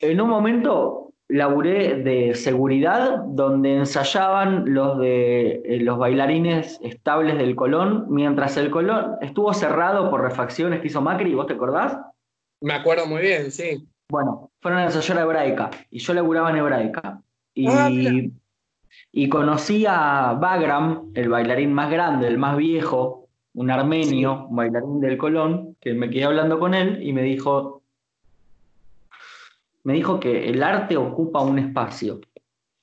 en 0.00 0.20
un 0.20 0.28
momento 0.28 1.03
laburé 1.28 1.96
de 2.02 2.34
seguridad, 2.34 3.18
donde 3.26 3.76
ensayaban 3.76 4.74
los, 4.74 4.98
de, 4.98 5.62
eh, 5.64 5.80
los 5.80 5.98
bailarines 5.98 6.78
estables 6.82 7.38
del 7.38 7.56
Colón, 7.56 8.06
mientras 8.10 8.56
el 8.56 8.70
Colón 8.70 9.16
estuvo 9.20 9.52
cerrado 9.54 10.10
por 10.10 10.22
refacciones 10.22 10.80
que 10.80 10.88
hizo 10.88 11.00
Macri, 11.00 11.34
¿vos 11.34 11.46
te 11.46 11.54
acordás? 11.54 11.98
Me 12.60 12.74
acuerdo 12.74 13.06
muy 13.06 13.22
bien, 13.22 13.50
sí. 13.50 13.86
Bueno, 14.08 14.50
fueron 14.60 14.80
a 14.80 14.84
ensayar 14.84 15.18
a 15.18 15.22
Hebraica, 15.22 15.70
y 15.90 15.98
yo 15.98 16.12
laburaba 16.14 16.50
en 16.50 16.56
Hebraica. 16.56 17.22
Y, 17.54 17.66
ah, 17.68 17.88
y 19.10 19.28
conocí 19.28 19.86
a 19.88 20.36
Bagram, 20.40 21.12
el 21.14 21.28
bailarín 21.28 21.72
más 21.72 21.90
grande, 21.90 22.28
el 22.28 22.38
más 22.38 22.56
viejo, 22.56 23.28
un 23.54 23.70
armenio, 23.70 24.46
un 24.48 24.56
bailarín 24.56 25.00
del 25.00 25.16
Colón, 25.16 25.76
que 25.80 25.94
me 25.94 26.10
quedé 26.10 26.24
hablando 26.24 26.58
con 26.58 26.74
él 26.74 27.02
y 27.02 27.12
me 27.12 27.22
dijo, 27.22 27.83
me 29.84 29.92
dijo 29.92 30.18
que 30.18 30.48
el 30.48 30.62
arte 30.62 30.96
ocupa 30.96 31.42
un 31.42 31.58
espacio. 31.58 32.20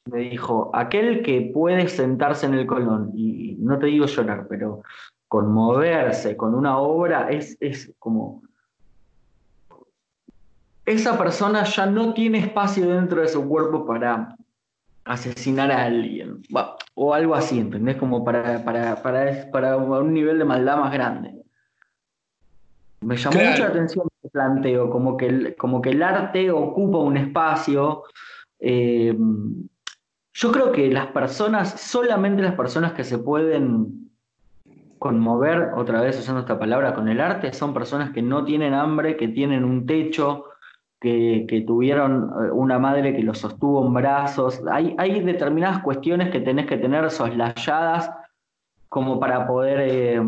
Me 0.06 0.20
dijo, 0.20 0.72
aquel 0.74 1.22
que 1.24 1.52
puede 1.54 1.88
sentarse 1.90 2.46
en 2.46 2.54
el 2.54 2.66
colón, 2.66 3.12
y 3.16 3.56
no 3.60 3.78
te 3.78 3.88
digo 3.88 4.06
llorar, 4.06 4.48
pero 4.48 4.84
conmoverse 5.28 6.38
con 6.38 6.56
una 6.56 6.78
obra 6.78 7.30
es, 7.30 7.58
es 7.60 7.94
como... 8.00 8.44
Esa 10.86 11.18
persona 11.18 11.64
ya 11.64 11.86
no 11.86 12.14
tiene 12.14 12.40
espacio 12.40 12.90
dentro 12.90 13.22
de 13.22 13.28
su 13.28 13.48
cuerpo 13.48 13.86
para 13.86 14.36
asesinar 15.04 15.72
a 15.72 15.86
alguien, 15.86 16.42
o 16.96 17.14
algo 17.14 17.36
así, 17.36 17.60
¿entendés? 17.60 17.98
Como 17.98 18.24
para, 18.24 18.64
para, 18.64 19.02
para, 19.02 19.50
para 19.52 19.78
un 19.78 20.14
nivel 20.14 20.40
de 20.40 20.46
maldad 20.46 20.78
más 20.78 20.92
grande. 20.92 21.36
Me 23.02 23.16
llamó 23.18 23.40
mucho 23.40 23.64
la 23.64 23.70
atención 23.70 24.11
planteo, 24.30 24.90
como 24.90 25.18
que 25.18 25.28
el, 25.28 25.56
como 25.56 25.82
que 25.82 25.90
el 25.90 26.04
arte 26.04 26.52
ocupa 26.52 27.00
un 27.00 27.18
espacio. 27.18 28.04
Eh, 28.60 29.18
yo 30.34 30.52
creo 30.52 30.72
que 30.72 30.90
las 30.90 31.08
personas, 31.08 31.80
solamente 31.82 32.42
las 32.42 32.56
personas 32.56 32.94
que 32.94 33.04
se 33.04 33.18
pueden 33.18 34.12
conmover, 34.98 35.72
otra 35.76 36.02
vez 36.02 36.20
usando 36.20 36.42
esta 36.42 36.60
palabra, 36.60 36.94
con 36.94 37.08
el 37.10 37.20
arte, 37.20 37.54
son 37.54 37.74
personas 37.74 38.12
que 38.12 38.22
no 38.22 38.46
tienen 38.46 38.74
hambre, 38.74 39.18
que 39.18 39.28
tienen 39.28 39.66
un 39.66 39.86
techo, 39.86 40.46
que, 41.00 41.46
que 41.50 41.62
tuvieron 41.62 42.30
eh, 42.30 42.52
una 42.52 42.78
madre 42.78 43.16
que 43.16 43.24
los 43.24 43.40
sostuvo 43.40 43.86
en 43.86 43.94
brazos. 43.94 44.62
Hay, 44.72 44.96
hay 45.00 45.20
determinadas 45.22 45.80
cuestiones 45.80 46.30
que 46.30 46.40
tenés 46.40 46.68
que 46.68 46.78
tener 46.78 47.10
soslayadas 47.10 48.12
como 48.92 49.22
para 49.22 49.48
poder 49.48 49.80
eh, 49.90 50.22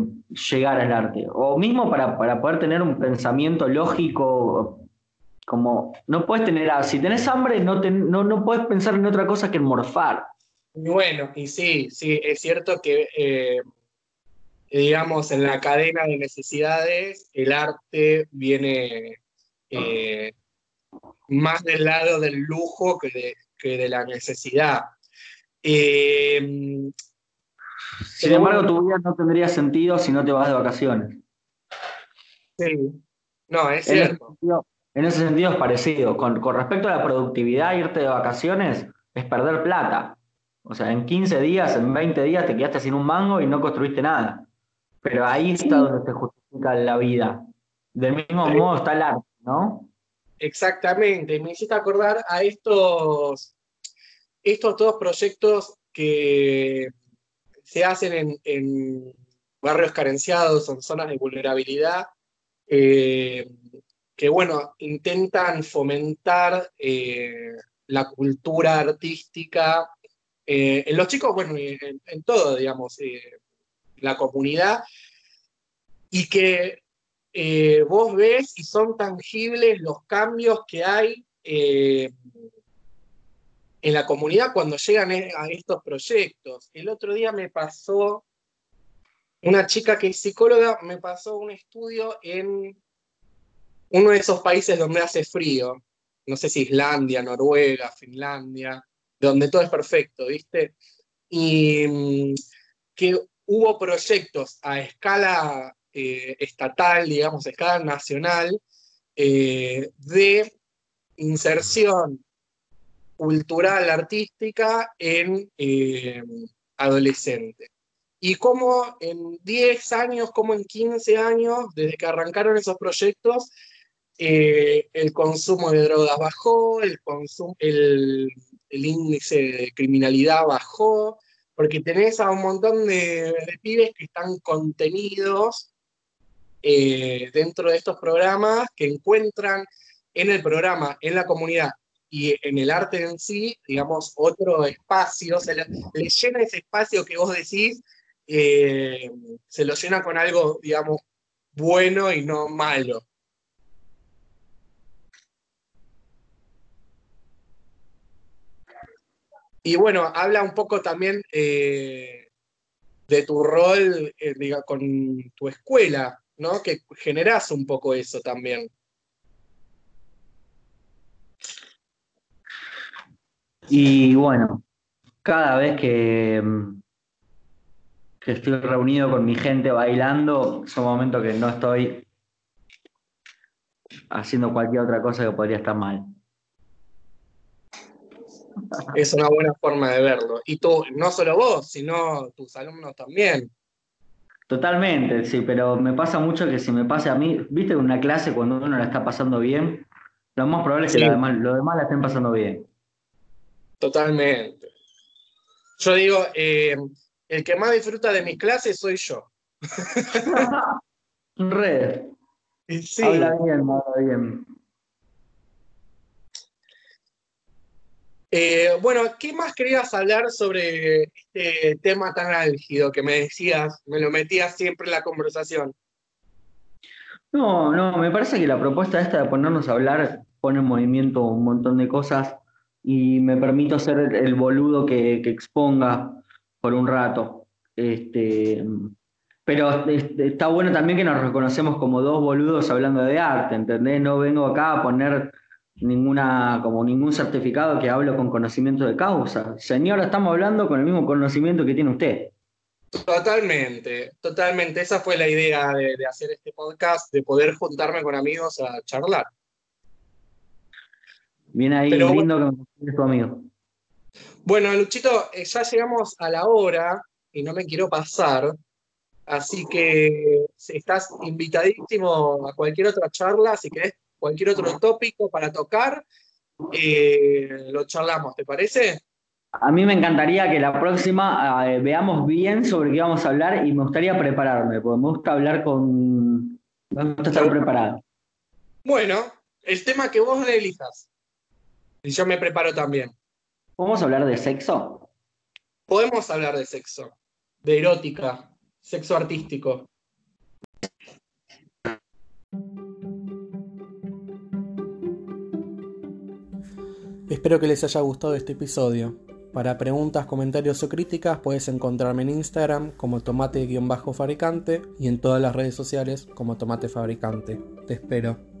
llegar 0.50 0.80
al 0.80 0.90
arte, 0.90 1.26
o 1.30 1.58
mismo 1.58 1.90
para, 1.90 2.16
para, 2.16 2.40
poder 2.40 2.58
tener 2.58 2.80
un 2.80 2.98
pensamiento 2.98 3.68
lógico, 3.68 4.78
como 5.44 5.92
no 6.06 6.24
puedes 6.24 6.46
tener, 6.46 6.72
si 6.82 6.98
tenés 6.98 7.28
hambre 7.28 7.60
no, 7.60 7.74
no, 7.74 8.24
no 8.24 8.42
puedes 8.42 8.64
pensar 8.64 8.94
en 8.94 9.04
otra 9.04 9.26
cosa 9.26 9.50
que 9.50 9.58
en 9.58 9.64
morfar. 9.64 10.24
Bueno, 10.72 11.30
y 11.34 11.46
sí, 11.46 11.90
sí, 11.90 12.18
es 12.24 12.40
cierto 12.40 12.80
que, 12.82 13.06
eh, 13.18 13.60
digamos, 14.70 15.30
en 15.30 15.42
la 15.42 15.60
cadena 15.60 16.04
de 16.04 16.16
necesidades, 16.16 17.28
el 17.34 17.52
arte 17.52 18.28
viene 18.30 19.18
eh, 19.68 20.32
más 21.28 21.62
del 21.64 21.84
lado 21.84 22.18
del 22.18 22.38
lujo 22.38 22.98
que 22.98 23.10
de, 23.10 23.36
que 23.58 23.76
de 23.76 23.90
la 23.90 24.06
necesidad. 24.06 24.84
Sin 28.02 28.32
embargo, 28.32 28.66
tu 28.66 28.86
vida 28.86 28.98
no 29.02 29.14
tendría 29.14 29.48
sentido 29.48 29.98
si 29.98 30.12
no 30.12 30.24
te 30.24 30.32
vas 30.32 30.48
de 30.48 30.54
vacaciones. 30.54 31.18
Sí, 32.58 33.02
no, 33.48 33.70
es 33.70 33.84
cierto. 33.84 34.36
en 34.94 35.04
ese 35.04 35.18
sentido 35.26 35.52
es 35.52 35.56
parecido. 35.56 36.16
Con, 36.16 36.42
respecto 36.54 36.88
a 36.88 36.96
la 36.96 37.04
productividad, 37.04 37.76
irte 37.76 38.00
de 38.00 38.08
vacaciones 38.08 38.86
es 39.14 39.24
perder 39.24 39.62
plata. 39.62 40.16
O 40.62 40.74
sea, 40.74 40.90
en 40.90 41.04
15 41.04 41.40
días, 41.40 41.76
en 41.76 41.92
20 41.92 42.22
días 42.22 42.46
te 42.46 42.56
quedaste 42.56 42.80
sin 42.80 42.94
un 42.94 43.04
mango 43.04 43.40
y 43.40 43.46
no 43.46 43.60
construiste 43.60 44.00
nada. 44.00 44.46
Pero 45.02 45.26
ahí 45.26 45.52
está 45.52 45.76
donde 45.76 46.04
se 46.04 46.12
justifica 46.12 46.74
la 46.74 46.96
vida. 46.96 47.44
Del 47.92 48.16
mismo 48.16 48.46
modo 48.48 48.76
está 48.76 48.94
el 48.94 49.02
arte, 49.02 49.28
¿no? 49.40 49.88
Exactamente. 50.38 51.38
Me 51.40 51.52
hiciste 51.52 51.74
acordar 51.74 52.24
a 52.28 52.42
estos, 52.42 53.54
estos 54.42 54.76
dos 54.76 54.96
proyectos 54.98 55.74
que 55.92 56.88
se 57.64 57.84
hacen 57.84 58.38
en, 58.44 59.14
barrios 59.60 59.92
carenciados, 59.92 60.68
en 60.68 60.82
zonas 60.82 61.08
de 61.08 61.16
vulnerabilidad, 61.16 62.04
eh, 62.66 63.48
que 64.14 64.28
bueno, 64.28 64.74
intentan 64.78 65.64
fomentar 65.64 66.70
eh, 66.78 67.54
la 67.86 68.10
cultura 68.10 68.80
artística 68.80 69.88
eh, 70.46 70.84
en 70.86 70.96
los 70.96 71.08
chicos, 71.08 71.34
bueno, 71.34 71.56
en, 71.56 72.00
en 72.04 72.22
todo, 72.22 72.56
digamos, 72.56 72.98
la 73.96 74.16
comunidad, 74.18 74.84
y 76.10 76.28
que 76.28 76.82
vos 77.88 78.14
ves 78.14 78.52
y 78.56 78.62
son 78.62 78.96
tangibles 78.98 79.80
los 79.80 80.04
cambios 80.04 80.60
que 80.68 80.84
hay 80.84 81.24
en 83.84 83.92
la 83.92 84.06
comunidad 84.06 84.54
cuando 84.54 84.78
llegan 84.78 85.12
e, 85.12 85.30
a 85.36 85.46
estos 85.48 85.82
proyectos. 85.84 86.70
El 86.72 86.88
otro 86.88 87.12
día 87.12 87.32
me 87.32 87.50
pasó, 87.50 88.24
una 89.42 89.66
chica 89.66 89.98
que 89.98 90.06
es 90.06 90.20
psicóloga, 90.20 90.78
me 90.82 90.96
pasó 90.96 91.36
un 91.36 91.50
estudio 91.50 92.18
en 92.22 92.74
uno 93.90 94.10
de 94.10 94.16
esos 94.16 94.40
países 94.40 94.78
donde 94.78 95.00
hace 95.00 95.22
frío, 95.22 95.84
no 96.26 96.34
sé 96.34 96.48
si 96.48 96.62
Islandia, 96.62 97.22
Noruega, 97.22 97.92
Finlandia, 97.92 98.82
donde 99.20 99.50
todo 99.50 99.60
es 99.60 99.68
perfecto, 99.68 100.28
¿viste? 100.28 100.76
Y 101.28 101.86
mm, 101.86 102.34
que 102.94 103.20
hubo 103.44 103.78
proyectos 103.78 104.58
a 104.62 104.80
escala 104.80 105.76
eh, 105.92 106.36
estatal, 106.38 107.06
digamos, 107.06 107.46
a 107.46 107.50
escala 107.50 107.84
nacional, 107.84 108.58
eh, 109.14 109.90
de 109.98 110.50
inserción 111.16 112.23
cultural, 113.16 113.88
artística 113.90 114.92
en 114.98 115.50
eh, 115.58 116.22
adolescentes. 116.76 117.70
Y 118.20 118.36
como 118.36 118.96
en 119.00 119.38
10 119.42 119.92
años, 119.92 120.30
como 120.32 120.54
en 120.54 120.64
15 120.64 121.18
años, 121.18 121.66
desde 121.74 121.96
que 121.96 122.06
arrancaron 122.06 122.56
esos 122.56 122.76
proyectos, 122.78 123.50
el 124.16 125.12
consumo 125.12 125.70
de 125.70 125.82
drogas 125.82 126.16
bajó, 126.18 126.80
el, 126.80 126.98
el 128.70 128.86
índice 128.86 129.36
de 129.36 129.72
criminalidad 129.74 130.46
bajó, 130.46 131.18
porque 131.54 131.80
tenés 131.80 132.20
a 132.20 132.30
un 132.30 132.42
montón 132.42 132.86
de, 132.86 133.32
pibes 133.62 133.92
que 133.96 134.04
están 134.04 134.38
contenidos 134.38 135.70
eh, 136.62 137.30
dentro 137.32 137.70
de 137.70 137.76
estos 137.76 137.98
programas, 138.00 138.68
que 138.74 138.86
encuentran 138.86 139.64
en 140.14 140.30
el 140.30 140.42
programa, 140.42 140.96
en 141.00 141.14
la 141.14 141.26
comunidad 141.26 141.70
y 142.16 142.38
en 142.42 142.58
el 142.58 142.70
arte 142.70 143.02
en 143.02 143.18
sí, 143.18 143.58
digamos, 143.66 144.12
otro 144.14 144.64
espacio, 144.66 145.40
se 145.40 145.56
le, 145.56 145.64
llena 145.64 146.42
ese 146.42 146.58
espacio 146.58 147.04
que 147.04 147.16
vos 147.16 147.36
decís, 147.36 147.82
eh, 148.28 149.10
se 149.48 149.64
lo 149.64 149.74
llena 149.74 150.00
con 150.00 150.16
algo, 150.16 150.60
digamos, 150.62 151.00
bueno 151.54 152.12
y 152.12 152.24
no 152.24 152.46
malo. 152.46 153.02
Y 159.64 159.74
bueno, 159.74 160.04
habla 160.04 160.44
un 160.44 160.54
poco 160.54 160.80
también 160.80 161.20
eh, 161.32 162.28
de 163.08 163.22
tu 163.24 163.42
rol 163.42 164.14
eh, 164.20 164.52
con 164.64 165.32
tu 165.34 165.48
escuela, 165.48 166.22
¿no? 166.36 166.62
Que 166.62 166.82
generas 166.96 167.50
un 167.50 167.66
poco 167.66 167.92
eso 167.92 168.20
también. 168.20 168.70
Y 173.68 174.14
bueno, 174.14 174.62
cada 175.22 175.56
vez 175.56 175.80
que, 175.80 176.42
que 178.20 178.32
estoy 178.32 178.60
reunido 178.60 179.10
con 179.10 179.24
mi 179.24 179.34
gente 179.34 179.70
bailando, 179.70 180.64
son 180.66 180.84
momentos 180.84 181.22
que 181.22 181.34
no 181.34 181.48
estoy 181.48 182.06
haciendo 184.10 184.52
cualquier 184.52 184.82
otra 184.82 185.00
cosa 185.00 185.24
que 185.24 185.32
podría 185.32 185.58
estar 185.58 185.74
mal 185.74 186.04
es 188.94 189.14
una 189.14 189.28
buena 189.28 189.52
forma 189.54 189.90
de 189.90 190.02
verlo. 190.02 190.40
Y 190.44 190.58
tú, 190.58 190.84
no 190.94 191.10
solo 191.10 191.36
vos, 191.36 191.70
sino 191.70 192.30
tus 192.30 192.56
alumnos 192.56 192.94
también. 192.94 193.50
Totalmente, 194.46 195.24
sí, 195.24 195.40
pero 195.40 195.76
me 195.76 195.94
pasa 195.94 196.18
mucho 196.18 196.46
que 196.46 196.58
si 196.58 196.70
me 196.70 196.84
pase 196.84 197.08
a 197.08 197.14
mí, 197.14 197.46
viste, 197.50 197.72
en 197.72 197.80
una 197.80 197.98
clase 197.98 198.34
cuando 198.34 198.56
uno 198.56 198.76
la 198.76 198.84
está 198.84 199.02
pasando 199.02 199.40
bien, 199.40 199.86
lo 200.36 200.46
más 200.46 200.62
probable 200.62 200.86
es 200.86 200.92
que 200.92 201.00
los, 201.00 201.10
demás, 201.10 201.76
la 201.76 201.82
estén 201.82 202.02
pasando 202.02 202.30
bien. 202.30 202.66
Totalmente. 203.84 204.72
Yo 205.78 205.94
digo, 205.94 206.26
eh, 206.32 206.74
el 207.28 207.44
que 207.44 207.54
más 207.54 207.70
disfruta 207.70 208.10
de 208.14 208.22
mis 208.22 208.38
clases 208.38 208.78
soy 208.78 208.96
yo. 208.96 209.30
Re. 211.36 212.08
Sí. 212.66 213.02
Habla 213.02 213.36
bien, 213.44 213.60
habla 213.60 213.82
bien. 213.98 214.46
Eh, 218.30 218.70
bueno, 218.80 219.02
¿qué 219.18 219.34
más 219.34 219.54
querías 219.54 219.92
hablar 219.92 220.30
sobre 220.30 221.02
este 221.02 221.78
tema 221.82 222.14
tan 222.14 222.32
álgido 222.32 222.90
que 222.90 223.02
me 223.02 223.20
decías, 223.20 223.82
me 223.84 224.00
lo 224.00 224.10
metías 224.10 224.56
siempre 224.56 224.86
en 224.86 224.92
la 224.92 225.02
conversación? 225.02 225.74
No, 227.32 227.70
no, 227.70 227.98
me 227.98 228.10
parece 228.10 228.40
que 228.40 228.46
la 228.46 228.58
propuesta 228.58 228.98
esta 228.98 229.22
de 229.22 229.28
ponernos 229.28 229.68
a 229.68 229.72
hablar 229.72 230.22
pone 230.40 230.60
en 230.60 230.64
movimiento 230.64 231.20
un 231.20 231.44
montón 231.44 231.76
de 231.76 231.86
cosas 231.86 232.36
y 232.84 233.18
me 233.20 233.36
permito 233.38 233.78
ser 233.78 233.98
el, 234.14 234.34
boludo 234.34 234.84
que, 234.84 235.14
exponga 235.24 236.12
por 236.60 236.74
un 236.74 236.86
rato. 236.86 237.46
Este, 237.74 238.64
pero 239.44 239.86
está 239.88 240.48
bueno 240.48 240.70
también 240.70 240.98
que 240.98 241.04
nos 241.04 241.20
reconocemos 241.20 241.78
como 241.78 242.02
dos 242.02 242.20
boludos 242.20 242.70
hablando 242.70 243.02
de 243.02 243.18
arte, 243.18 243.54
¿entendés? 243.54 244.00
No 244.00 244.18
vengo 244.18 244.46
acá 244.46 244.74
a 244.74 244.82
poner 244.82 245.32
ninguna, 245.76 246.60
como 246.62 246.84
ningún 246.84 247.12
certificado 247.12 247.80
que 247.80 247.88
hablo 247.88 248.16
con 248.16 248.30
conocimiento 248.30 248.86
de 248.86 248.96
causa. 248.96 249.54
Señora, 249.58 250.04
estamos 250.04 250.32
hablando 250.32 250.68
con 250.68 250.78
el 250.78 250.84
mismo 250.84 251.06
conocimiento 251.06 251.64
que 251.64 251.74
tiene 251.74 251.90
usted. 251.90 252.28
Totalmente, 252.90 254.12
totalmente. 254.20 254.80
Esa 254.82 255.00
fue 255.00 255.16
la 255.16 255.26
idea 255.26 255.72
de, 255.72 255.96
hacer 256.06 256.30
este 256.30 256.52
podcast, 256.52 257.12
de 257.12 257.22
poder 257.22 257.54
juntarme 257.54 258.02
con 258.02 258.14
amigos 258.14 258.60
a 258.60 258.80
charlar. 258.82 259.26
Viene 261.54 261.78
ahí, 261.78 261.90
lindo 261.90 262.50
que 262.50 262.84
me 262.84 262.92
tu 262.92 263.02
amigo. 263.02 263.40
Bueno, 264.44 264.72
Luchito, 264.74 265.30
eh, 265.32 265.44
ya 265.44 265.62
llegamos 265.62 266.16
a 266.18 266.28
la 266.28 266.46
hora 266.46 267.00
y 267.30 267.44
no 267.44 267.52
me 267.52 267.64
quiero 267.64 267.88
pasar. 267.88 268.52
Así 269.24 269.64
que 269.70 270.46
estás 270.68 271.08
invitadísimo 271.22 272.48
a 272.48 272.54
cualquier 272.54 272.88
otra 272.88 273.08
charla. 273.08 273.56
Si 273.56 273.70
querés 273.70 273.94
cualquier 274.18 274.50
otro 274.50 274.80
tópico 274.80 275.30
para 275.30 275.52
tocar, 275.52 276.04
eh, 276.72 277.68
lo 277.70 277.84
charlamos, 277.84 278.34
¿te 278.34 278.44
parece? 278.44 279.00
A 279.52 279.70
mí 279.70 279.86
me 279.86 279.92
encantaría 279.92 280.50
que 280.50 280.58
la 280.58 280.78
próxima 280.80 281.72
eh, 281.72 281.78
veamos 281.78 282.26
bien 282.26 282.64
sobre 282.64 282.90
qué 282.90 283.00
vamos 283.00 283.24
a 283.24 283.28
hablar 283.28 283.64
y 283.64 283.72
me 283.72 283.84
gustaría 283.84 284.18
prepararme, 284.18 284.80
porque 284.80 285.00
me 285.00 285.08
gusta 285.08 285.32
hablar 285.32 285.62
con... 285.62 286.58
Me 286.90 287.04
gusta 287.14 287.30
estar 287.30 287.48
preparado. 287.48 288.02
Bueno, 288.84 289.20
el 289.62 289.84
tema 289.84 290.10
que 290.10 290.18
vos 290.18 290.44
le 290.44 290.58
elijas. 290.58 291.08
Y 292.04 292.10
yo 292.10 292.26
me 292.26 292.36
preparo 292.36 292.74
también. 292.74 293.10
¿Podemos 293.74 294.02
hablar 294.02 294.26
de 294.26 294.36
sexo? 294.36 295.08
Podemos 295.86 296.28
hablar 296.28 296.56
de 296.56 296.66
sexo, 296.66 297.10
de 297.62 297.78
erótica, 297.78 298.54
sexo 298.78 299.16
artístico. 299.16 299.86
Espero 307.30 307.58
que 307.58 307.66
les 307.66 307.82
haya 307.82 308.00
gustado 308.00 308.34
este 308.34 308.52
episodio. 308.52 309.18
Para 309.54 309.78
preguntas, 309.78 310.26
comentarios 310.26 310.82
o 310.82 310.90
críticas 310.90 311.38
puedes 311.38 311.68
encontrarme 311.68 312.22
en 312.22 312.30
Instagram 312.30 312.90
como 312.98 313.22
tomate-fabricante 313.22 314.82
y 314.98 315.08
en 315.08 315.20
todas 315.20 315.40
las 315.40 315.56
redes 315.56 315.74
sociales 315.74 316.28
como 316.34 316.58
tomate 316.58 316.90
fabricante. 316.90 317.58
Te 317.86 317.94
espero. 317.94 318.53